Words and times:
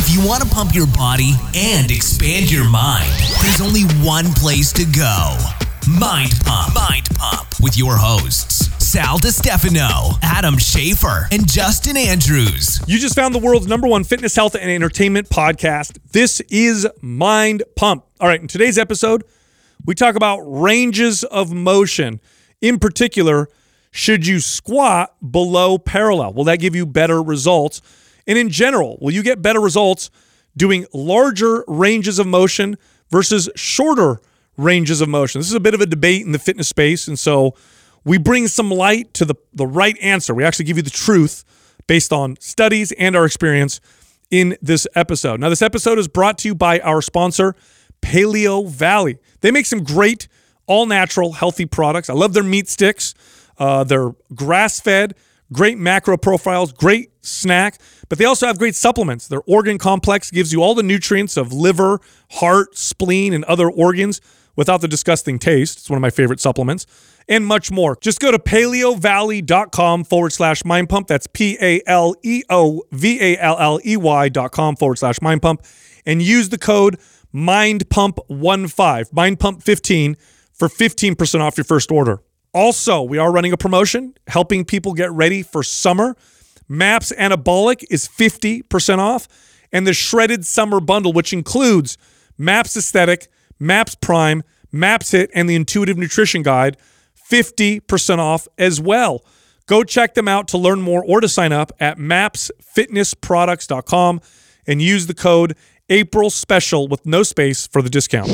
If 0.00 0.14
you 0.14 0.24
want 0.24 0.44
to 0.44 0.48
pump 0.48 0.76
your 0.76 0.86
body 0.86 1.32
and 1.56 1.90
expand 1.90 2.52
your 2.52 2.70
mind, 2.70 3.10
there's 3.42 3.60
only 3.60 3.82
one 4.06 4.26
place 4.34 4.72
to 4.74 4.84
go 4.84 5.36
Mind 5.88 6.34
Pump. 6.44 6.72
Mind 6.72 7.08
Pump 7.16 7.48
with 7.60 7.76
your 7.76 7.96
hosts, 7.96 8.68
Sal 8.78 9.18
DiStefano, 9.18 10.16
Adam 10.22 10.54
Schafer, 10.54 11.26
and 11.32 11.50
Justin 11.50 11.96
Andrews. 11.96 12.80
You 12.86 13.00
just 13.00 13.16
found 13.16 13.34
the 13.34 13.40
world's 13.40 13.66
number 13.66 13.88
one 13.88 14.04
fitness, 14.04 14.36
health, 14.36 14.54
and 14.54 14.70
entertainment 14.70 15.30
podcast. 15.30 15.98
This 16.12 16.38
is 16.48 16.86
Mind 17.00 17.64
Pump. 17.74 18.04
All 18.20 18.28
right, 18.28 18.40
in 18.40 18.46
today's 18.46 18.78
episode, 18.78 19.24
we 19.84 19.96
talk 19.96 20.14
about 20.14 20.38
ranges 20.42 21.24
of 21.24 21.52
motion. 21.52 22.20
In 22.60 22.78
particular, 22.78 23.48
should 23.90 24.28
you 24.28 24.38
squat 24.38 25.16
below 25.32 25.76
parallel? 25.76 26.34
Will 26.34 26.44
that 26.44 26.60
give 26.60 26.76
you 26.76 26.86
better 26.86 27.20
results? 27.20 27.82
And 28.28 28.38
in 28.38 28.50
general, 28.50 28.98
will 29.00 29.10
you 29.10 29.24
get 29.24 29.42
better 29.42 29.60
results 29.60 30.10
doing 30.56 30.86
larger 30.92 31.64
ranges 31.66 32.20
of 32.20 32.26
motion 32.28 32.76
versus 33.10 33.48
shorter 33.56 34.20
ranges 34.56 35.00
of 35.00 35.08
motion? 35.08 35.40
This 35.40 35.48
is 35.48 35.54
a 35.54 35.60
bit 35.60 35.74
of 35.74 35.80
a 35.80 35.86
debate 35.86 36.24
in 36.24 36.32
the 36.32 36.38
fitness 36.38 36.68
space. 36.68 37.08
And 37.08 37.18
so 37.18 37.54
we 38.04 38.18
bring 38.18 38.46
some 38.46 38.70
light 38.70 39.12
to 39.14 39.24
the, 39.24 39.34
the 39.52 39.66
right 39.66 39.96
answer. 40.00 40.34
We 40.34 40.44
actually 40.44 40.66
give 40.66 40.76
you 40.76 40.82
the 40.82 40.90
truth 40.90 41.44
based 41.86 42.12
on 42.12 42.36
studies 42.38 42.92
and 42.92 43.16
our 43.16 43.24
experience 43.24 43.80
in 44.30 44.56
this 44.60 44.86
episode. 44.94 45.40
Now, 45.40 45.48
this 45.48 45.62
episode 45.62 45.98
is 45.98 46.06
brought 46.06 46.38
to 46.38 46.48
you 46.48 46.54
by 46.54 46.80
our 46.80 47.00
sponsor, 47.00 47.54
Paleo 48.02 48.68
Valley. 48.68 49.18
They 49.40 49.50
make 49.50 49.66
some 49.66 49.82
great, 49.82 50.28
all 50.66 50.86
natural, 50.86 51.32
healthy 51.32 51.66
products. 51.66 52.10
I 52.10 52.14
love 52.14 52.34
their 52.34 52.42
meat 52.42 52.68
sticks. 52.68 53.14
Uh, 53.56 53.84
they're 53.84 54.12
grass 54.34 54.80
fed, 54.80 55.14
great 55.52 55.78
macro 55.78 56.16
profiles, 56.16 56.72
great 56.72 57.10
snack, 57.22 57.78
but 58.08 58.18
they 58.18 58.24
also 58.24 58.46
have 58.46 58.58
great 58.58 58.74
supplements. 58.74 59.28
Their 59.28 59.42
organ 59.46 59.78
complex 59.78 60.30
gives 60.30 60.52
you 60.52 60.62
all 60.62 60.74
the 60.74 60.82
nutrients 60.82 61.36
of 61.36 61.52
liver, 61.52 62.00
heart, 62.32 62.76
spleen, 62.76 63.32
and 63.32 63.44
other 63.44 63.70
organs 63.70 64.20
without 64.56 64.80
the 64.80 64.88
disgusting 64.88 65.38
taste. 65.38 65.78
It's 65.78 65.90
one 65.90 65.96
of 65.96 66.02
my 66.02 66.10
favorite 66.10 66.40
supplements, 66.40 66.86
and 67.28 67.46
much 67.46 67.70
more. 67.70 67.96
Just 68.00 68.20
go 68.20 68.30
to 68.30 68.38
paleovalley.com 68.38 70.04
forward 70.04 70.32
slash 70.32 70.64
mind 70.64 70.88
pump. 70.88 71.06
That's 71.06 71.26
P 71.26 71.56
A 71.60 71.80
L 71.86 72.14
E 72.22 72.42
O 72.50 72.82
V 72.90 73.20
A 73.20 73.38
L 73.38 73.56
L 73.58 73.80
E 73.84 73.96
Y 73.96 74.28
dot 74.28 74.52
com 74.52 74.76
forward 74.76 74.96
slash 74.96 75.20
mind 75.22 75.42
pump, 75.42 75.62
and 76.04 76.20
use 76.20 76.48
the 76.48 76.58
code 76.58 76.98
mind 77.32 77.88
pump 77.90 78.18
15, 78.28 79.04
mind 79.12 79.38
pump 79.38 79.62
15 79.62 80.16
for 80.52 80.68
15% 80.68 81.40
off 81.40 81.56
your 81.56 81.64
first 81.64 81.90
order. 81.90 82.20
Also, 82.52 83.02
we 83.02 83.18
are 83.18 83.30
running 83.30 83.52
a 83.52 83.56
promotion 83.56 84.14
helping 84.26 84.64
people 84.64 84.92
get 84.92 85.12
ready 85.12 85.42
for 85.42 85.62
summer. 85.62 86.16
MAPS 86.68 87.12
Anabolic 87.18 87.84
is 87.90 88.08
50% 88.08 88.98
off, 88.98 89.26
and 89.72 89.86
the 89.86 89.94
Shredded 89.94 90.46
Summer 90.46 90.80
Bundle, 90.80 91.12
which 91.12 91.32
includes 91.32 91.96
MAPS 92.36 92.76
Aesthetic, 92.76 93.28
MAPS 93.58 93.94
Prime, 93.96 94.42
MAPS 94.70 95.12
HIIT, 95.12 95.30
and 95.34 95.48
the 95.48 95.54
Intuitive 95.54 95.96
Nutrition 95.96 96.42
Guide, 96.42 96.76
50% 97.30 98.18
off 98.18 98.46
as 98.56 98.80
well. 98.80 99.24
Go 99.66 99.84
check 99.84 100.14
them 100.14 100.28
out 100.28 100.48
to 100.48 100.58
learn 100.58 100.80
more 100.80 101.04
or 101.04 101.20
to 101.20 101.28
sign 101.28 101.52
up 101.52 101.72
at 101.78 101.98
mapsfitnessproducts.com 101.98 104.20
and 104.66 104.82
use 104.82 105.06
the 105.06 105.14
code 105.14 105.54
April 105.90 106.30
Special 106.30 106.88
with 106.88 107.06
no 107.06 107.22
space 107.22 107.66
for 107.66 107.82
the 107.82 107.90
discount. 107.90 108.30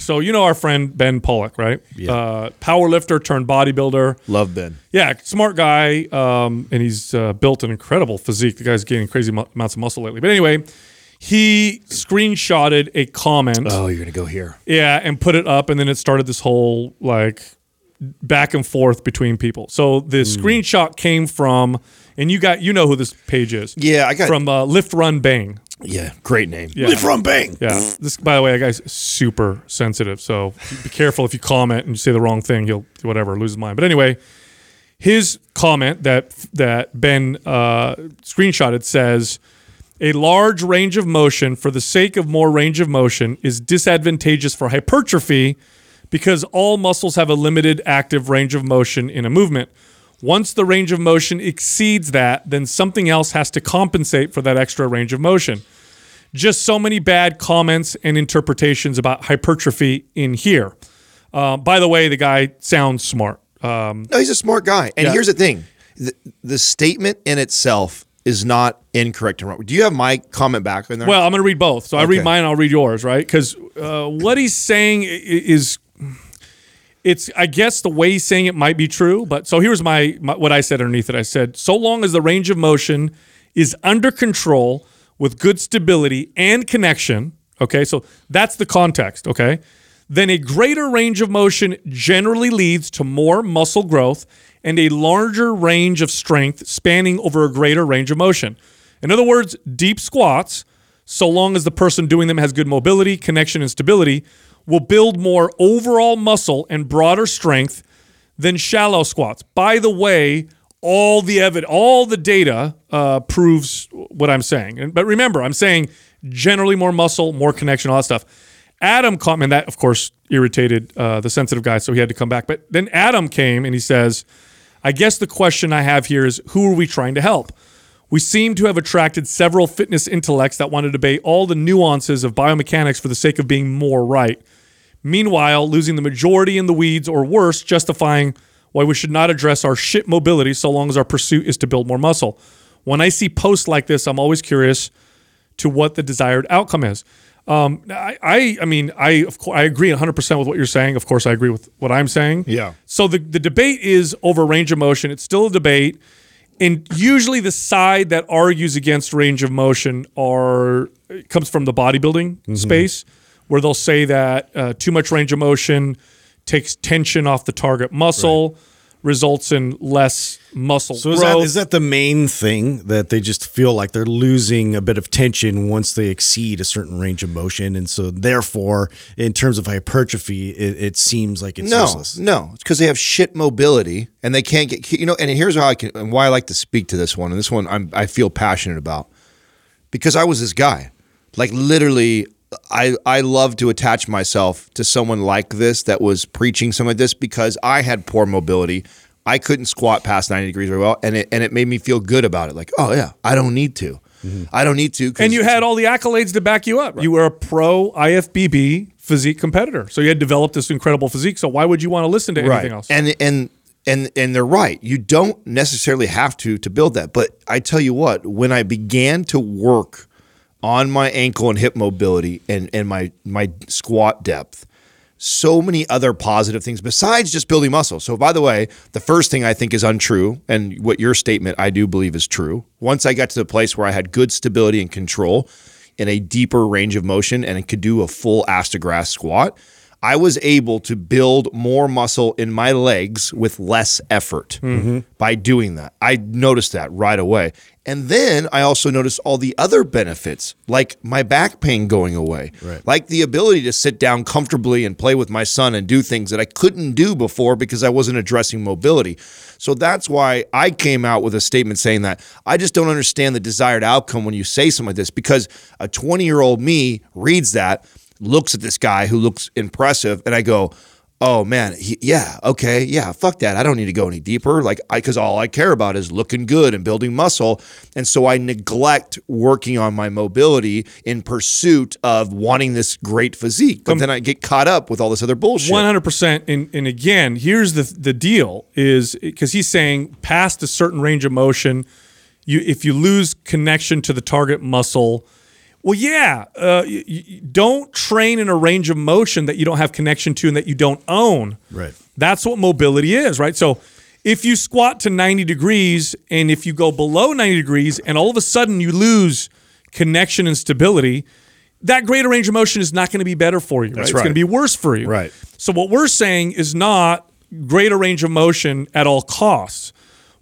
So 0.00 0.18
you 0.20 0.32
know 0.32 0.44
our 0.44 0.54
friend 0.54 0.96
Ben 0.96 1.20
Pollack, 1.20 1.58
right? 1.58 1.80
Yeah. 1.94 2.12
Uh, 2.12 2.50
power 2.60 2.88
lifter 2.88 3.18
turned 3.18 3.46
bodybuilder. 3.46 4.18
Love 4.28 4.54
Ben. 4.54 4.78
Yeah, 4.92 5.12
smart 5.22 5.56
guy, 5.56 6.04
um, 6.10 6.66
and 6.72 6.82
he's 6.82 7.14
uh, 7.14 7.32
built 7.34 7.62
an 7.62 7.70
incredible 7.70 8.18
physique. 8.18 8.56
The 8.56 8.64
guy's 8.64 8.84
gaining 8.84 9.08
crazy 9.08 9.30
mu- 9.32 9.44
amounts 9.54 9.74
of 9.74 9.80
muscle 9.80 10.02
lately. 10.02 10.20
But 10.20 10.30
anyway, 10.30 10.64
he 11.18 11.82
screenshotted 11.88 12.90
a 12.94 13.06
comment. 13.06 13.66
Oh, 13.70 13.86
you're 13.88 13.98
gonna 13.98 14.10
go 14.10 14.24
here. 14.26 14.56
Yeah, 14.66 15.00
and 15.02 15.20
put 15.20 15.34
it 15.34 15.46
up, 15.46 15.70
and 15.70 15.78
then 15.78 15.88
it 15.88 15.96
started 15.96 16.26
this 16.26 16.40
whole 16.40 16.94
like 17.00 17.42
back 18.22 18.54
and 18.54 18.66
forth 18.66 19.04
between 19.04 19.36
people. 19.36 19.66
So 19.68 20.00
the 20.00 20.18
Hmm. 20.18 20.22
screenshot 20.46 20.96
came 20.96 21.26
from, 21.26 21.78
and 22.16 22.30
you 22.32 22.38
got 22.38 22.62
you 22.62 22.72
know 22.72 22.86
who 22.86 22.96
this 22.96 23.12
page 23.26 23.52
is. 23.52 23.74
Yeah, 23.76 24.06
I 24.06 24.14
got- 24.14 24.28
from 24.28 24.48
uh, 24.48 24.64
Lift 24.64 24.92
Run 24.94 25.20
Bang. 25.20 25.58
Yeah, 25.82 26.12
great 26.22 26.48
name. 26.48 26.70
Yeah. 26.74 26.88
Live 26.88 27.00
from 27.00 27.22
bang. 27.22 27.56
Yeah. 27.60 27.92
This, 27.98 28.16
by 28.16 28.36
the 28.36 28.42
way, 28.42 28.52
that 28.52 28.58
guy's 28.58 28.80
super 28.90 29.62
sensitive. 29.66 30.20
So 30.20 30.54
be 30.82 30.88
careful 30.88 31.24
if 31.24 31.32
you 31.32 31.40
comment 31.40 31.86
and 31.86 31.94
you 31.94 31.98
say 31.98 32.12
the 32.12 32.20
wrong 32.20 32.42
thing, 32.42 32.66
he'll 32.66 32.84
whatever 33.02 33.38
lose 33.38 33.52
his 33.52 33.58
mind. 33.58 33.76
But 33.76 33.84
anyway, 33.84 34.18
his 34.98 35.38
comment 35.54 36.02
that 36.02 36.30
that 36.52 37.00
Ben 37.00 37.38
uh, 37.46 37.94
screenshotted 38.22 38.82
says 38.82 39.38
a 40.00 40.12
large 40.12 40.62
range 40.62 40.96
of 40.96 41.06
motion 41.06 41.56
for 41.56 41.70
the 41.70 41.80
sake 41.80 42.16
of 42.16 42.28
more 42.28 42.50
range 42.50 42.80
of 42.80 42.88
motion 42.88 43.36
is 43.42 43.60
disadvantageous 43.60 44.54
for 44.54 44.68
hypertrophy 44.70 45.56
because 46.10 46.44
all 46.44 46.76
muscles 46.76 47.16
have 47.16 47.30
a 47.30 47.34
limited 47.34 47.80
active 47.86 48.28
range 48.28 48.54
of 48.54 48.64
motion 48.64 49.08
in 49.08 49.24
a 49.24 49.30
movement. 49.30 49.70
Once 50.22 50.52
the 50.52 50.64
range 50.64 50.92
of 50.92 51.00
motion 51.00 51.40
exceeds 51.40 52.10
that, 52.10 52.48
then 52.48 52.66
something 52.66 53.08
else 53.08 53.32
has 53.32 53.50
to 53.50 53.60
compensate 53.60 54.32
for 54.34 54.42
that 54.42 54.56
extra 54.56 54.86
range 54.86 55.12
of 55.12 55.20
motion 55.20 55.62
just 56.32 56.62
so 56.62 56.78
many 56.78 57.00
bad 57.00 57.38
comments 57.38 57.96
and 58.04 58.16
interpretations 58.16 58.98
about 58.98 59.24
hypertrophy 59.24 60.04
in 60.14 60.32
here. 60.34 60.76
Uh, 61.34 61.56
by 61.56 61.80
the 61.80 61.88
way, 61.88 62.06
the 62.08 62.16
guy 62.16 62.52
sounds 62.60 63.02
smart. 63.02 63.40
Um, 63.62 64.06
No, 64.10 64.18
he's 64.18 64.30
a 64.30 64.34
smart 64.36 64.64
guy. 64.64 64.92
And 64.96 65.06
Yeah. 65.06 65.12
here's 65.12 65.26
the 65.26 65.32
thing: 65.32 65.64
the, 65.96 66.12
the 66.44 66.56
statement 66.58 67.18
in 67.24 67.38
itself 67.38 68.04
is 68.24 68.44
not 68.44 68.80
incorrect 68.94 69.40
and 69.42 69.48
wrong. 69.50 69.60
Do 69.64 69.74
you 69.74 69.82
have 69.82 69.92
my 69.92 70.18
comment 70.18 70.62
back 70.62 70.88
in 70.90 70.98
there? 71.00 71.08
well, 71.08 71.22
I'm 71.22 71.30
going 71.32 71.40
to 71.40 71.46
read 71.46 71.58
both. 71.58 71.86
So 71.86 71.96
I 71.98 72.02
read 72.04 72.18
Okay. 72.18 72.24
mine, 72.24 72.44
I'll 72.44 72.54
read 72.54 72.70
yours, 72.70 73.02
right? 73.02 73.26
Because 73.26 73.56
uh, 73.80 74.06
what 74.06 74.38
he's 74.38 74.54
saying 74.54 75.02
is. 75.04 75.78
It's, 77.02 77.30
I 77.34 77.46
guess, 77.46 77.80
the 77.80 77.88
way 77.88 78.12
he's 78.12 78.26
saying 78.26 78.46
it 78.46 78.54
might 78.54 78.76
be 78.76 78.86
true, 78.86 79.24
but 79.24 79.46
so 79.46 79.60
here's 79.60 79.82
my, 79.82 80.18
my 80.20 80.36
what 80.36 80.52
I 80.52 80.60
said 80.60 80.80
underneath 80.80 81.08
it. 81.08 81.16
I 81.16 81.22
said, 81.22 81.56
so 81.56 81.74
long 81.74 82.04
as 82.04 82.12
the 82.12 82.20
range 82.20 82.50
of 82.50 82.58
motion 82.58 83.12
is 83.54 83.74
under 83.82 84.10
control 84.10 84.86
with 85.18 85.38
good 85.38 85.58
stability 85.58 86.32
and 86.36 86.66
connection, 86.66 87.32
okay, 87.60 87.84
so 87.84 88.04
that's 88.28 88.56
the 88.56 88.66
context, 88.66 89.26
okay, 89.26 89.60
then 90.10 90.28
a 90.28 90.38
greater 90.38 90.90
range 90.90 91.20
of 91.20 91.30
motion 91.30 91.76
generally 91.88 92.50
leads 92.50 92.90
to 92.90 93.04
more 93.04 93.42
muscle 93.42 93.84
growth 93.84 94.26
and 94.62 94.78
a 94.78 94.88
larger 94.90 95.54
range 95.54 96.02
of 96.02 96.10
strength 96.10 96.66
spanning 96.66 97.18
over 97.20 97.44
a 97.44 97.52
greater 97.52 97.86
range 97.86 98.10
of 98.10 98.18
motion. 98.18 98.58
In 99.02 99.10
other 99.10 99.22
words, 99.22 99.56
deep 99.74 99.98
squats, 99.98 100.64
so 101.04 101.28
long 101.28 101.56
as 101.56 101.64
the 101.64 101.70
person 101.70 102.06
doing 102.06 102.28
them 102.28 102.38
has 102.38 102.52
good 102.52 102.66
mobility, 102.66 103.16
connection, 103.16 103.62
and 103.62 103.70
stability, 103.70 104.24
will 104.66 104.80
build 104.80 105.18
more 105.18 105.50
overall 105.58 106.16
muscle 106.16 106.66
and 106.70 106.88
broader 106.88 107.26
strength 107.26 107.82
than 108.38 108.56
shallow 108.56 109.02
squats. 109.02 109.42
By 109.42 109.78
the 109.78 109.90
way, 109.90 110.48
all 110.80 111.22
the 111.22 111.40
evidence, 111.40 111.70
all 111.70 112.06
the 112.06 112.16
data 112.16 112.74
uh, 112.90 113.20
proves 113.20 113.88
what 113.92 114.30
I'm 114.30 114.42
saying. 114.42 114.92
But 114.92 115.04
remember, 115.04 115.42
I'm 115.42 115.52
saying 115.52 115.90
generally 116.28 116.76
more 116.76 116.92
muscle, 116.92 117.32
more 117.32 117.52
connection, 117.52 117.90
all 117.90 117.98
that 117.98 118.04
stuff. 118.04 118.24
Adam 118.80 119.18
caught 119.18 119.38
me, 119.38 119.44
and 119.44 119.52
that, 119.52 119.68
of 119.68 119.76
course, 119.76 120.10
irritated 120.30 120.96
uh, 120.96 121.20
the 121.20 121.28
sensitive 121.28 121.62
guy, 121.62 121.76
so 121.78 121.92
he 121.92 122.00
had 122.00 122.08
to 122.08 122.14
come 122.14 122.30
back. 122.30 122.46
But 122.46 122.64
then 122.70 122.88
Adam 122.92 123.28
came 123.28 123.66
and 123.66 123.74
he 123.74 123.80
says, 123.80 124.24
"I 124.82 124.92
guess 124.92 125.18
the 125.18 125.26
question 125.26 125.70
I 125.72 125.82
have 125.82 126.06
here 126.06 126.24
is, 126.24 126.40
who 126.50 126.70
are 126.70 126.74
we 126.74 126.86
trying 126.86 127.14
to 127.16 127.20
help?" 127.20 127.52
We 128.08 128.18
seem 128.18 128.56
to 128.56 128.64
have 128.64 128.76
attracted 128.76 129.28
several 129.28 129.68
fitness 129.68 130.08
intellects 130.08 130.56
that 130.56 130.70
want 130.70 130.84
to 130.84 130.90
debate 130.90 131.20
all 131.22 131.46
the 131.46 131.54
nuances 131.54 132.24
of 132.24 132.34
biomechanics 132.34 133.00
for 133.00 133.06
the 133.06 133.14
sake 133.14 133.38
of 133.38 133.46
being 133.46 133.70
more 133.70 134.04
right. 134.04 134.40
Meanwhile, 135.02 135.68
losing 135.68 135.96
the 135.96 136.02
majority 136.02 136.58
in 136.58 136.66
the 136.66 136.74
weeds, 136.74 137.08
or 137.08 137.24
worse, 137.24 137.62
justifying 137.62 138.36
why 138.72 138.84
we 138.84 138.94
should 138.94 139.10
not 139.10 139.30
address 139.30 139.64
our 139.64 139.74
shit 139.74 140.06
mobility 140.06 140.54
so 140.54 140.70
long 140.70 140.88
as 140.88 140.96
our 140.96 141.04
pursuit 141.04 141.46
is 141.46 141.56
to 141.58 141.66
build 141.66 141.86
more 141.86 141.98
muscle. 141.98 142.38
When 142.84 143.00
I 143.00 143.08
see 143.08 143.28
posts 143.28 143.66
like 143.66 143.86
this, 143.86 144.06
I'm 144.06 144.18
always 144.18 144.42
curious 144.42 144.90
to 145.58 145.68
what 145.68 145.94
the 145.94 146.02
desired 146.02 146.46
outcome 146.50 146.84
is. 146.84 147.04
Um, 147.46 147.82
I, 147.90 148.16
I, 148.22 148.58
I 148.62 148.64
mean, 148.64 148.92
I 148.96 149.10
of 149.26 149.38
course 149.38 149.58
I 149.58 149.62
agree 149.62 149.90
100 149.90 150.12
percent 150.12 150.38
with 150.38 150.46
what 150.46 150.56
you're 150.56 150.66
saying. 150.66 150.96
Of 150.96 151.06
course, 151.06 151.26
I 151.26 151.32
agree 151.32 151.50
with 151.50 151.68
what 151.78 151.90
I'm 151.90 152.06
saying. 152.06 152.44
Yeah. 152.46 152.74
So 152.86 153.08
the 153.08 153.18
the 153.18 153.40
debate 153.40 153.80
is 153.80 154.14
over 154.22 154.46
range 154.46 154.70
of 154.72 154.78
motion. 154.78 155.10
It's 155.10 155.22
still 155.22 155.46
a 155.46 155.50
debate, 155.50 156.00
and 156.60 156.86
usually 156.94 157.40
the 157.40 157.50
side 157.50 158.10
that 158.10 158.24
argues 158.28 158.76
against 158.76 159.12
range 159.12 159.42
of 159.42 159.50
motion 159.50 160.06
are 160.16 160.90
comes 161.28 161.48
from 161.50 161.64
the 161.64 161.72
bodybuilding 161.72 162.56
space, 162.56 163.04
where 163.50 163.60
they'll 163.60 163.74
say 163.74 164.04
that 164.04 164.50
uh, 164.54 164.72
too 164.78 164.92
much 164.92 165.10
range 165.10 165.32
of 165.32 165.38
motion 165.40 165.96
takes 166.46 166.76
tension 166.76 167.26
off 167.26 167.44
the 167.44 167.52
target 167.52 167.90
muscle, 167.90 168.56
results 169.02 169.50
in 169.50 169.76
less 169.80 170.38
muscle 170.54 170.94
So 170.94 171.10
is 171.10 171.20
that, 171.20 171.38
is 171.38 171.54
that 171.54 171.70
the 171.70 171.80
main 171.80 172.28
thing 172.28 172.84
that 172.84 173.08
they 173.08 173.20
just 173.20 173.48
feel 173.48 173.72
like 173.74 173.90
they're 173.92 174.04
losing 174.04 174.76
a 174.76 174.80
bit 174.80 174.98
of 174.98 175.10
tension 175.10 175.68
once 175.68 175.94
they 175.94 176.08
exceed 176.10 176.60
a 176.60 176.64
certain 176.64 177.00
range 177.00 177.24
of 177.24 177.30
motion, 177.30 177.74
and 177.74 177.90
so 177.90 178.12
therefore, 178.12 178.88
in 179.16 179.32
terms 179.32 179.58
of 179.58 179.66
hypertrophy, 179.66 180.50
it, 180.50 180.80
it 180.80 180.96
seems 180.96 181.42
like 181.42 181.58
it's 181.58 181.70
no, 181.70 181.82
useless. 181.82 182.18
no, 182.18 182.50
it's 182.54 182.62
because 182.62 182.78
they 182.78 182.86
have 182.86 182.98
shit 182.98 183.34
mobility 183.34 184.08
and 184.22 184.32
they 184.32 184.42
can't 184.42 184.68
get. 184.70 184.92
You 184.92 185.06
know, 185.06 185.16
and 185.18 185.28
here's 185.28 185.56
how 185.56 185.66
I 185.66 185.74
can 185.74 185.90
and 185.96 186.12
why 186.12 186.26
I 186.26 186.28
like 186.28 186.46
to 186.46 186.54
speak 186.54 186.86
to 186.88 186.96
this 186.96 187.16
one. 187.16 187.32
And 187.32 187.38
this 187.38 187.50
one 187.50 187.66
I'm, 187.66 187.90
I 187.92 188.06
feel 188.06 188.30
passionate 188.30 188.78
about. 188.78 189.08
because 189.90 190.14
I 190.14 190.24
was 190.24 190.40
this 190.40 190.52
guy. 190.52 190.92
Like 191.36 191.50
literally, 191.52 192.26
I 192.70 192.96
I 193.06 193.20
love 193.20 193.56
to 193.56 193.70
attach 193.70 194.08
myself 194.08 194.70
to 194.74 194.84
someone 194.84 195.22
like 195.22 195.50
this 195.54 195.84
that 195.84 196.00
was 196.00 196.24
preaching 196.24 196.72
some 196.72 196.88
of 196.88 196.96
this 196.96 197.14
because 197.14 197.56
I 197.62 197.82
had 197.82 198.06
poor 198.06 198.26
mobility. 198.26 198.84
I 199.26 199.38
couldn't 199.38 199.66
squat 199.66 200.02
past 200.02 200.30
90 200.30 200.46
degrees 200.46 200.68
very 200.68 200.80
well, 200.80 200.98
and 201.02 201.16
it 201.16 201.28
and 201.30 201.44
it 201.44 201.52
made 201.52 201.68
me 201.68 201.78
feel 201.78 202.00
good 202.00 202.24
about 202.24 202.48
it. 202.48 202.56
Like, 202.56 202.70
oh 202.78 202.92
yeah, 202.92 203.12
I 203.22 203.34
don't 203.34 203.54
need 203.54 203.76
to. 203.76 204.00
Mm-hmm. 204.24 204.44
I 204.52 204.64
don't 204.64 204.76
need 204.76 204.94
to. 204.94 205.12
And 205.18 205.32
you 205.32 205.44
had 205.44 205.62
all 205.62 205.74
the 205.74 205.84
accolades 205.84 206.32
to 206.34 206.40
back 206.40 206.66
you 206.66 206.80
up. 206.80 207.00
You 207.00 207.12
were 207.12 207.24
a 207.24 207.30
pro 207.30 207.92
IFBB 207.92 208.92
physique 208.98 209.38
competitor. 209.38 209.88
So 209.88 210.00
you 210.00 210.08
had 210.08 210.18
developed 210.18 210.54
this 210.54 210.70
incredible 210.70 211.08
physique. 211.08 211.38
So 211.38 211.48
why 211.48 211.64
would 211.64 211.82
you 211.82 211.90
want 211.90 212.04
to 212.04 212.08
listen 212.08 212.34
to 212.34 212.42
anything 212.42 212.72
else? 212.72 212.90
And 212.90 213.14
and 213.20 213.50
and 213.86 214.10
and 214.16 214.34
they're 214.34 214.44
right. 214.44 214.82
You 214.82 214.98
don't 214.98 215.44
necessarily 215.46 216.06
have 216.06 216.36
to 216.38 216.58
to 216.58 216.70
build 216.70 216.94
that. 216.94 217.12
But 217.12 217.30
I 217.48 217.60
tell 217.60 217.80
you 217.80 217.94
what, 217.94 218.26
when 218.26 218.52
I 218.52 218.62
began 218.62 219.24
to 219.24 219.38
work 219.38 220.06
on 220.62 220.90
my 220.90 221.10
ankle 221.10 221.50
and 221.50 221.58
hip 221.58 221.76
mobility 221.76 222.42
and 222.48 222.70
and 222.72 222.88
my 222.88 223.12
my 223.24 223.50
squat 223.68 224.22
depth, 224.22 224.66
so 225.16 225.60
many 225.60 225.88
other 225.88 226.12
positive 226.14 226.64
things 226.64 226.80
besides 226.80 227.30
just 227.30 227.48
building 227.48 227.70
muscle. 227.70 228.00
So 228.00 228.16
by 228.16 228.32
the 228.32 228.40
way, 228.40 228.68
the 228.92 229.00
first 229.00 229.30
thing 229.30 229.44
I 229.44 229.54
think 229.54 229.74
is 229.74 229.84
untrue 229.84 230.40
and 230.48 230.82
what 230.82 230.98
your 230.98 231.14
statement 231.14 231.56
I 231.58 231.70
do 231.70 231.86
believe 231.86 232.16
is 232.16 232.26
true. 232.26 232.64
Once 232.78 233.04
I 233.04 233.12
got 233.12 233.30
to 233.30 233.38
the 233.40 233.44
place 233.44 233.76
where 233.76 233.86
I 233.86 233.90
had 233.90 234.12
good 234.12 234.32
stability 234.32 234.80
and 234.80 234.90
control 234.90 235.48
in 235.98 236.08
a 236.08 236.18
deeper 236.18 236.66
range 236.66 236.96
of 236.96 237.04
motion 237.04 237.44
and 237.44 237.68
could 237.68 237.82
do 237.82 238.00
a 238.00 238.08
full 238.08 238.44
ass 238.48 238.70
to 238.70 238.78
grass 238.78 239.10
squat, 239.10 239.58
I 240.02 240.16
was 240.16 240.38
able 240.40 240.80
to 240.80 240.96
build 240.96 241.52
more 241.52 241.86
muscle 241.86 242.32
in 242.38 242.50
my 242.50 242.72
legs 242.72 243.34
with 243.34 243.60
less 243.60 244.00
effort 244.08 244.58
mm-hmm. 244.62 245.00
by 245.18 245.34
doing 245.34 245.74
that. 245.74 245.92
I 246.00 246.16
noticed 246.16 246.72
that 246.72 246.90
right 246.92 247.18
away. 247.18 247.52
And 247.86 248.08
then 248.10 248.46
I 248.52 248.60
also 248.60 248.90
noticed 248.90 249.20
all 249.24 249.38
the 249.38 249.54
other 249.56 249.84
benefits, 249.84 250.54
like 250.68 251.02
my 251.02 251.22
back 251.22 251.60
pain 251.60 251.88
going 251.88 252.14
away, 252.14 252.52
Right. 252.62 252.86
like 252.86 253.06
the 253.06 253.22
ability 253.22 253.62
to 253.62 253.72
sit 253.72 253.98
down 253.98 254.24
comfortably 254.24 254.84
and 254.84 254.98
play 254.98 255.14
with 255.14 255.30
my 255.30 255.44
son 255.44 255.74
and 255.74 255.86
do 255.86 256.02
things 256.02 256.30
that 256.30 256.38
I 256.38 256.44
couldn't 256.44 256.92
do 256.92 257.14
before 257.16 257.56
because 257.56 257.82
I 257.82 257.88
wasn't 257.88 258.18
addressing 258.18 258.62
mobility. 258.62 259.16
So 259.56 259.72
that's 259.72 260.10
why 260.10 260.44
I 260.52 260.70
came 260.70 261.06
out 261.06 261.22
with 261.22 261.34
a 261.34 261.40
statement 261.40 261.78
saying 261.78 262.02
that 262.02 262.20
I 262.44 262.58
just 262.58 262.74
don't 262.74 262.88
understand 262.88 263.34
the 263.34 263.40
desired 263.40 263.82
outcome 263.82 264.26
when 264.26 264.34
you 264.34 264.44
say 264.44 264.68
something 264.68 264.88
like 264.90 264.96
this 264.96 265.10
because 265.10 265.48
a 265.80 265.88
20 265.88 266.24
year 266.24 266.40
old 266.40 266.60
me 266.60 267.00
reads 267.14 267.52
that 267.52 267.86
looks 268.20 268.54
at 268.54 268.60
this 268.60 268.76
guy 268.76 269.06
who 269.06 269.18
looks 269.18 269.50
impressive, 269.56 270.20
and 270.26 270.34
I 270.34 270.42
go, 270.42 270.72
"Oh 271.20 271.44
man, 271.44 271.74
he, 271.74 271.98
yeah, 272.00 272.38
okay, 272.42 272.82
yeah, 272.82 273.12
fuck 273.12 273.40
that. 273.40 273.56
I 273.56 273.62
don't 273.62 273.76
need 273.76 273.86
to 273.86 273.92
go 273.92 274.08
any 274.08 274.20
deeper. 274.20 274.62
Like, 274.62 274.80
I 274.88 274.98
because 274.98 275.16
all 275.16 275.38
I 275.38 275.48
care 275.48 275.72
about 275.72 275.96
is 275.96 276.10
looking 276.10 276.46
good 276.46 276.74
and 276.74 276.84
building 276.84 277.14
muscle, 277.14 277.60
and 277.94 278.06
so 278.08 278.26
I 278.26 278.38
neglect 278.38 279.18
working 279.28 279.78
on 279.78 279.94
my 279.94 280.08
mobility 280.08 280.86
in 281.04 281.22
pursuit 281.22 281.96
of 282.02 282.32
wanting 282.32 282.74
this 282.74 282.96
great 282.96 283.36
physique. 283.36 283.84
But 283.84 283.92
um, 283.92 283.98
then 283.98 284.10
I 284.10 284.20
get 284.20 284.40
caught 284.40 284.68
up 284.68 284.88
with 284.90 285.00
all 285.00 285.10
this 285.10 285.22
other 285.22 285.34
bullshit. 285.34 285.72
One 285.72 285.84
hundred 285.84 286.04
percent. 286.04 286.44
And 286.48 286.68
and 286.74 286.86
again, 286.86 287.36
here's 287.36 287.74
the 287.74 287.82
the 287.82 288.12
deal: 288.12 288.66
is 288.74 289.16
because 289.20 289.52
he's 289.52 289.68
saying 289.68 290.16
past 290.22 290.62
a 290.62 290.66
certain 290.66 291.00
range 291.00 291.24
of 291.24 291.32
motion, 291.32 291.84
you 292.46 292.60
if 292.64 292.84
you 292.84 292.92
lose 292.92 293.34
connection 293.34 294.00
to 294.02 294.12
the 294.12 294.20
target 294.20 294.62
muscle, 294.62 295.26
well, 295.82 295.94
yeah, 295.94 296.44
uh, 296.56 296.84
you, 296.86 297.04
you 297.06 297.40
don't 297.40 297.92
train 297.92 298.38
in 298.38 298.48
a 298.48 298.56
range 298.56 298.90
of 298.90 298.96
motion 298.96 299.46
that 299.46 299.56
you 299.56 299.64
don't 299.64 299.78
have 299.78 299.92
connection 299.92 300.34
to 300.34 300.48
and 300.48 300.56
that 300.56 300.66
you 300.66 300.74
don't 300.74 301.02
own. 301.08 301.56
Right. 301.70 301.94
That's 302.16 302.44
what 302.44 302.58
mobility 302.58 303.14
is, 303.14 303.38
right? 303.38 303.56
So. 303.56 303.80
If 304.22 304.44
you 304.44 304.54
squat 304.54 305.00
to 305.00 305.08
90 305.08 305.44
degrees 305.44 306.14
and 306.30 306.50
if 306.50 306.66
you 306.66 306.74
go 306.74 306.92
below 306.92 307.32
90 307.32 307.56
degrees 307.56 307.98
and 308.00 308.18
all 308.18 308.28
of 308.28 308.36
a 308.36 308.42
sudden 308.42 308.78
you 308.78 308.92
lose 308.92 309.48
connection 309.92 310.46
and 310.46 310.58
stability, 310.58 311.24
that 311.82 312.04
greater 312.04 312.28
range 312.28 312.48
of 312.48 312.54
motion 312.54 312.82
is 312.82 312.92
not 312.92 313.10
going 313.10 313.20
to 313.20 313.24
be 313.24 313.34
better 313.34 313.60
for 313.60 313.84
you. 313.84 313.94
right? 313.94 314.02
It's 314.02 314.12
right. 314.12 314.20
going 314.20 314.30
to 314.30 314.34
be 314.34 314.44
worse 314.44 314.74
for 314.74 314.96
you. 314.96 315.06
Right. 315.06 315.32
So 315.56 315.72
what 315.72 315.90
we're 315.90 316.08
saying 316.08 316.52
is 316.52 316.74
not 316.74 317.30
greater 317.66 317.96
range 317.96 318.22
of 318.22 318.30
motion 318.30 318.86
at 318.94 319.06
all 319.06 319.22
costs. 319.22 319.92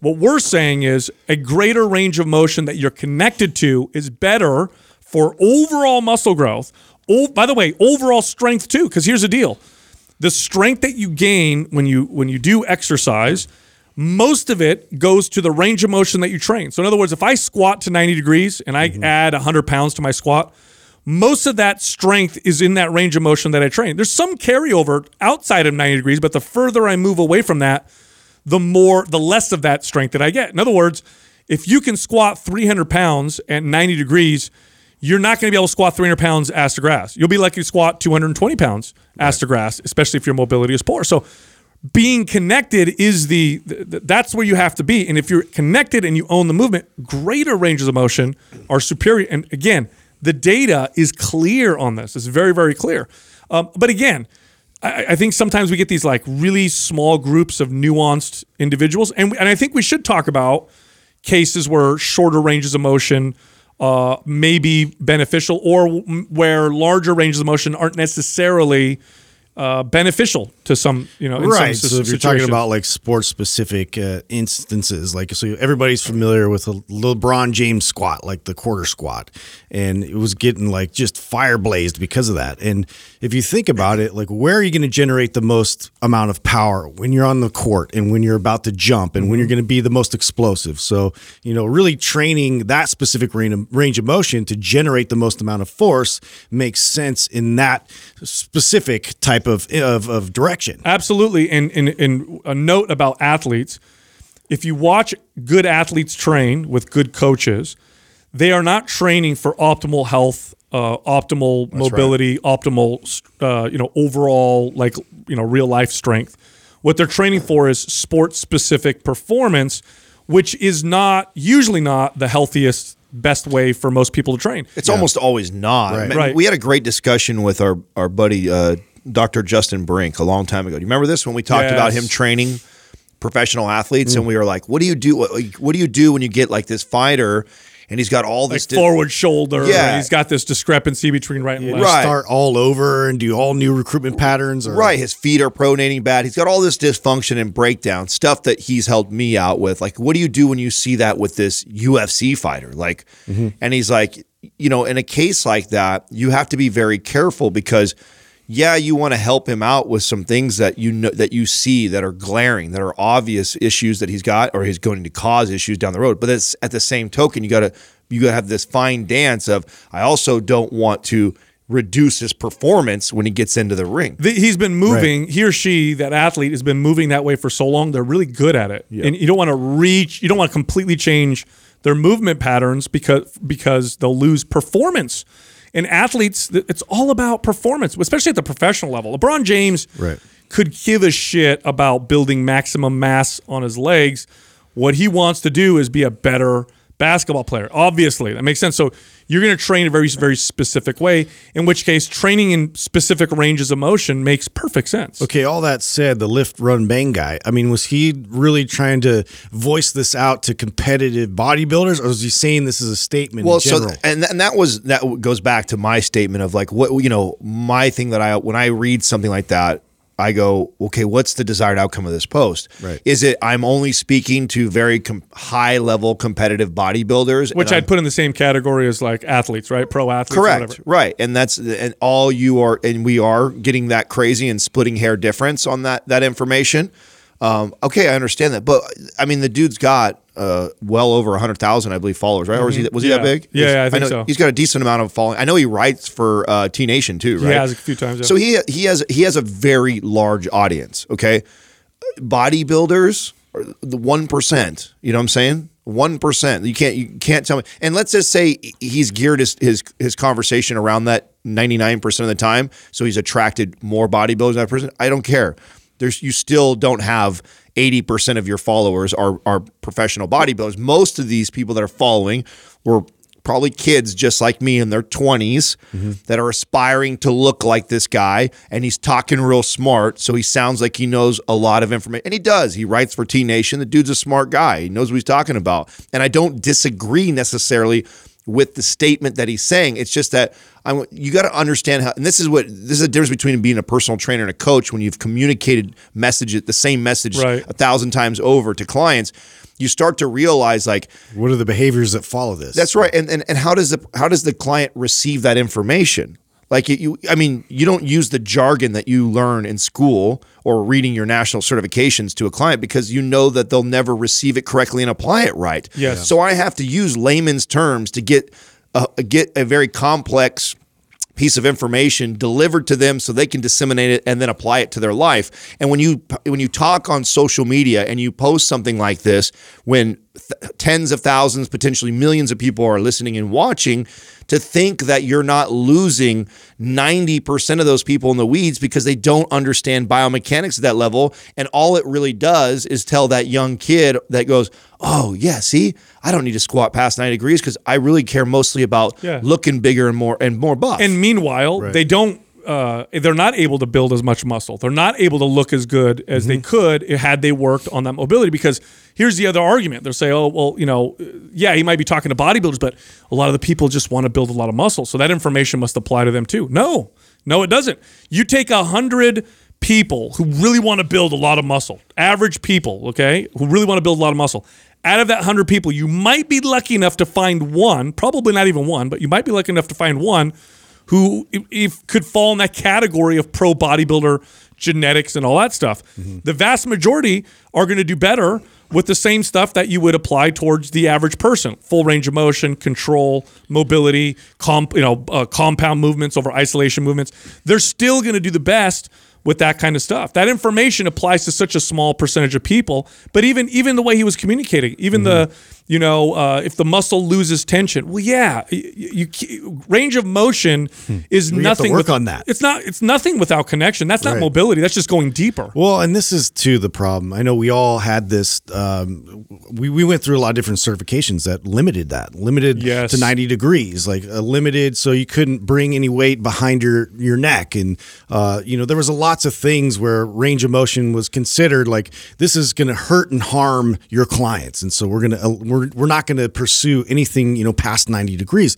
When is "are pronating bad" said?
145.40-146.26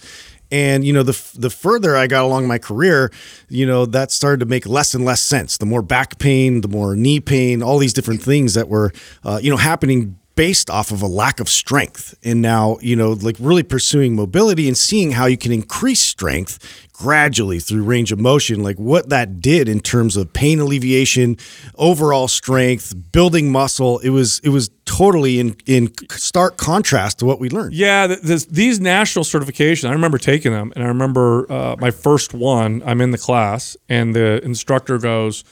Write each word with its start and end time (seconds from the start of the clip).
And 0.52 0.84
you 0.84 0.92
know, 0.92 1.02
the 1.02 1.16
the 1.38 1.50
further 1.50 1.96
I 1.96 2.06
got 2.06 2.24
along 2.24 2.48
my 2.48 2.58
career, 2.58 3.12
you 3.48 3.64
know, 3.66 3.86
that 3.86 4.10
started 4.10 4.40
to 4.40 4.46
make 4.46 4.66
less 4.66 4.94
and 4.94 5.04
less 5.04 5.22
sense. 5.22 5.58
The 5.58 5.66
more 5.66 5.82
back 5.82 6.18
pain, 6.18 6.60
the 6.60 6.68
more 6.68 6.96
knee 6.96 7.20
pain, 7.20 7.62
all 7.62 7.78
these 7.78 7.92
different 7.92 8.22
things 8.22 8.54
that 8.54 8.68
were, 8.68 8.92
uh, 9.24 9.38
you 9.40 9.50
know, 9.50 9.56
happening 9.56 10.18
based 10.40 10.70
off 10.70 10.90
of 10.90 11.02
a 11.02 11.06
lack 11.06 11.38
of 11.38 11.50
strength. 11.50 12.14
And 12.24 12.40
now, 12.40 12.78
you 12.80 12.96
know, 12.96 13.10
like 13.12 13.36
really 13.38 13.62
pursuing 13.62 14.16
mobility 14.16 14.68
and 14.68 14.74
seeing 14.74 15.10
how 15.10 15.26
you 15.26 15.36
can 15.36 15.52
increase 15.52 16.00
strength 16.00 16.88
gradually 16.94 17.58
through 17.58 17.82
range 17.82 18.10
of 18.10 18.18
motion, 18.18 18.62
like 18.62 18.78
what 18.78 19.10
that 19.10 19.42
did 19.42 19.68
in 19.68 19.80
terms 19.80 20.16
of 20.16 20.32
pain 20.32 20.58
alleviation, 20.58 21.36
overall 21.74 22.26
strength, 22.26 22.94
building 23.12 23.52
muscle. 23.52 23.98
It 23.98 24.08
was 24.08 24.38
it 24.38 24.48
was 24.48 24.70
totally 24.86 25.40
in 25.40 25.56
in 25.66 25.92
stark 26.12 26.56
contrast 26.56 27.18
to 27.18 27.26
what 27.26 27.38
we 27.38 27.50
learned. 27.50 27.74
Yeah, 27.74 28.06
this, 28.06 28.46
these 28.46 28.80
national 28.80 29.26
certifications, 29.26 29.90
I 29.90 29.92
remember 29.92 30.16
taking 30.16 30.52
them, 30.52 30.72
and 30.74 30.82
I 30.82 30.88
remember 30.88 31.52
uh, 31.52 31.76
my 31.78 31.90
first 31.90 32.32
one. 32.32 32.82
I'm 32.86 33.02
in 33.02 33.10
the 33.10 33.18
class, 33.18 33.76
and 33.90 34.16
the 34.16 34.42
instructor 34.42 34.96
goes, 34.96 35.44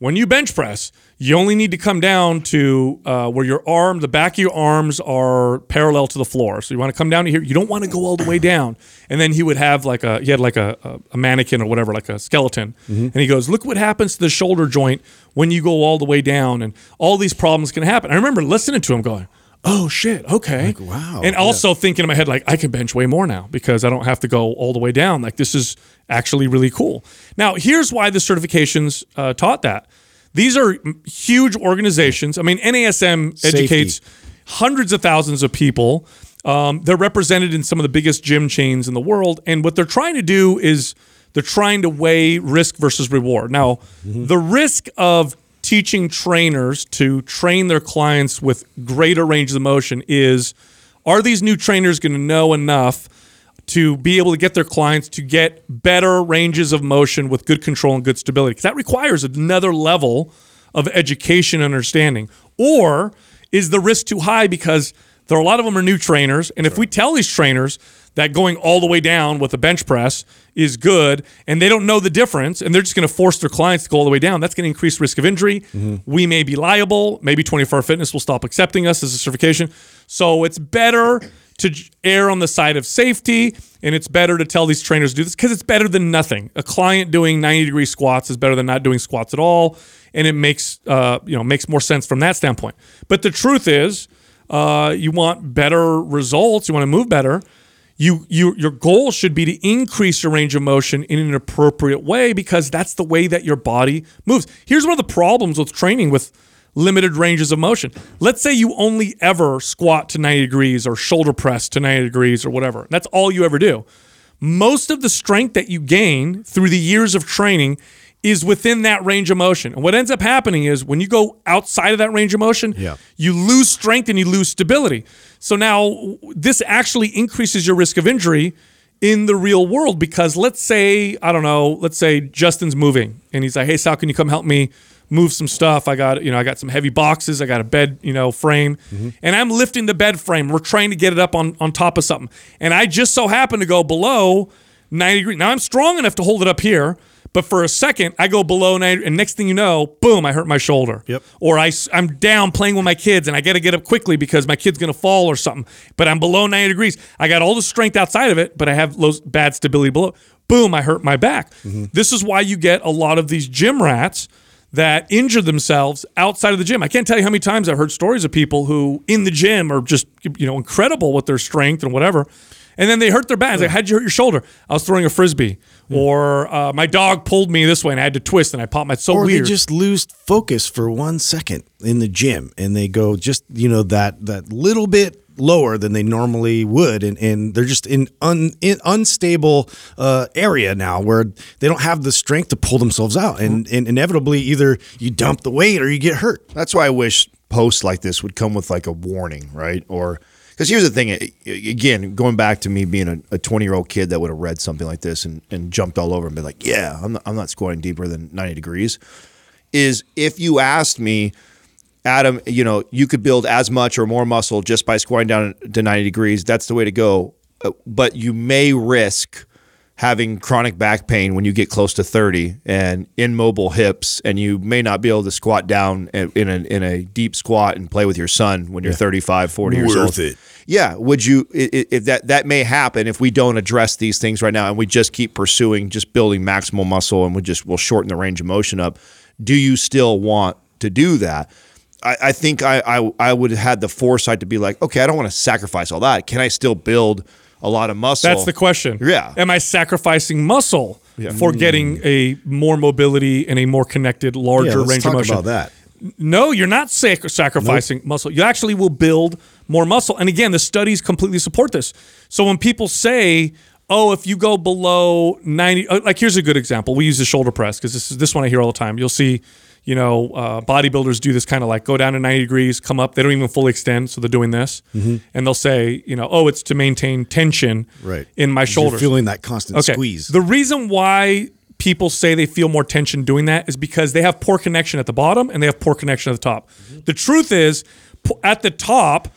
"When 0.00 0.16
you 0.16 0.26
bench 0.26 0.56
press, 0.56 0.90
you 1.18 1.36
only 1.36 1.54
need 1.54 1.70
to 1.70 1.76
come 1.76 2.00
down 2.00 2.40
to 2.42 3.00
uh, 3.04 3.30
where 3.30 3.44
your 3.44 3.66
arm, 3.68 4.00
the 4.00 4.08
back 4.08 4.34
of 4.34 4.38
your 4.38 4.52
arms 4.52 5.00
are 5.00 5.60
parallel 5.60 6.06
to 6.08 6.18
the 6.18 6.24
floor. 6.24 6.60
So 6.60 6.74
you 6.74 6.78
want 6.80 6.92
to 6.92 6.98
come 6.98 7.08
down 7.08 7.24
to 7.26 7.30
here. 7.30 7.42
You 7.42 7.54
don't 7.54 7.68
want 7.68 7.84
to 7.84 7.90
go 7.90 8.04
all 8.04 8.16
the 8.16 8.24
way 8.28 8.38
down." 8.38 8.76
And 9.08 9.20
then 9.20 9.32
he 9.32 9.42
would 9.42 9.56
have 9.56 9.84
like 9.84 10.02
a 10.02 10.20
he 10.20 10.30
had 10.30 10.40
like 10.40 10.56
a, 10.56 10.76
a, 10.82 10.98
a 11.12 11.16
mannequin 11.16 11.62
or 11.62 11.66
whatever, 11.66 11.92
like 11.94 12.08
a 12.08 12.18
skeleton, 12.18 12.74
and 12.88 13.14
he 13.14 13.26
goes, 13.26 13.48
"Look 13.48 13.64
what 13.64 13.76
happens 13.76 14.14
to 14.14 14.20
the 14.20 14.28
shoulder 14.28 14.66
joint 14.66 15.02
when 15.34 15.50
you 15.50 15.62
go 15.62 15.82
all 15.82 15.98
the 15.98 16.04
way 16.04 16.20
down, 16.20 16.62
and 16.62 16.74
all 16.98 17.16
these 17.16 17.34
problems 17.34 17.70
can 17.72 17.82
happen." 17.82 18.10
I 18.10 18.16
remember 18.16 18.42
listening 18.42 18.80
to 18.82 18.94
him 18.94 19.02
going. 19.02 19.28
Oh 19.66 19.88
shit! 19.88 20.26
Okay. 20.30 20.74
wow, 20.78 21.22
And 21.24 21.34
also 21.34 21.72
thinking 21.72 22.02
in 22.02 22.06
my 22.08 22.14
head, 22.14 22.28
like, 22.28 22.44
I 22.46 22.58
can 22.58 22.70
bench 22.70 22.94
way 22.94 23.06
more 23.06 23.26
now 23.26 23.48
because 23.50 23.82
I 23.82 23.88
don't 23.88 24.04
have 24.04 24.20
to 24.20 24.28
go 24.28 24.52
all 24.52 24.74
the 24.74 24.78
way 24.78 24.92
down. 24.92 25.22
Like, 25.22 25.36
this 25.36 25.54
is 25.54 25.74
actually 26.10 26.46
really 26.48 26.68
cool. 26.68 27.02
Now, 27.38 27.54
here's 27.54 27.90
why 27.90 28.10
the 28.10 28.18
certifications 28.18 29.04
uh, 29.16 29.32
taught 29.32 29.62
that. 29.62 29.86
These 30.34 30.56
are 30.56 30.76
huge 31.06 31.56
organizations. 31.56 32.38
I 32.38 32.42
mean, 32.42 32.58
NASM 32.58 33.38
Safety. 33.38 33.58
educates 33.58 34.00
hundreds 34.46 34.92
of 34.92 35.00
thousands 35.00 35.42
of 35.42 35.52
people. 35.52 36.06
Um, 36.44 36.82
they're 36.82 36.96
represented 36.96 37.54
in 37.54 37.62
some 37.62 37.78
of 37.78 37.84
the 37.84 37.88
biggest 37.88 38.22
gym 38.22 38.48
chains 38.48 38.86
in 38.88 38.94
the 38.94 39.00
world. 39.00 39.40
And 39.46 39.64
what 39.64 39.76
they're 39.76 39.84
trying 39.84 40.14
to 40.16 40.22
do 40.22 40.58
is 40.58 40.94
they're 41.32 41.42
trying 41.42 41.82
to 41.82 41.88
weigh 41.88 42.38
risk 42.38 42.76
versus 42.76 43.10
reward. 43.10 43.50
Now, 43.50 43.78
the 44.04 44.38
risk 44.38 44.88
of 44.98 45.36
teaching 45.62 46.10
trainers 46.10 46.84
to 46.84 47.22
train 47.22 47.68
their 47.68 47.80
clients 47.80 48.42
with 48.42 48.64
greater 48.84 49.24
range 49.24 49.54
of 49.54 49.62
motion 49.62 50.02
is 50.06 50.52
are 51.06 51.22
these 51.22 51.42
new 51.42 51.56
trainers 51.56 51.98
going 52.00 52.12
to 52.12 52.18
know 52.18 52.52
enough 52.52 53.08
to 53.66 53.96
be 53.96 54.18
able 54.18 54.30
to 54.32 54.36
get 54.36 54.54
their 54.54 54.64
clients 54.64 55.08
to 55.10 55.22
get 55.22 55.64
better 55.68 56.22
ranges 56.22 56.72
of 56.72 56.82
motion 56.82 57.28
with 57.28 57.44
good 57.44 57.62
control 57.62 57.94
and 57.94 58.04
good 58.04 58.18
stability? 58.18 58.52
Because 58.52 58.62
that 58.62 58.76
requires 58.76 59.24
another 59.24 59.74
level 59.74 60.32
of 60.74 60.88
education 60.88 61.60
and 61.60 61.72
understanding. 61.72 62.28
Or 62.58 63.12
is 63.52 63.70
the 63.70 63.80
risk 63.80 64.06
too 64.06 64.20
high 64.20 64.46
because 64.46 64.92
there 65.26 65.38
are 65.38 65.40
a 65.40 65.44
lot 65.44 65.58
of 65.58 65.64
them 65.64 65.78
are 65.78 65.82
new 65.82 65.96
trainers, 65.96 66.50
and 66.50 66.66
if 66.66 66.76
we 66.76 66.86
tell 66.86 67.14
these 67.14 67.28
trainers 67.28 67.78
that 68.14 68.32
going 68.32 68.56
all 68.56 68.78
the 68.78 68.86
way 68.86 69.00
down 69.00 69.38
with 69.38 69.54
a 69.54 69.58
bench 69.58 69.86
press 69.86 70.24
is 70.54 70.76
good, 70.76 71.24
and 71.46 71.62
they 71.62 71.68
don't 71.68 71.86
know 71.86 71.98
the 71.98 72.10
difference, 72.10 72.60
and 72.60 72.74
they're 72.74 72.82
just 72.82 72.94
going 72.94 73.08
to 73.08 73.12
force 73.12 73.38
their 73.38 73.48
clients 73.48 73.84
to 73.84 73.90
go 73.90 73.98
all 73.98 74.04
the 74.04 74.10
way 74.10 74.18
down, 74.18 74.40
that's 74.40 74.54
going 74.54 74.64
to 74.64 74.68
increase 74.68 75.00
risk 75.00 75.16
of 75.18 75.24
injury. 75.24 75.60
Mm-hmm. 75.60 75.96
We 76.04 76.26
may 76.26 76.42
be 76.42 76.56
liable. 76.56 77.18
Maybe 77.22 77.42
24 77.42 77.78
Hour 77.78 77.82
Fitness 77.82 78.12
will 78.12 78.20
stop 78.20 78.44
accepting 78.44 78.86
us 78.86 79.02
as 79.02 79.14
a 79.14 79.18
certification. 79.18 79.70
So 80.06 80.44
it's 80.44 80.58
better 80.58 81.20
to 81.58 81.72
err 82.02 82.30
on 82.30 82.40
the 82.40 82.48
side 82.48 82.76
of 82.76 82.84
safety, 82.84 83.56
and 83.82 83.94
it's 83.94 84.08
better 84.08 84.36
to 84.38 84.44
tell 84.44 84.66
these 84.66 84.82
trainers 84.82 85.12
to 85.12 85.16
do 85.16 85.24
this 85.24 85.34
because 85.34 85.52
it's 85.52 85.62
better 85.62 85.88
than 85.88 86.10
nothing. 86.10 86.50
A 86.56 86.62
client 86.62 87.10
doing 87.10 87.40
90 87.40 87.66
degree 87.66 87.86
squats 87.86 88.30
is 88.30 88.36
better 88.36 88.56
than 88.56 88.66
not 88.66 88.82
doing 88.82 88.98
squats 88.98 89.32
at 89.32 89.38
all, 89.38 89.76
and 90.12 90.26
it 90.26 90.32
makes 90.32 90.80
uh, 90.86 91.20
you 91.24 91.36
know 91.36 91.44
makes 91.44 91.68
more 91.68 91.80
sense 91.80 92.06
from 92.06 92.20
that 92.20 92.36
standpoint. 92.36 92.74
But 93.08 93.22
the 93.22 93.30
truth 93.30 93.68
is, 93.68 94.08
uh, 94.50 94.94
you 94.96 95.10
want 95.10 95.54
better 95.54 96.02
results, 96.02 96.68
you 96.68 96.74
want 96.74 96.82
to 96.82 96.88
move 96.88 97.08
better. 97.08 97.40
You, 97.96 98.26
you, 98.28 98.56
your 98.56 98.72
goal 98.72 99.12
should 99.12 99.34
be 99.34 99.44
to 99.44 99.52
increase 99.68 100.24
your 100.24 100.32
range 100.32 100.56
of 100.56 100.62
motion 100.62 101.04
in 101.04 101.20
an 101.20 101.32
appropriate 101.32 102.02
way 102.02 102.32
because 102.32 102.68
that's 102.68 102.94
the 102.94 103.04
way 103.04 103.28
that 103.28 103.44
your 103.44 103.54
body 103.54 104.04
moves. 104.26 104.48
Here's 104.66 104.82
one 104.82 104.98
of 104.98 105.06
the 105.06 105.12
problems 105.12 105.58
with 105.58 105.72
training 105.72 106.10
with 106.10 106.32
limited 106.74 107.16
ranges 107.16 107.52
of 107.52 107.58
motion. 107.58 107.92
Let's 108.20 108.42
say 108.42 108.52
you 108.52 108.74
only 108.74 109.14
ever 109.20 109.60
squat 109.60 110.08
to 110.10 110.18
90 110.18 110.40
degrees 110.42 110.86
or 110.86 110.96
shoulder 110.96 111.32
press 111.32 111.68
to 111.70 111.80
90 111.80 112.04
degrees 112.04 112.44
or 112.44 112.50
whatever. 112.50 112.86
That's 112.90 113.06
all 113.08 113.30
you 113.30 113.44
ever 113.44 113.58
do. 113.58 113.84
Most 114.40 114.90
of 114.90 115.00
the 115.00 115.08
strength 115.08 115.54
that 115.54 115.68
you 115.68 115.80
gain 115.80 116.42
through 116.44 116.68
the 116.68 116.78
years 116.78 117.14
of 117.14 117.24
training 117.24 117.78
is 118.22 118.44
within 118.44 118.82
that 118.82 119.04
range 119.04 119.30
of 119.30 119.36
motion. 119.36 119.74
And 119.74 119.82
what 119.82 119.94
ends 119.94 120.10
up 120.10 120.20
happening 120.22 120.64
is 120.64 120.84
when 120.84 120.98
you 121.00 121.06
go 121.06 121.36
outside 121.46 121.92
of 121.92 121.98
that 121.98 122.10
range 122.12 122.32
of 122.34 122.40
motion, 122.40 122.74
Yeah. 122.76 122.96
you 123.16 123.34
lose 123.34 123.68
strength 123.68 124.08
and 124.08 124.18
you 124.18 124.24
lose 124.24 124.48
stability. 124.48 125.04
So 125.38 125.56
now 125.56 126.16
this 126.34 126.62
actually 126.66 127.08
increases 127.08 127.66
your 127.66 127.76
risk 127.76 127.98
of 127.98 128.06
injury 128.06 128.54
in 129.02 129.26
the 129.26 129.36
real 129.36 129.66
world 129.66 129.98
because 129.98 130.36
let's 130.36 130.62
say, 130.62 131.18
I 131.20 131.32
don't 131.32 131.42
know, 131.42 131.72
let's 131.80 131.98
say 131.98 132.20
Justin's 132.20 132.74
moving 132.74 133.20
and 133.32 133.44
he's 133.44 133.56
like, 133.56 133.66
"Hey 133.66 133.76
Sal, 133.76 133.96
can 133.96 134.08
you 134.08 134.14
come 134.14 134.28
help 134.30 134.46
me 134.46 134.70
move 135.10 135.32
some 135.32 135.48
stuff? 135.48 135.88
I 135.88 135.96
got, 135.96 136.22
you 136.22 136.30
know, 136.30 136.38
I 136.38 136.42
got 136.42 136.58
some 136.58 136.68
heavy 136.68 136.90
boxes, 136.90 137.40
I 137.40 137.46
got 137.46 137.60
a 137.60 137.64
bed, 137.64 137.98
you 138.02 138.12
know, 138.12 138.32
frame." 138.32 138.76
Mm-hmm. 138.90 139.10
And 139.22 139.36
I'm 139.36 139.50
lifting 139.50 139.86
the 139.86 139.94
bed 139.94 140.20
frame. 140.20 140.48
We're 140.48 140.58
trying 140.58 140.90
to 140.90 140.96
get 140.96 141.12
it 141.12 141.18
up 141.18 141.34
on 141.34 141.56
on 141.60 141.72
top 141.72 141.98
of 141.98 142.04
something. 142.04 142.30
And 142.60 142.74
I 142.74 142.86
just 142.86 143.14
so 143.14 143.28
happen 143.28 143.60
to 143.60 143.66
go 143.66 143.84
below 143.84 144.50
90 144.90 145.18
degrees. 145.20 145.38
Now 145.38 145.50
I'm 145.50 145.58
strong 145.58 145.98
enough 145.98 146.14
to 146.16 146.22
hold 146.22 146.42
it 146.42 146.48
up 146.48 146.60
here, 146.60 146.96
but 147.32 147.44
for 147.44 147.64
a 147.64 147.68
second 147.68 148.14
I 148.18 148.28
go 148.28 148.44
below 148.44 148.78
90 148.78 149.04
and 149.04 149.16
next 149.16 149.36
thing 149.36 149.48
you 149.48 149.54
know, 149.54 149.96
boom, 150.00 150.24
I 150.24 150.32
hurt 150.32 150.46
my 150.46 150.58
shoulder. 150.58 151.02
Yep. 151.06 151.22
Or 151.40 151.58
I, 151.58 151.72
I'm 151.92 152.16
down 152.16 152.52
playing 152.52 152.76
with 152.76 152.84
my 152.84 152.94
kids 152.94 153.26
and 153.26 153.36
I 153.36 153.40
got 153.40 153.54
to 153.54 153.60
get 153.60 153.74
up 153.74 153.84
quickly 153.84 154.16
because 154.16 154.46
my 154.46 154.56
kid's 154.56 154.78
going 154.78 154.92
to 154.92 154.98
fall 154.98 155.26
or 155.26 155.36
something. 155.36 155.66
But 155.96 156.08
I'm 156.08 156.20
below 156.20 156.46
90 156.46 156.68
degrees. 156.68 156.96
I 157.18 157.28
got 157.28 157.42
all 157.42 157.54
the 157.54 157.62
strength 157.62 157.96
outside 157.96 158.30
of 158.30 158.38
it, 158.38 158.56
but 158.56 158.68
I 158.68 158.74
have 158.74 158.96
low, 158.96 159.12
bad 159.26 159.54
stability 159.54 159.90
below. 159.90 160.14
Boom, 160.46 160.74
I 160.74 160.82
hurt 160.82 161.02
my 161.02 161.16
back. 161.16 161.52
Mm-hmm. 161.62 161.86
This 161.92 162.12
is 162.12 162.22
why 162.22 162.40
you 162.40 162.56
get 162.56 162.82
a 162.82 162.90
lot 162.90 163.18
of 163.18 163.28
these 163.28 163.48
gym 163.48 163.82
rats 163.82 164.28
that 164.74 165.06
injure 165.10 165.40
themselves 165.40 166.04
outside 166.16 166.52
of 166.52 166.58
the 166.58 166.64
gym. 166.64 166.82
I 166.82 166.88
can't 166.88 167.06
tell 167.06 167.16
you 167.16 167.22
how 167.22 167.30
many 167.30 167.38
times 167.38 167.68
I've 167.68 167.78
heard 167.78 167.92
stories 167.92 168.24
of 168.24 168.32
people 168.32 168.64
who 168.66 169.04
in 169.06 169.24
the 169.24 169.30
gym 169.30 169.72
are 169.72 169.80
just 169.80 170.06
you 170.36 170.46
know 170.46 170.56
incredible 170.56 171.12
with 171.12 171.26
their 171.26 171.38
strength 171.38 171.82
and 171.82 171.92
whatever. 171.92 172.26
And 172.76 172.90
then 172.90 172.98
they 172.98 173.10
hurt 173.10 173.28
their 173.28 173.36
back. 173.36 173.54
It's 173.54 173.62
like, 173.62 173.70
how'd 173.70 173.88
you 173.88 173.94
hurt 173.94 174.02
your 174.02 174.10
shoulder? 174.10 174.42
I 174.68 174.72
was 174.72 174.84
throwing 174.84 175.04
a 175.04 175.08
frisbee, 175.08 175.58
or 175.92 176.52
uh, 176.52 176.72
my 176.72 176.86
dog 176.86 177.24
pulled 177.24 177.48
me 177.48 177.64
this 177.64 177.84
way 177.84 177.92
and 177.92 178.00
I 178.00 178.02
had 178.02 178.14
to 178.14 178.20
twist 178.20 178.52
and 178.52 178.60
I 178.60 178.66
popped 178.66 178.88
my. 178.88 178.94
It's 178.94 179.04
so 179.04 179.14
or 179.14 179.26
weird. 179.26 179.44
they 179.44 179.48
just 179.48 179.70
lose 179.70 180.06
focus 180.06 180.68
for 180.68 180.90
one 180.90 181.20
second 181.20 181.62
in 181.80 182.00
the 182.00 182.08
gym 182.08 182.50
and 182.58 182.74
they 182.74 182.88
go 182.88 183.14
just 183.16 183.44
you 183.52 183.68
know 183.68 183.84
that 183.84 184.26
that 184.26 184.52
little 184.52 184.88
bit 184.88 185.23
lower 185.36 185.76
than 185.76 185.92
they 185.92 186.02
normally 186.02 186.64
would 186.64 187.02
and, 187.02 187.18
and 187.18 187.54
they're 187.54 187.64
just 187.64 187.86
in, 187.86 188.08
un, 188.22 188.50
in 188.60 188.78
unstable 188.84 189.68
uh, 189.98 190.26
area 190.34 190.74
now 190.74 191.00
where 191.00 191.24
they 191.60 191.68
don't 191.68 191.82
have 191.82 192.02
the 192.02 192.12
strength 192.12 192.48
to 192.48 192.56
pull 192.56 192.78
themselves 192.78 193.16
out 193.16 193.40
and, 193.40 193.66
and 193.72 193.88
inevitably 193.88 194.40
either 194.40 194.78
you 194.98 195.10
dump 195.10 195.40
the 195.40 195.50
weight 195.50 195.80
or 195.80 195.90
you 195.90 195.98
get 195.98 196.16
hurt 196.16 196.48
That's 196.50 196.74
why 196.74 196.86
I 196.86 196.90
wish 196.90 197.28
posts 197.48 197.84
like 197.84 198.00
this 198.00 198.22
would 198.22 198.34
come 198.34 198.52
with 198.54 198.68
like 198.68 198.86
a 198.86 198.92
warning, 198.92 199.48
right? 199.52 199.84
Or 199.88 200.20
because 200.50 200.68
here's 200.68 200.82
the 200.82 200.90
thing, 200.90 201.10
again, 201.46 202.14
going 202.14 202.36
back 202.36 202.60
to 202.62 202.68
me 202.68 202.84
being 202.84 203.24
a 203.30 203.38
20 203.38 203.64
year 203.64 203.74
old 203.74 203.88
kid 203.88 204.10
that 204.10 204.20
would 204.20 204.30
have 204.30 204.38
read 204.38 204.60
something 204.60 204.86
like 204.86 205.00
this 205.00 205.24
and, 205.24 205.42
and 205.50 205.72
jumped 205.72 205.98
all 205.98 206.14
over 206.14 206.26
and 206.26 206.34
been 206.34 206.44
like, 206.44 206.64
yeah, 206.64 206.98
I'm 207.02 207.12
not, 207.12 207.22
I'm 207.26 207.36
not 207.36 207.50
squatting 207.50 207.80
deeper 207.80 208.06
than 208.06 208.30
90 208.32 208.54
degrees. 208.54 208.98
Is 209.72 210.04
if 210.14 210.38
you 210.38 210.60
asked 210.60 211.00
me, 211.00 211.32
Adam, 212.04 212.40
you 212.46 212.64
know, 212.64 212.82
you 212.90 213.06
could 213.06 213.22
build 213.22 213.46
as 213.46 213.70
much 213.70 213.98
or 213.98 214.06
more 214.06 214.26
muscle 214.26 214.60
just 214.60 214.84
by 214.84 214.96
squatting 214.98 215.26
down 215.28 215.54
to 215.72 215.82
90 215.82 216.04
degrees. 216.04 216.44
That's 216.44 216.66
the 216.66 216.74
way 216.74 216.84
to 216.84 216.92
go. 216.92 217.34
Uh, 217.64 217.70
But 217.86 218.14
you 218.14 218.32
may 218.34 218.72
risk 218.74 219.46
having 219.96 220.38
chronic 220.40 220.76
back 220.76 221.06
pain 221.06 221.34
when 221.36 221.44
you 221.44 221.52
get 221.52 221.70
close 221.70 221.94
to 221.94 222.02
30 222.04 222.56
and 222.66 223.06
immobile 223.16 223.70
hips, 223.70 224.20
and 224.24 224.38
you 224.38 224.58
may 224.58 224.82
not 224.82 225.00
be 225.00 225.08
able 225.08 225.22
to 225.24 225.30
squat 225.30 225.66
down 225.66 226.10
in 226.12 226.30
in 226.34 226.48
a, 226.48 226.56
in 226.56 226.82
a 226.82 227.04
deep 227.04 227.34
squat 227.36 227.76
and 227.76 227.90
play 227.90 228.04
with 228.04 228.18
your 228.18 228.28
son 228.28 228.72
when 228.72 228.82
you're 228.84 228.92
35, 228.92 229.52
40 229.52 229.76
years 229.76 229.94
old. 229.96 230.04
Worth 230.06 230.18
it. 230.18 230.36
Yeah, 230.66 230.96
would 230.96 231.24
you? 231.24 231.46
i- 231.54 231.70
i- 231.72 231.86
If 231.90 232.04
that 232.06 232.26
that 232.26 232.44
may 232.44 232.64
happen 232.64 233.06
if 233.06 233.20
we 233.20 233.30
don't 233.30 233.56
address 233.56 233.96
these 233.96 234.18
things 234.18 234.42
right 234.42 234.52
now, 234.52 234.68
and 234.68 234.76
we 234.76 234.84
just 234.84 235.12
keep 235.12 235.32
pursuing 235.32 235.88
just 235.90 236.12
building 236.12 236.42
maximal 236.42 236.84
muscle, 236.84 237.24
and 237.24 237.34
we 237.34 237.40
just 237.40 237.64
will 237.64 237.76
shorten 237.78 238.08
the 238.08 238.16
range 238.16 238.40
of 238.40 238.46
motion 238.46 238.80
up. 238.80 238.98
Do 239.42 239.54
you 239.54 239.76
still 239.76 240.18
want 240.20 240.56
to 240.80 240.90
do 240.90 241.16
that? 241.18 241.50
I, 242.04 242.16
I 242.22 242.32
think 242.32 242.62
I, 242.62 242.82
I 242.86 243.12
I 243.18 243.32
would 243.32 243.50
have 243.50 243.60
had 243.60 243.80
the 243.80 243.88
foresight 243.88 244.40
to 244.40 244.46
be 244.46 244.58
like, 244.58 244.80
okay, 244.82 245.00
I 245.00 245.06
don't 245.06 245.16
want 245.16 245.30
to 245.30 245.36
sacrifice 245.36 245.90
all 245.92 246.00
that. 246.00 246.26
Can 246.26 246.40
I 246.40 246.48
still 246.48 246.74
build 246.74 247.24
a 247.62 247.68
lot 247.68 247.90
of 247.90 247.96
muscle? 247.96 248.28
That's 248.28 248.44
the 248.44 248.52
question. 248.52 248.98
Yeah. 249.00 249.32
Am 249.36 249.50
I 249.50 249.58
sacrificing 249.58 250.44
muscle 250.46 251.00
for 251.38 251.52
getting 251.52 252.00
a 252.04 252.36
more 252.44 252.76
mobility 252.76 253.48
and 253.48 253.58
a 253.58 253.66
more 253.66 253.84
connected, 253.84 254.36
larger 254.36 254.70
yeah, 254.70 254.76
let's 254.76 254.90
range 254.90 255.02
talk 255.04 255.12
of 255.12 255.18
motion? 255.18 255.34
about 255.34 255.44
that 255.44 255.72
No, 256.18 256.50
you're 256.50 256.66
not 256.66 256.90
sac- 256.90 257.28
sacrificing 257.30 258.00
muscle. 258.04 258.30
You 258.30 258.42
actually 258.42 258.74
will 258.74 258.90
build 258.90 259.40
more 259.68 259.86
muscle. 259.86 260.16
And 260.18 260.28
again, 260.28 260.50
the 260.50 260.58
studies 260.58 261.00
completely 261.00 261.38
support 261.38 261.72
this. 261.72 261.92
So 262.28 262.44
when 262.44 262.58
people 262.58 262.88
say, 262.88 263.54
oh, 263.88 264.12
if 264.12 264.26
you 264.26 264.36
go 264.36 264.56
below 264.58 265.38
90, 265.44 265.88
uh, 265.88 266.00
like 266.04 266.18
here's 266.18 266.36
a 266.36 266.42
good 266.42 266.56
example. 266.56 266.94
We 266.94 267.04
use 267.06 267.18
the 267.18 267.24
shoulder 267.24 267.50
press 267.52 267.78
because 267.78 267.92
this 267.94 268.10
is 268.10 268.18
this 268.18 268.34
one 268.34 268.44
I 268.44 268.48
hear 268.48 268.60
all 268.60 268.72
the 268.72 268.78
time. 268.78 268.98
You'll 268.98 269.08
see, 269.08 269.40
you 269.84 269.94
know, 269.94 270.28
uh, 270.30 270.60
bodybuilders 270.62 271.20
do 271.20 271.32
this 271.32 271.44
kind 271.44 271.62
of 271.62 271.68
like 271.68 271.84
go 271.84 271.96
down 271.96 272.14
to 272.14 272.18
90 272.18 272.40
degrees, 272.40 272.80
come 272.80 272.98
up. 272.98 273.14
They 273.14 273.22
don't 273.22 273.32
even 273.32 273.48
fully 273.48 273.70
extend, 273.70 274.10
so 274.10 274.20
they're 274.20 274.28
doing 274.28 274.50
this, 274.50 274.82
Mm-hmm. 274.94 275.16
and 275.34 275.46
they'll 275.46 275.54
say, 275.54 276.02
you 276.06 276.16
know, 276.16 276.28
oh, 276.30 276.48
it's 276.48 276.62
to 276.64 276.74
maintain 276.74 277.24
tension 277.24 277.86
Right. 278.02 278.26
in 278.36 278.50
my 278.50 278.62
You're 278.62 278.66
shoulders. 278.66 279.00
feeling 279.00 279.26
that 279.26 279.42
constant 279.42 279.78
Okay. 279.78 279.92
squeeze. 279.92 280.28
The 280.28 280.40
reason 280.40 280.88
why 280.88 281.48
people 281.78 282.08
say 282.08 282.34
they 282.34 282.46
feel 282.46 282.68
more 282.68 282.84
tension 282.84 283.24
doing 283.24 283.44
that 283.46 283.68
is 283.68 283.76
because 283.76 284.12
they 284.14 284.22
have 284.22 284.40
poor 284.40 284.56
connection 284.58 284.98
at 285.00 285.06
the 285.06 285.12
bottom 285.12 285.50
and 285.50 285.62
they 285.62 285.66
have 285.66 285.78
poor 285.80 285.94
connection 285.94 286.30
at 286.32 286.36
the 286.40 286.42
top. 286.42 286.68
The 287.04 287.12
truth 287.12 287.52
is, 287.52 287.84
at 288.42 288.62
the 288.62 288.70
top, 288.70 289.28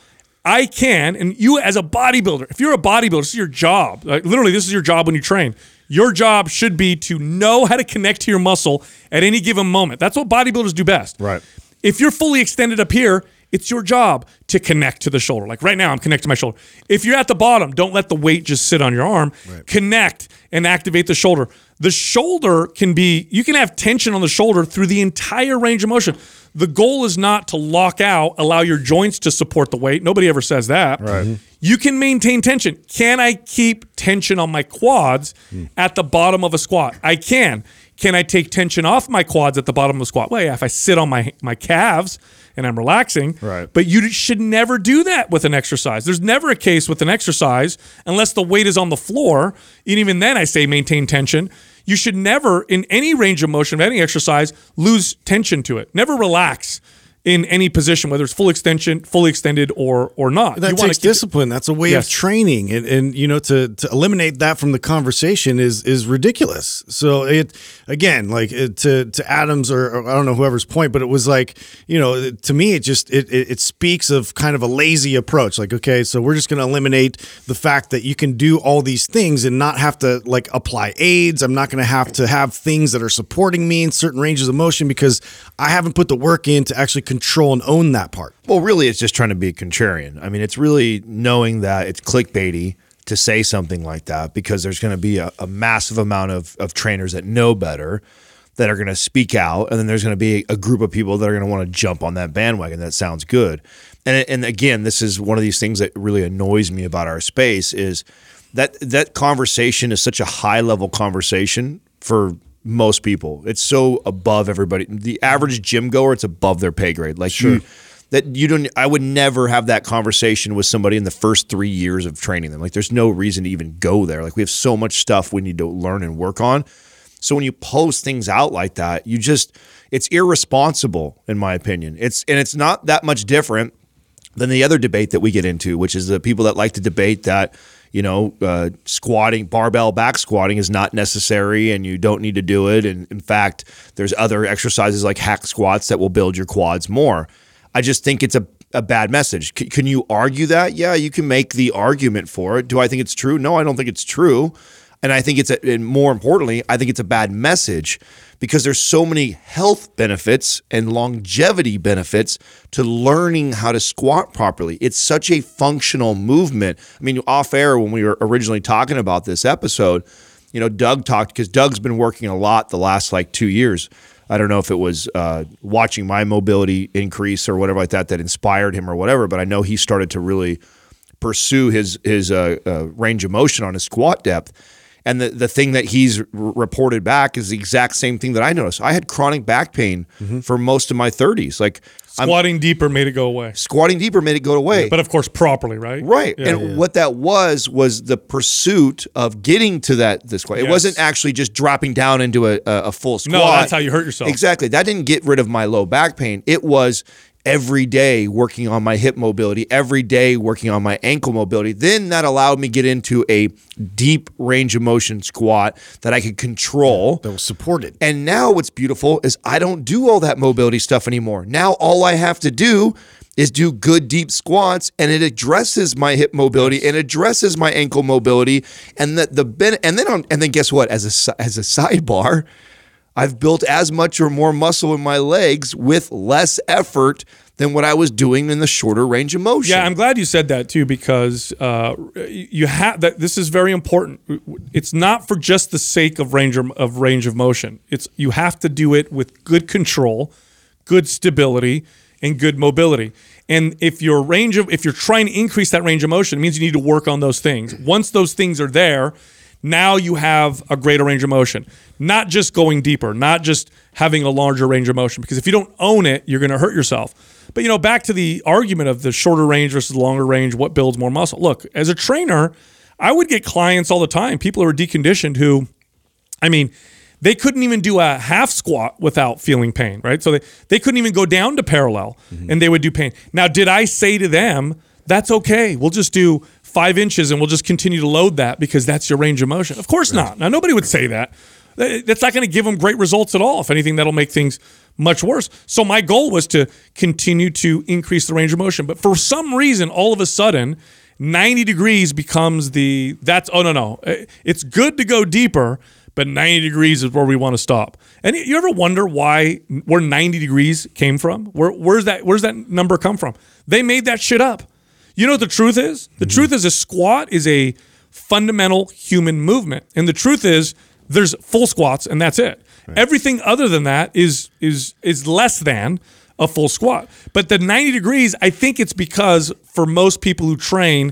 I 0.45 0.65
can, 0.65 1.17
and 1.17 1.35
you 1.37 1.59
as 1.59 1.75
a 1.75 1.81
bodybuilder, 1.83 2.49
if 2.49 2.61
you're 2.61 2.71
a 2.73 2.77
bodybuilder, 2.77 3.19
this 3.19 3.29
is 3.29 3.35
your 3.35 3.47
job. 3.47 4.05
Like, 4.05 4.23
literally, 4.23 4.51
this 4.53 4.65
is 4.65 4.71
your 4.71 4.81
job 4.81 5.07
when 5.07 5.15
you 5.15 5.19
train. 5.21 5.55
Your 5.87 6.11
job 6.11 6.49
should 6.49 6.77
be 6.77 6.95
to 6.97 7.17
know 7.19 7.65
how 7.65 7.77
to 7.77 7.83
connect 7.83 8.21
to 8.21 8.31
your 8.31 8.39
muscle 8.39 8.83
at 9.11 9.23
any 9.23 9.39
given 9.39 9.67
moment. 9.67 9.99
That's 9.99 10.15
what 10.15 10.27
bodybuilders 10.27 10.73
do 10.73 10.83
best. 10.83 11.17
Right. 11.19 11.41
If 11.83 11.99
you're 11.99 12.11
fully 12.11 12.41
extended 12.41 12.79
up 12.79 12.91
here, 12.91 13.23
it's 13.51 13.71
your 13.71 13.81
job 13.81 14.27
to 14.47 14.59
connect 14.59 15.01
to 15.03 15.09
the 15.09 15.19
shoulder. 15.19 15.47
Like 15.47 15.61
right 15.61 15.77
now, 15.77 15.91
I'm 15.91 15.99
connected 15.99 16.23
to 16.23 16.29
my 16.29 16.35
shoulder. 16.35 16.57
If 16.89 17.05
you're 17.05 17.15
at 17.15 17.27
the 17.27 17.35
bottom, 17.35 17.71
don't 17.71 17.93
let 17.93 18.09
the 18.09 18.15
weight 18.15 18.43
just 18.43 18.65
sit 18.65 18.81
on 18.81 18.93
your 18.93 19.07
arm. 19.07 19.31
Connect 19.67 20.27
and 20.51 20.67
activate 20.67 21.07
the 21.07 21.15
shoulder. 21.15 21.47
The 21.79 21.91
shoulder 21.91 22.67
can 22.67 22.93
be, 22.93 23.27
you 23.31 23.43
can 23.43 23.55
have 23.55 23.75
tension 23.75 24.13
on 24.13 24.21
the 24.21 24.27
shoulder 24.27 24.65
through 24.65 24.87
the 24.87 25.01
entire 25.01 25.57
range 25.57 25.83
of 25.83 25.89
motion. 25.89 26.17
The 26.57 26.65
goal 26.65 27.05
is 27.05 27.19
not 27.19 27.49
to 27.49 27.57
lock 27.57 28.01
out, 28.01 28.33
allow 28.39 28.61
your 28.61 28.79
joints 28.79 29.19
to 29.19 29.31
support 29.31 29.69
the 29.69 29.77
weight. 29.77 30.01
Nobody 30.01 30.27
ever 30.27 30.41
says 30.41 30.65
that. 30.67 30.99
Right. 30.99 31.23
Mm-hmm. 31.23 31.35
You 31.59 31.77
can 31.77 31.99
maintain 31.99 32.41
tension. 32.41 32.83
Can 32.87 33.19
I 33.19 33.35
keep 33.35 33.85
tension 33.95 34.39
on 34.39 34.51
my 34.51 34.63
quads 34.63 35.35
mm. 35.51 35.69
at 35.77 35.93
the 35.93 36.03
bottom 36.03 36.43
of 36.43 36.55
a 36.55 36.57
squat? 36.57 36.95
I 37.03 37.15
can. 37.15 37.63
Can 37.95 38.15
I 38.15 38.23
take 38.23 38.49
tension 38.49 38.85
off 38.85 39.07
my 39.07 39.21
quads 39.21 39.59
at 39.59 39.67
the 39.67 39.73
bottom 39.73 39.97
of 39.97 39.99
the 39.99 40.05
squat? 40.07 40.31
Well, 40.31 40.41
yeah, 40.41 40.53
if 40.53 40.63
I 40.63 40.67
sit 40.67 40.97
on 40.97 41.09
my 41.09 41.31
my 41.43 41.53
calves 41.53 42.17
and 42.55 42.65
I'm 42.65 42.77
relaxing. 42.77 43.37
Right. 43.39 43.71
But 43.71 43.85
you 43.85 44.09
should 44.09 44.41
never 44.41 44.79
do 44.79 45.03
that 45.03 45.29
with 45.29 45.45
an 45.45 45.53
exercise. 45.53 46.05
There's 46.05 46.19
never 46.19 46.49
a 46.49 46.55
case 46.55 46.89
with 46.89 47.03
an 47.03 47.09
exercise 47.09 47.77
unless 48.05 48.33
the 48.33 48.41
weight 48.41 48.65
is 48.65 48.77
on 48.77 48.89
the 48.89 48.97
floor. 48.97 49.53
And 49.85 49.99
even 49.99 50.19
then, 50.19 50.37
I 50.37 50.43
say 50.43 50.65
maintain 50.65 51.05
tension. 51.05 51.51
You 51.87 51.95
should 51.95 52.15
never, 52.15 52.63
in 52.63 52.85
any 52.89 53.13
range 53.15 53.41
of 53.41 53.49
motion 53.49 53.79
of 53.79 53.85
any 53.85 54.01
exercise, 54.01 54.51
lose 54.75 55.15
tension 55.25 55.63
to 55.63 55.77
it. 55.77 55.89
Never 55.95 56.13
relax 56.15 56.81
in 57.27 57.43
any 57.45 57.67
position, 57.67 58.09
whether 58.09 58.23
it's 58.23 58.31
full 58.33 58.47
extension, 58.49 59.01
fully 59.01 59.29
extended, 59.29 59.69
or 59.75 60.13
or 60.15 60.31
not. 60.31 60.61
That 60.61 60.71
you 60.71 60.77
takes 60.77 60.97
keep 60.97 61.05
it- 61.05 61.09
discipline. 61.09 61.49
That's 61.49 61.67
a 61.67 61.73
way 61.73 61.91
Yes. 61.91 62.05
of 62.07 62.11
training, 62.11 62.71
and, 62.71 62.85
and 62.85 63.13
you 63.13 63.27
know 63.27 63.39
to 63.39 63.67
to 63.67 63.89
eliminate 63.91 64.39
that 64.39 64.57
from 64.57 64.71
the 64.71 64.79
conversation 64.79 65.59
is 65.59 65.83
is 65.83 66.07
ridiculous. 66.07 66.83
So 66.87 67.23
it 67.23 67.53
again, 67.87 68.29
like 68.29 68.51
it, 68.53 68.77
to 68.77 69.05
to 69.05 69.29
Adams 69.31 69.69
or, 69.69 69.87
or 69.89 70.09
I 70.09 70.13
don't 70.15 70.25
know 70.25 70.35
whoever's 70.35 70.63
point, 70.65 70.93
but 70.93 71.01
it 71.01 71.07
was 71.09 71.27
like 71.27 71.57
you 71.87 71.99
know 71.99 72.31
to 72.31 72.53
me 72.53 72.73
it 72.73 72.79
just 72.79 73.09
it, 73.11 73.29
it 73.31 73.51
it 73.51 73.59
speaks 73.59 74.09
of 74.09 74.33
kind 74.33 74.55
of 74.55 74.61
a 74.63 74.67
lazy 74.67 75.15
approach. 75.15 75.59
Like 75.59 75.73
okay, 75.73 76.05
so 76.05 76.21
we're 76.21 76.35
just 76.35 76.47
going 76.47 76.59
to 76.59 76.63
eliminate 76.67 77.17
the 77.45 77.55
fact 77.55 77.89
that 77.89 78.03
you 78.03 78.15
can 78.15 78.37
do 78.37 78.57
all 78.59 78.81
these 78.81 79.05
things 79.05 79.43
and 79.43 79.59
not 79.59 79.77
have 79.77 79.97
to 79.99 80.21
like 80.25 80.47
apply 80.53 80.93
aids. 80.97 81.41
I'm 81.43 81.53
not 81.53 81.69
going 81.69 81.83
to 81.83 81.89
have 81.89 82.13
to 82.13 82.25
have 82.27 82.53
things 82.53 82.93
that 82.93 83.01
are 83.01 83.09
supporting 83.09 83.67
me 83.67 83.83
in 83.83 83.91
certain 83.91 84.21
ranges 84.21 84.47
of 84.47 84.55
motion 84.55 84.87
because 84.87 85.19
I 85.59 85.69
haven't 85.69 85.93
put 85.93 86.07
the 86.07 86.15
work 86.15 86.47
in 86.47 86.63
to 86.65 86.77
actually 86.79 87.01
control 87.01 87.16
and 87.19 87.61
own 87.65 87.91
that 87.93 88.11
part. 88.11 88.35
Well, 88.47 88.61
really, 88.61 88.87
it's 88.87 88.99
just 88.99 89.15
trying 89.15 89.29
to 89.29 89.35
be 89.35 89.49
a 89.49 89.53
contrarian. 89.53 90.21
I 90.21 90.29
mean, 90.29 90.41
it's 90.41 90.57
really 90.57 91.03
knowing 91.05 91.61
that 91.61 91.87
it's 91.87 91.99
clickbaity 91.99 92.75
to 93.05 93.15
say 93.15 93.41
something 93.41 93.83
like 93.83 94.05
that 94.05 94.33
because 94.33 94.63
there's 94.63 94.79
going 94.79 94.93
to 94.93 95.01
be 95.01 95.17
a, 95.17 95.31
a 95.39 95.47
massive 95.47 95.97
amount 95.97 96.31
of, 96.31 96.55
of 96.59 96.73
trainers 96.73 97.13
that 97.13 97.23
know 97.23 97.55
better 97.55 98.01
that 98.57 98.69
are 98.69 98.75
going 98.75 98.87
to 98.87 98.95
speak 98.95 99.33
out. 99.33 99.69
And 99.69 99.79
then 99.79 99.87
there's 99.87 100.03
going 100.03 100.13
to 100.13 100.17
be 100.17 100.45
a 100.49 100.57
group 100.57 100.81
of 100.81 100.91
people 100.91 101.17
that 101.17 101.27
are 101.27 101.31
going 101.31 101.43
to 101.43 101.49
want 101.49 101.65
to 101.65 101.71
jump 101.71 102.03
on 102.03 102.15
that 102.15 102.33
bandwagon. 102.33 102.79
That 102.79 102.93
sounds 102.93 103.23
good. 103.23 103.61
And, 104.05 104.27
and 104.29 104.45
again, 104.45 104.83
this 104.83 105.01
is 105.01 105.19
one 105.19 105.37
of 105.37 105.41
these 105.41 105.59
things 105.59 105.79
that 105.79 105.91
really 105.95 106.23
annoys 106.23 106.71
me 106.71 106.83
about 106.83 107.07
our 107.07 107.21
space 107.21 107.73
is 107.73 108.03
that 108.53 108.79
that 108.79 109.13
conversation 109.13 109.91
is 109.91 110.01
such 110.01 110.19
a 110.19 110.25
high 110.25 110.61
level 110.61 110.89
conversation 110.89 111.81
for 112.01 112.35
most 112.63 113.03
people. 113.03 113.43
It's 113.45 113.61
so 113.61 114.01
above 114.05 114.49
everybody. 114.49 114.85
The 114.89 115.21
average 115.21 115.61
gym 115.61 115.89
goer, 115.89 116.13
it's 116.13 116.23
above 116.23 116.59
their 116.59 116.71
pay 116.71 116.93
grade. 116.93 117.17
Like 117.17 117.39
you, 117.39 117.61
that 118.09 118.35
you 118.35 118.47
don't. 118.47 118.67
I 118.75 118.87
would 118.87 119.01
never 119.01 119.47
have 119.47 119.67
that 119.67 119.83
conversation 119.83 120.55
with 120.55 120.65
somebody 120.65 120.97
in 120.97 121.03
the 121.03 121.11
first 121.11 121.49
three 121.49 121.69
years 121.69 122.05
of 122.05 122.19
training 122.19 122.51
them. 122.51 122.61
Like 122.61 122.73
there's 122.73 122.91
no 122.91 123.09
reason 123.09 123.43
to 123.43 123.49
even 123.49 123.77
go 123.79 124.05
there. 124.05 124.23
Like 124.23 124.35
we 124.35 124.41
have 124.41 124.49
so 124.49 124.77
much 124.77 124.99
stuff 124.99 125.33
we 125.33 125.41
need 125.41 125.57
to 125.57 125.67
learn 125.67 126.03
and 126.03 126.17
work 126.17 126.39
on. 126.41 126.65
So 127.19 127.35
when 127.35 127.43
you 127.43 127.51
post 127.51 128.03
things 128.03 128.29
out 128.29 128.51
like 128.51 128.75
that, 128.75 129.07
you 129.07 129.17
just 129.17 129.57
it's 129.91 130.07
irresponsible 130.07 131.21
in 131.27 131.37
my 131.37 131.53
opinion. 131.53 131.97
It's 131.99 132.23
and 132.27 132.39
it's 132.39 132.55
not 132.55 132.85
that 132.85 133.03
much 133.03 133.25
different 133.25 133.73
than 134.35 134.49
the 134.49 134.63
other 134.63 134.77
debate 134.77 135.11
that 135.11 135.19
we 135.19 135.31
get 135.31 135.45
into, 135.45 135.77
which 135.77 135.95
is 135.95 136.07
the 136.07 136.19
people 136.19 136.45
that 136.45 136.55
like 136.55 136.73
to 136.73 136.81
debate 136.81 137.23
that 137.23 137.55
you 137.91 138.01
know 138.01 138.33
uh, 138.41 138.69
squatting, 138.85 139.45
barbell 139.45 139.91
back 139.91 140.17
squatting 140.17 140.57
is 140.57 140.69
not 140.69 140.93
necessary 140.93 141.71
and 141.71 141.85
you 141.85 141.97
don't 141.97 142.21
need 142.21 142.35
to 142.35 142.41
do 142.41 142.69
it. 142.69 142.85
And 142.85 143.07
in 143.11 143.19
fact, 143.19 143.65
there's 143.95 144.13
other 144.17 144.45
exercises 144.45 145.03
like 145.03 145.17
hack 145.17 145.45
squats 145.47 145.87
that 145.87 145.99
will 145.99 146.09
build 146.09 146.37
your 146.37 146.45
quads 146.45 146.89
more. 146.89 147.27
I 147.73 147.81
just 147.81 148.03
think 148.03 148.23
it's 148.23 148.35
a 148.35 148.47
a 148.73 148.81
bad 148.81 149.09
message. 149.09 149.57
C- 149.57 149.69
can 149.69 149.87
you 149.87 150.05
argue 150.09 150.45
that? 150.47 150.73
Yeah, 150.73 150.93
you 150.93 151.09
can 151.09 151.27
make 151.27 151.53
the 151.53 151.71
argument 151.71 152.27
for 152.29 152.59
it. 152.59 152.67
Do 152.67 152.79
I 152.79 152.87
think 152.87 153.01
it's 153.01 153.13
true? 153.13 153.39
No, 153.39 153.55
I 153.55 153.63
don't 153.63 153.77
think 153.77 153.89
it's 153.89 154.03
true. 154.03 154.53
And 155.03 155.13
I 155.13 155.21
think 155.21 155.37
it's, 155.37 155.51
a, 155.51 155.63
and 155.65 155.85
more 155.85 156.11
importantly, 156.11 156.63
I 156.67 156.77
think 156.77 156.89
it's 156.89 156.99
a 156.99 157.03
bad 157.03 157.31
message 157.31 157.99
because 158.39 158.63
there's 158.63 158.81
so 158.81 159.05
many 159.05 159.31
health 159.31 159.95
benefits 159.95 160.61
and 160.71 160.91
longevity 160.91 161.77
benefits 161.77 162.37
to 162.71 162.83
learning 162.83 163.53
how 163.53 163.71
to 163.71 163.79
squat 163.79 164.33
properly. 164.33 164.77
It's 164.81 164.97
such 164.97 165.29
a 165.31 165.41
functional 165.41 166.15
movement. 166.15 166.79
I 166.99 167.03
mean, 167.03 167.21
off 167.27 167.53
air 167.53 167.77
when 167.77 167.91
we 167.91 168.03
were 168.03 168.17
originally 168.21 168.61
talking 168.61 168.97
about 168.97 169.25
this 169.25 169.45
episode, 169.45 170.03
you 170.51 170.59
know, 170.59 170.69
Doug 170.69 171.05
talked 171.05 171.29
because 171.29 171.47
Doug's 171.47 171.79
been 171.79 171.97
working 171.97 172.27
a 172.29 172.35
lot 172.35 172.69
the 172.69 172.77
last 172.77 173.13
like 173.13 173.31
two 173.31 173.47
years. 173.47 173.89
I 174.29 174.37
don't 174.37 174.49
know 174.49 174.59
if 174.59 174.71
it 174.71 174.75
was 174.75 175.07
uh, 175.15 175.45
watching 175.61 176.05
my 176.05 176.23
mobility 176.23 176.89
increase 176.93 177.47
or 177.47 177.55
whatever 177.55 177.79
like 177.79 177.89
that 177.89 178.09
that 178.09 178.19
inspired 178.19 178.75
him 178.75 178.89
or 178.89 178.95
whatever, 178.95 179.27
but 179.27 179.39
I 179.39 179.45
know 179.45 179.61
he 179.61 179.77
started 179.77 180.09
to 180.11 180.19
really 180.19 180.59
pursue 181.19 181.69
his 181.69 181.97
his 182.03 182.31
uh, 182.31 182.57
uh, 182.65 182.85
range 182.87 183.23
of 183.23 183.31
motion 183.31 183.65
on 183.65 183.73
his 183.73 183.83
squat 183.83 184.23
depth. 184.23 184.51
And 185.07 185.21
the, 185.21 185.29
the 185.29 185.47
thing 185.47 185.71
that 185.71 185.85
he's 185.85 186.19
r- 186.19 186.25
reported 186.33 187.03
back 187.03 187.37
is 187.37 187.49
the 187.49 187.57
exact 187.57 187.95
same 187.95 188.19
thing 188.19 188.33
that 188.33 188.43
I 188.43 188.51
noticed. 188.51 188.81
I 188.81 188.91
had 188.91 189.07
chronic 189.07 189.45
back 189.45 189.71
pain 189.71 190.05
mm-hmm. 190.19 190.41
for 190.41 190.57
most 190.57 190.91
of 190.91 190.97
my 190.97 191.09
30s. 191.09 191.59
Like 191.59 191.81
I'm 192.19 192.27
Squatting 192.27 192.57
deeper 192.59 192.89
made 192.89 193.07
it 193.07 193.11
go 193.11 193.27
away. 193.27 193.53
squatting 193.53 193.99
deeper 193.99 194.21
made 194.21 194.35
it 194.35 194.41
go 194.41 194.55
away. 194.55 194.89
But 194.89 194.99
of 194.99 195.07
course, 195.07 195.27
properly, 195.27 195.77
right? 195.77 196.03
Right. 196.03 196.33
Yeah. 196.37 196.49
and 196.49 196.77
what 196.77 196.95
that 196.95 197.13
was 197.13 197.69
was 197.69 198.03
the 198.03 198.17
pursuit 198.17 199.05
of 199.15 199.43
getting 199.43 199.79
to 199.81 199.95
that 199.97 200.27
this 200.27 200.41
squat. 200.41 200.57
It 200.57 200.67
wasn't 200.67 200.97
actually 200.97 201.33
just 201.33 201.53
dropping 201.53 201.93
down 201.93 202.21
into 202.21 202.47
a, 202.47 202.55
a, 202.65 202.83
a 202.85 202.91
full 202.91 203.19
squat. 203.19 203.33
No, 203.33 203.45
that's 203.45 203.71
how 203.71 203.77
you 203.77 203.91
hurt 203.91 204.05
yourself. 204.05 204.29
Exactly. 204.29 204.67
That 204.67 204.85
didn't 204.85 205.05
get 205.05 205.23
rid 205.25 205.37
of 205.39 205.47
my 205.47 205.65
low 205.65 205.85
back 205.85 206.17
pain. 206.17 206.41
It 206.47 206.63
was 206.63 207.03
every 207.47 207.85
day 207.85 208.27
working 208.27 208.67
on 208.67 208.83
my 208.83 208.97
hip 208.97 209.15
mobility, 209.15 209.65
every 209.71 210.03
day 210.03 210.35
working 210.35 210.69
on 210.69 210.83
my 210.83 210.99
ankle 211.01 211.31
mobility. 211.31 211.71
Then 211.71 212.09
that 212.09 212.25
allowed 212.25 212.59
me 212.59 212.67
get 212.67 212.85
into 212.85 213.23
a 213.29 213.47
deep 213.95 214.29
range 214.37 214.75
of 214.75 214.81
motion 214.81 215.21
squat 215.23 215.79
that 216.01 216.13
I 216.13 216.19
could 216.19 216.37
control. 216.37 217.17
That 217.23 217.31
was 217.31 217.41
supported. 217.41 217.95
And 218.01 218.25
now 218.25 218.51
what's 218.51 218.69
beautiful 218.69 219.21
is 219.23 219.37
I 219.45 219.59
don't 219.59 219.85
do 219.85 220.09
all 220.09 220.19
that 220.19 220.37
mobility 220.37 220.77
stuff 220.77 221.07
anymore. 221.07 221.45
Now 221.45 221.73
all 221.73 222.03
I 222.03 222.15
have 222.15 222.37
to 222.41 222.51
do 222.51 222.93
is 223.37 223.49
do 223.49 223.71
good 223.71 224.09
deep 224.09 224.29
squats 224.29 224.91
and 224.99 225.09
it 225.09 225.21
addresses 225.21 225.95
my 225.95 226.15
hip 226.15 226.33
mobility 226.33 226.85
and 226.85 226.97
addresses 226.97 227.55
my 227.55 227.71
ankle 227.71 228.03
mobility 228.03 228.65
and 228.97 229.17
the 229.17 229.27
the 229.27 229.45
ben- 229.45 229.77
and 229.83 229.97
then 229.97 230.07
on, 230.11 230.25
and 230.29 230.41
then 230.41 230.51
guess 230.51 230.73
what 230.73 230.89
as 230.89 231.05
a 231.29 231.41
as 231.41 231.57
a 231.57 231.61
sidebar 231.61 232.43
I've 233.17 233.39
built 233.39 233.63
as 233.63 233.91
much 233.91 234.21
or 234.21 234.29
more 234.29 234.53
muscle 234.53 234.93
in 234.93 235.01
my 235.01 235.17
legs 235.17 235.75
with 235.75 236.11
less 236.11 236.59
effort 236.67 237.25
than 237.57 237.73
what 237.73 237.83
I 237.83 237.95
was 237.95 238.11
doing 238.11 238.51
in 238.51 238.59
the 238.59 238.67
shorter 238.67 239.07
range 239.07 239.33
of 239.33 239.41
motion. 239.41 239.71
Yeah, 239.71 239.83
I'm 239.83 239.95
glad 239.95 240.19
you 240.19 240.25
said 240.25 240.49
that 240.49 240.69
too 240.69 240.85
because 240.85 241.51
uh, 241.53 241.95
you 242.29 242.67
have 242.67 243.01
that. 243.01 243.17
This 243.17 243.35
is 243.35 243.49
very 243.49 243.71
important. 243.71 244.21
It's 244.71 244.93
not 244.93 245.27
for 245.27 245.35
just 245.35 245.71
the 245.71 245.79
sake 245.79 246.19
of 246.19 246.35
range 246.35 246.57
of, 246.57 246.97
range 246.99 247.25
of 247.25 247.35
motion. 247.35 247.79
It's 247.89 248.07
you 248.17 248.29
have 248.29 248.59
to 248.59 248.69
do 248.69 248.93
it 248.93 249.11
with 249.11 249.43
good 249.43 249.67
control, 249.67 250.31
good 250.85 251.07
stability, 251.07 251.85
and 252.21 252.39
good 252.39 252.59
mobility. 252.59 253.13
And 253.49 253.75
if 253.79 253.99
your 253.99 254.21
range 254.21 254.57
of 254.57 254.69
if 254.69 254.85
you're 254.85 254.93
trying 254.93 255.25
to 255.25 255.31
increase 255.31 255.71
that 255.71 255.83
range 255.83 256.03
of 256.03 256.11
motion, 256.11 256.37
it 256.37 256.41
means 256.43 256.59
you 256.59 256.65
need 256.67 256.73
to 256.73 256.79
work 256.79 257.07
on 257.07 257.19
those 257.19 257.39
things. 257.39 257.73
Once 257.73 258.11
those 258.11 258.35
things 258.35 258.61
are 258.61 258.69
there, 258.69 259.15
now 259.69 259.95
you 259.95 260.15
have 260.15 260.63
a 260.69 260.77
greater 260.77 261.03
range 261.03 261.23
of 261.23 261.29
motion. 261.29 261.65
Not 261.99 262.27
just 262.27 262.53
going 262.53 262.81
deeper, 262.81 263.13
not 263.13 263.41
just 263.41 263.71
having 263.93 264.23
a 264.23 264.29
larger 264.29 264.67
range 264.67 264.89
of 264.89 264.95
motion. 264.95 265.21
Because 265.21 265.37
if 265.37 265.45
you 265.45 265.51
don't 265.51 265.73
own 265.79 266.05
it, 266.05 266.23
you're 266.25 266.39
going 266.39 266.51
to 266.51 266.57
hurt 266.57 266.75
yourself. 266.75 267.49
But 267.53 267.63
you 267.63 267.69
know, 267.69 267.77
back 267.77 268.03
to 268.03 268.13
the 268.13 268.43
argument 268.45 268.89
of 268.89 269.01
the 269.01 269.11
shorter 269.11 269.45
range 269.45 269.71
versus 269.71 269.95
the 269.95 269.99
longer 269.99 270.25
range, 270.25 270.53
what 270.53 270.73
builds 270.73 270.97
more 270.97 271.09
muscle? 271.09 271.39
Look, 271.39 271.65
as 271.73 271.89
a 271.89 271.95
trainer, 271.95 272.53
I 272.99 273.11
would 273.11 273.27
get 273.27 273.43
clients 273.43 273.89
all 273.89 273.99
the 273.99 274.07
time, 274.07 274.37
people 274.37 274.63
who 274.63 274.69
are 274.69 274.73
deconditioned 274.73 275.37
who, 275.37 275.67
I 276.41 276.49
mean, 276.49 276.71
they 277.21 277.33
couldn't 277.35 277.63
even 277.63 277.81
do 277.81 277.99
a 277.99 278.17
half 278.17 278.49
squat 278.49 278.99
without 278.99 279.41
feeling 279.41 279.71
pain, 279.71 280.01
right? 280.03 280.21
So 280.21 280.31
they, 280.31 280.41
they 280.67 280.79
couldn't 280.79 280.97
even 280.97 281.13
go 281.13 281.25
down 281.25 281.55
to 281.55 281.63
parallel 281.63 282.17
mm-hmm. 282.31 282.51
and 282.51 282.61
they 282.61 282.69
would 282.69 282.81
do 282.81 282.91
pain. 282.91 283.11
Now, 283.33 283.47
did 283.47 283.67
I 283.67 283.85
say 283.85 284.17
to 284.19 284.27
them, 284.27 284.79
that's 285.07 285.31
okay. 285.31 285.75
We'll 285.75 285.89
just 285.89 286.13
do 286.13 286.45
five 286.77 286.95
inches 286.99 287.31
and 287.31 287.39
we'll 287.39 287.47
just 287.57 287.65
continue 287.65 287.99
to 288.01 288.07
load 288.07 288.37
that 288.37 288.59
because 288.59 288.85
that's 288.85 289.09
your 289.09 289.17
range 289.17 289.41
of 289.41 289.49
motion? 289.49 289.79
Of 289.79 289.87
course 289.87 290.13
not. 290.13 290.37
Now, 290.37 290.47
nobody 290.47 290.73
would 290.73 290.85
say 290.85 291.07
that. 291.07 291.33
That- 291.77 292.05
That's 292.05 292.21
not 292.21 292.33
going 292.33 292.45
to 292.45 292.53
give 292.57 292.65
them 292.65 292.77
great 292.77 292.97
results 292.99 293.33
at 293.33 293.41
all. 293.41 293.59
If 293.61 293.71
anything, 293.71 293.95
that'll 293.95 294.13
make 294.21 294.31
things 294.31 294.59
much 294.97 295.23
worse. 295.23 295.49
So 295.65 295.83
my 295.83 296.01
goal 296.01 296.29
was 296.29 296.45
to 296.47 296.67
continue 296.93 297.49
to 297.65 297.83
increase 297.87 298.27
the 298.27 298.33
range 298.35 298.53
of 298.53 298.59
motion. 298.59 298.85
But 298.85 298.99
for 298.99 299.15
some 299.15 299.53
reason, 299.55 299.89
all 299.89 300.13
of 300.13 300.21
a 300.21 300.25
sudden, 300.27 300.77
90 301.19 301.63
degrees 301.63 302.13
becomes 302.13 302.71
the 302.71 303.17
that's 303.23 303.49
oh 303.51 303.63
no 303.63 303.71
no. 303.71 303.99
It's 304.43 304.63
good 304.63 304.97
to 304.97 305.03
go 305.05 305.25
deeper, 305.25 305.79
but 306.13 306.27
90 306.27 306.61
degrees 306.61 307.03
is 307.03 307.09
where 307.11 307.25
we 307.25 307.35
want 307.35 307.53
to 307.55 307.57
stop. 307.57 307.97
And 308.23 308.35
you 308.35 308.55
ever 308.55 308.69
wonder 308.69 309.07
why 309.07 309.61
where 309.85 310.01
90 310.01 310.37
degrees 310.37 310.87
came 310.93 311.17
from? 311.17 311.45
Where 311.57 311.71
where's 311.71 312.05
that 312.05 312.23
where's 312.23 312.43
that 312.43 312.55
number 312.69 312.97
come 312.99 313.17
from? 313.17 313.33
They 313.67 313.81
made 313.81 314.05
that 314.05 314.21
shit 314.21 314.41
up. 314.41 314.61
You 315.17 315.25
know 315.25 315.33
what 315.33 315.39
the 315.39 315.47
truth 315.47 315.79
is? 315.79 316.07
The 316.19 316.25
mm-hmm. 316.25 316.35
truth 316.35 316.53
is 316.53 316.63
a 316.63 316.69
squat 316.69 317.33
is 317.33 317.47
a 317.47 317.73
fundamental 318.11 318.85
human 318.89 319.41
movement. 319.41 319.85
And 319.95 320.07
the 320.07 320.13
truth 320.13 320.45
is 320.45 320.75
there's 321.09 321.33
full 321.41 321.65
squats 321.65 322.05
and 322.05 322.21
that's 322.21 322.37
it. 322.37 322.61
Everything 322.95 323.41
other 323.41 323.67
than 323.67 323.83
that 323.83 324.15
is 324.15 324.49
is 324.61 324.93
is 325.01 325.27
less 325.27 325.59
than 325.59 325.99
a 326.39 326.47
full 326.47 326.69
squat. 326.69 327.09
But 327.33 327.49
the 327.49 327.57
90 327.57 327.91
degrees, 327.91 328.35
I 328.41 328.51
think 328.51 328.79
it's 328.79 328.93
because 328.93 329.51
for 329.65 329.87
most 329.87 330.21
people 330.21 330.45
who 330.45 330.55
train, 330.55 331.11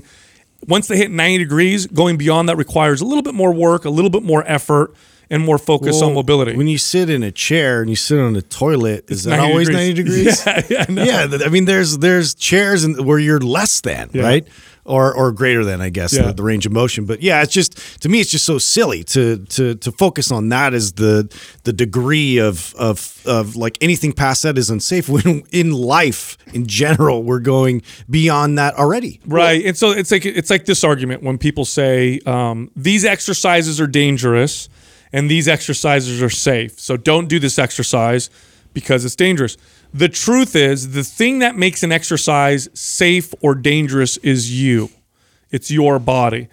once 0.68 0.86
they 0.86 0.96
hit 0.96 1.10
90 1.10 1.38
degrees, 1.38 1.86
going 1.88 2.16
beyond 2.16 2.48
that 2.48 2.56
requires 2.56 3.00
a 3.00 3.04
little 3.04 3.22
bit 3.22 3.34
more 3.34 3.52
work, 3.52 3.84
a 3.84 3.90
little 3.90 4.08
bit 4.08 4.22
more 4.22 4.44
effort, 4.46 4.94
and 5.30 5.44
more 5.44 5.58
focus 5.58 6.02
on 6.02 6.14
mobility. 6.14 6.56
When 6.56 6.68
you 6.68 6.78
sit 6.78 7.10
in 7.10 7.22
a 7.22 7.32
chair 7.32 7.80
and 7.80 7.90
you 7.90 7.96
sit 7.96 8.18
on 8.18 8.36
a 8.36 8.42
toilet, 8.42 9.10
is 9.10 9.24
that 9.24 9.36
90 9.38 9.50
always 9.50 9.68
degrees. 9.68 9.86
ninety 9.86 10.02
degrees? 10.02 10.46
Yeah, 10.70 10.86
yeah, 10.88 11.02
I 11.24 11.36
yeah. 11.36 11.38
I 11.46 11.48
mean, 11.48 11.64
there's 11.64 11.98
there's 11.98 12.34
chairs 12.34 12.84
in, 12.84 13.04
where 13.04 13.18
you're 13.18 13.40
less 13.40 13.80
than 13.80 14.10
Yeah. 14.12 14.22
right, 14.22 14.48
or 14.84 15.12
or 15.12 15.32
greater 15.32 15.64
than, 15.64 15.80
I 15.80 15.88
guess, 15.90 16.12
Yeah. 16.14 16.26
the, 16.26 16.34
the 16.34 16.42
range 16.44 16.64
of 16.66 16.72
motion. 16.72 17.04
But 17.06 17.22
yeah, 17.22 17.42
it's 17.42 17.52
just 17.52 18.00
to 18.02 18.08
me, 18.08 18.20
it's 18.20 18.30
just 18.30 18.44
so 18.44 18.58
silly 18.58 19.02
to 19.04 19.38
to 19.38 19.74
to 19.74 19.90
focus 19.92 20.30
on 20.30 20.48
that 20.50 20.74
as 20.74 20.92
the 20.92 21.28
the 21.64 21.72
degree 21.72 22.38
of 22.38 22.72
of 22.78 23.20
of 23.26 23.56
like 23.56 23.78
anything 23.80 24.12
past 24.12 24.44
that 24.44 24.56
is 24.58 24.70
unsafe. 24.70 25.08
When 25.08 25.42
in 25.50 25.72
life 25.72 26.38
in 26.54 26.66
general, 26.66 27.24
we're 27.24 27.40
going 27.40 27.82
beyond 28.08 28.58
that 28.58 28.74
already. 28.74 29.20
Right, 29.26 29.64
and 29.64 29.76
so 29.76 29.90
it's 29.90 30.12
like 30.12 30.24
it's 30.24 30.50
like 30.50 30.66
this 30.66 30.84
argument 30.84 31.22
when 31.24 31.36
people 31.38 31.64
say 31.64 32.20
um, 32.26 32.70
these 32.76 33.04
exercises 33.04 33.80
are 33.80 33.88
dangerous 33.88 34.68
and 35.16 35.30
these 35.30 35.48
exercises 35.48 36.20
are 36.20 36.28
safe. 36.28 36.78
So 36.78 36.98
don't 36.98 37.26
do 37.26 37.38
this 37.38 37.58
exercise 37.58 38.28
because 38.74 39.02
it's 39.02 39.16
dangerous. 39.16 39.56
The 39.94 40.10
truth 40.10 40.54
is, 40.54 40.92
the 40.92 41.02
thing 41.02 41.38
that 41.38 41.56
makes 41.56 41.82
an 41.82 41.90
exercise 41.90 42.68
safe 42.74 43.32
or 43.40 43.54
dangerous 43.54 44.18
is 44.18 44.60
you. 44.60 44.90
It's 45.50 45.70
your 45.70 45.98
body. 45.98 46.48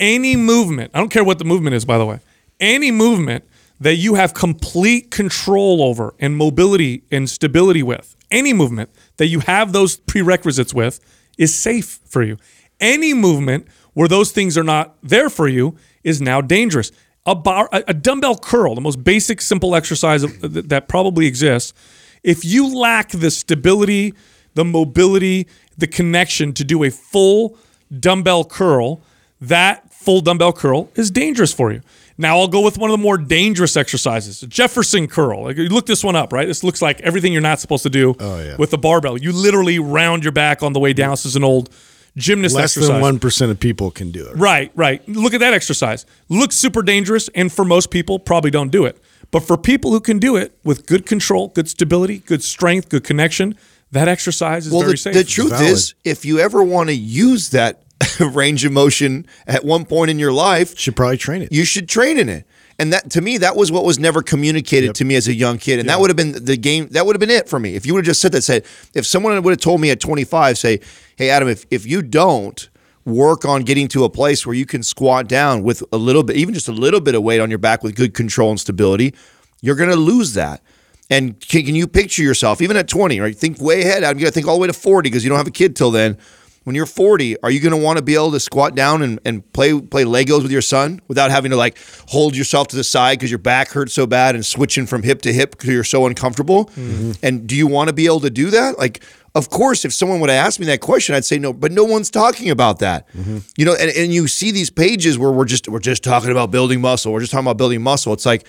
Any 0.00 0.34
movement, 0.34 0.90
I 0.92 0.98
don't 0.98 1.08
care 1.10 1.22
what 1.22 1.38
the 1.38 1.44
movement 1.44 1.76
is, 1.76 1.84
by 1.84 1.98
the 1.98 2.04
way, 2.04 2.18
any 2.58 2.90
movement 2.90 3.44
that 3.78 3.94
you 3.94 4.16
have 4.16 4.34
complete 4.34 5.12
control 5.12 5.80
over 5.80 6.12
and 6.18 6.36
mobility 6.36 7.04
and 7.12 7.30
stability 7.30 7.84
with, 7.84 8.16
any 8.28 8.52
movement 8.52 8.90
that 9.18 9.28
you 9.28 9.38
have 9.38 9.72
those 9.72 9.98
prerequisites 9.98 10.74
with 10.74 10.98
is 11.38 11.54
safe 11.54 12.00
for 12.06 12.24
you. 12.24 12.38
Any 12.80 13.14
movement 13.14 13.68
where 13.92 14.08
those 14.08 14.32
things 14.32 14.58
are 14.58 14.64
not 14.64 14.96
there 15.00 15.30
for 15.30 15.46
you 15.46 15.76
is 16.02 16.20
now 16.20 16.40
dangerous. 16.40 16.90
A 17.26 17.34
bar, 17.34 17.68
a 17.72 17.92
dumbbell 17.92 18.38
curl, 18.38 18.74
the 18.74 18.80
most 18.80 19.04
basic, 19.04 19.42
simple 19.42 19.74
exercise 19.76 20.22
that 20.22 20.68
that 20.70 20.88
probably 20.88 21.26
exists. 21.26 21.74
If 22.22 22.44
you 22.44 22.74
lack 22.74 23.10
the 23.10 23.30
stability, 23.30 24.14
the 24.54 24.64
mobility, 24.64 25.46
the 25.76 25.86
connection 25.86 26.52
to 26.54 26.64
do 26.64 26.82
a 26.82 26.90
full 26.90 27.58
dumbbell 27.98 28.44
curl, 28.44 29.02
that 29.40 29.92
full 29.92 30.20
dumbbell 30.22 30.52
curl 30.52 30.90
is 30.94 31.10
dangerous 31.10 31.52
for 31.52 31.72
you. 31.72 31.82
Now 32.16 32.38
I'll 32.38 32.48
go 32.48 32.60
with 32.60 32.78
one 32.78 32.90
of 32.90 32.98
the 32.98 33.02
more 33.02 33.16
dangerous 33.16 33.76
exercises, 33.76 34.40
Jefferson 34.42 35.06
curl. 35.06 35.44
Like, 35.44 35.56
you 35.56 35.68
look 35.68 35.86
this 35.86 36.04
one 36.04 36.16
up, 36.16 36.32
right? 36.32 36.46
This 36.46 36.62
looks 36.62 36.82
like 36.82 37.00
everything 37.00 37.32
you're 37.32 37.42
not 37.42 37.60
supposed 37.60 37.82
to 37.84 37.90
do 37.90 38.14
oh, 38.20 38.42
yeah. 38.42 38.56
with 38.56 38.70
the 38.70 38.78
barbell. 38.78 39.18
You 39.18 39.32
literally 39.32 39.78
round 39.78 40.22
your 40.22 40.32
back 40.32 40.62
on 40.62 40.72
the 40.72 40.80
way 40.80 40.92
down. 40.92 41.10
This 41.10 41.24
is 41.26 41.36
an 41.36 41.44
old 41.44 41.70
gymnast 42.16 42.54
Less 42.54 42.76
exercise. 42.76 42.88
than 42.88 43.00
one 43.00 43.18
percent 43.18 43.50
of 43.50 43.60
people 43.60 43.90
can 43.90 44.10
do 44.10 44.26
it. 44.26 44.36
Right, 44.36 44.70
right. 44.74 45.06
Look 45.08 45.34
at 45.34 45.40
that 45.40 45.54
exercise. 45.54 46.06
Looks 46.28 46.56
super 46.56 46.82
dangerous, 46.82 47.28
and 47.34 47.52
for 47.52 47.64
most 47.64 47.90
people, 47.90 48.18
probably 48.18 48.50
don't 48.50 48.70
do 48.70 48.84
it. 48.84 48.98
But 49.30 49.40
for 49.40 49.56
people 49.56 49.92
who 49.92 50.00
can 50.00 50.18
do 50.18 50.36
it 50.36 50.56
with 50.64 50.86
good 50.86 51.06
control, 51.06 51.48
good 51.48 51.68
stability, 51.68 52.18
good 52.18 52.42
strength, 52.42 52.88
good 52.88 53.04
connection, 53.04 53.56
that 53.92 54.08
exercise 54.08 54.66
is 54.66 54.72
Well, 54.72 54.82
very 54.82 54.92
the, 54.92 54.96
safe. 54.98 55.14
the 55.14 55.24
truth 55.24 55.50
Valid. 55.50 55.66
is, 55.68 55.94
if 56.04 56.24
you 56.24 56.38
ever 56.40 56.62
want 56.64 56.88
to 56.88 56.94
use 56.96 57.50
that 57.50 57.82
range 58.20 58.64
of 58.64 58.72
motion 58.72 59.26
at 59.46 59.64
one 59.64 59.84
point 59.84 60.10
in 60.10 60.18
your 60.18 60.32
life, 60.32 60.70
you 60.72 60.76
Should 60.78 60.96
probably 60.96 61.16
train 61.16 61.42
it. 61.42 61.52
you 61.52 61.64
should 61.64 61.88
train 61.88 62.18
in 62.18 62.28
it. 62.28 62.44
And 62.80 62.94
that 62.94 63.10
to 63.10 63.20
me, 63.20 63.36
that 63.36 63.56
was 63.56 63.70
what 63.70 63.84
was 63.84 63.98
never 63.98 64.22
communicated 64.22 64.94
to 64.94 65.04
me 65.04 65.14
as 65.14 65.28
a 65.28 65.34
young 65.34 65.58
kid. 65.58 65.80
And 65.80 65.88
that 65.90 66.00
would 66.00 66.08
have 66.08 66.16
been 66.16 66.32
the 66.32 66.56
game. 66.56 66.88
That 66.92 67.04
would 67.04 67.14
have 67.14 67.20
been 67.20 67.28
it 67.28 67.46
for 67.46 67.58
me. 67.58 67.74
If 67.74 67.84
you 67.84 67.92
would 67.92 68.00
have 68.00 68.06
just 68.06 68.22
said 68.22 68.32
that, 68.32 68.40
said 68.40 68.64
if 68.94 69.04
someone 69.04 69.40
would 69.42 69.50
have 69.50 69.60
told 69.60 69.82
me 69.82 69.90
at 69.90 70.00
25, 70.00 70.56
say, 70.56 70.80
"Hey, 71.16 71.28
Adam, 71.28 71.46
if 71.46 71.66
if 71.70 71.84
you 71.84 72.00
don't 72.00 72.70
work 73.04 73.44
on 73.44 73.64
getting 73.64 73.86
to 73.88 74.04
a 74.04 74.08
place 74.08 74.46
where 74.46 74.54
you 74.54 74.64
can 74.64 74.82
squat 74.82 75.28
down 75.28 75.62
with 75.62 75.82
a 75.92 75.98
little 75.98 76.22
bit, 76.22 76.36
even 76.36 76.54
just 76.54 76.68
a 76.68 76.72
little 76.72 77.00
bit 77.00 77.14
of 77.14 77.22
weight 77.22 77.38
on 77.40 77.50
your 77.50 77.58
back 77.58 77.82
with 77.82 77.94
good 77.94 78.14
control 78.14 78.48
and 78.48 78.58
stability, 78.58 79.14
you're 79.60 79.76
going 79.76 79.90
to 79.90 79.96
lose 79.96 80.32
that." 80.32 80.62
And 81.10 81.38
can, 81.40 81.66
can 81.66 81.74
you 81.74 81.88
picture 81.88 82.22
yourself, 82.22 82.62
even 82.62 82.76
at 82.76 82.86
20, 82.88 83.18
right? 83.18 83.36
Think 83.36 83.60
way 83.60 83.82
ahead. 83.82 84.04
I'm 84.04 84.14
going 84.14 84.26
to 84.26 84.30
think 84.30 84.46
all 84.46 84.54
the 84.54 84.60
way 84.60 84.68
to 84.68 84.72
40 84.72 85.10
because 85.10 85.24
you 85.24 85.28
don't 85.28 85.38
have 85.38 85.48
a 85.48 85.50
kid 85.50 85.74
till 85.74 85.90
then. 85.90 86.16
When 86.64 86.76
you're 86.76 86.86
40, 86.86 87.42
are 87.42 87.50
you 87.50 87.58
going 87.58 87.72
to 87.72 87.82
want 87.82 87.96
to 87.96 88.02
be 88.02 88.14
able 88.14 88.32
to 88.32 88.40
squat 88.40 88.74
down 88.74 89.02
and, 89.02 89.18
and 89.24 89.50
play 89.52 89.80
play 89.80 90.04
Legos 90.04 90.42
with 90.42 90.52
your 90.52 90.60
son 90.60 91.00
without 91.08 91.30
having 91.30 91.50
to 91.52 91.56
like 91.56 91.78
hold 92.08 92.36
yourself 92.36 92.68
to 92.68 92.76
the 92.76 92.84
side 92.84 93.18
because 93.18 93.30
your 93.30 93.38
back 93.38 93.70
hurts 93.70 93.94
so 93.94 94.06
bad 94.06 94.34
and 94.34 94.44
switching 94.44 94.86
from 94.86 95.02
hip 95.02 95.22
to 95.22 95.32
hip 95.32 95.52
because 95.52 95.70
you're 95.70 95.84
so 95.84 96.06
uncomfortable? 96.06 96.66
Mm-hmm. 96.66 97.12
And 97.22 97.46
do 97.46 97.56
you 97.56 97.66
want 97.66 97.88
to 97.88 97.94
be 97.94 98.04
able 98.04 98.20
to 98.20 98.30
do 98.30 98.50
that? 98.50 98.78
Like, 98.78 99.02
of 99.34 99.48
course, 99.48 99.84
if 99.84 99.94
someone 99.94 100.20
would 100.20 100.28
have 100.28 100.44
asked 100.44 100.60
me 100.60 100.66
that 100.66 100.80
question, 100.80 101.14
I'd 101.14 101.24
say 101.24 101.38
no, 101.38 101.52
but 101.52 101.72
no 101.72 101.84
one's 101.84 102.10
talking 102.10 102.50
about 102.50 102.80
that. 102.80 103.08
Mm-hmm. 103.14 103.38
You 103.56 103.64
know, 103.64 103.74
and, 103.74 103.90
and 103.96 104.12
you 104.12 104.28
see 104.28 104.50
these 104.50 104.70
pages 104.70 105.18
where 105.18 105.30
we're 105.30 105.46
just 105.46 105.66
we're 105.68 105.78
just 105.78 106.04
talking 106.04 106.30
about 106.30 106.50
building 106.50 106.80
muscle. 106.80 107.12
We're 107.12 107.20
just 107.20 107.32
talking 107.32 107.46
about 107.46 107.56
building 107.56 107.80
muscle. 107.80 108.12
It's 108.12 108.26
like, 108.26 108.46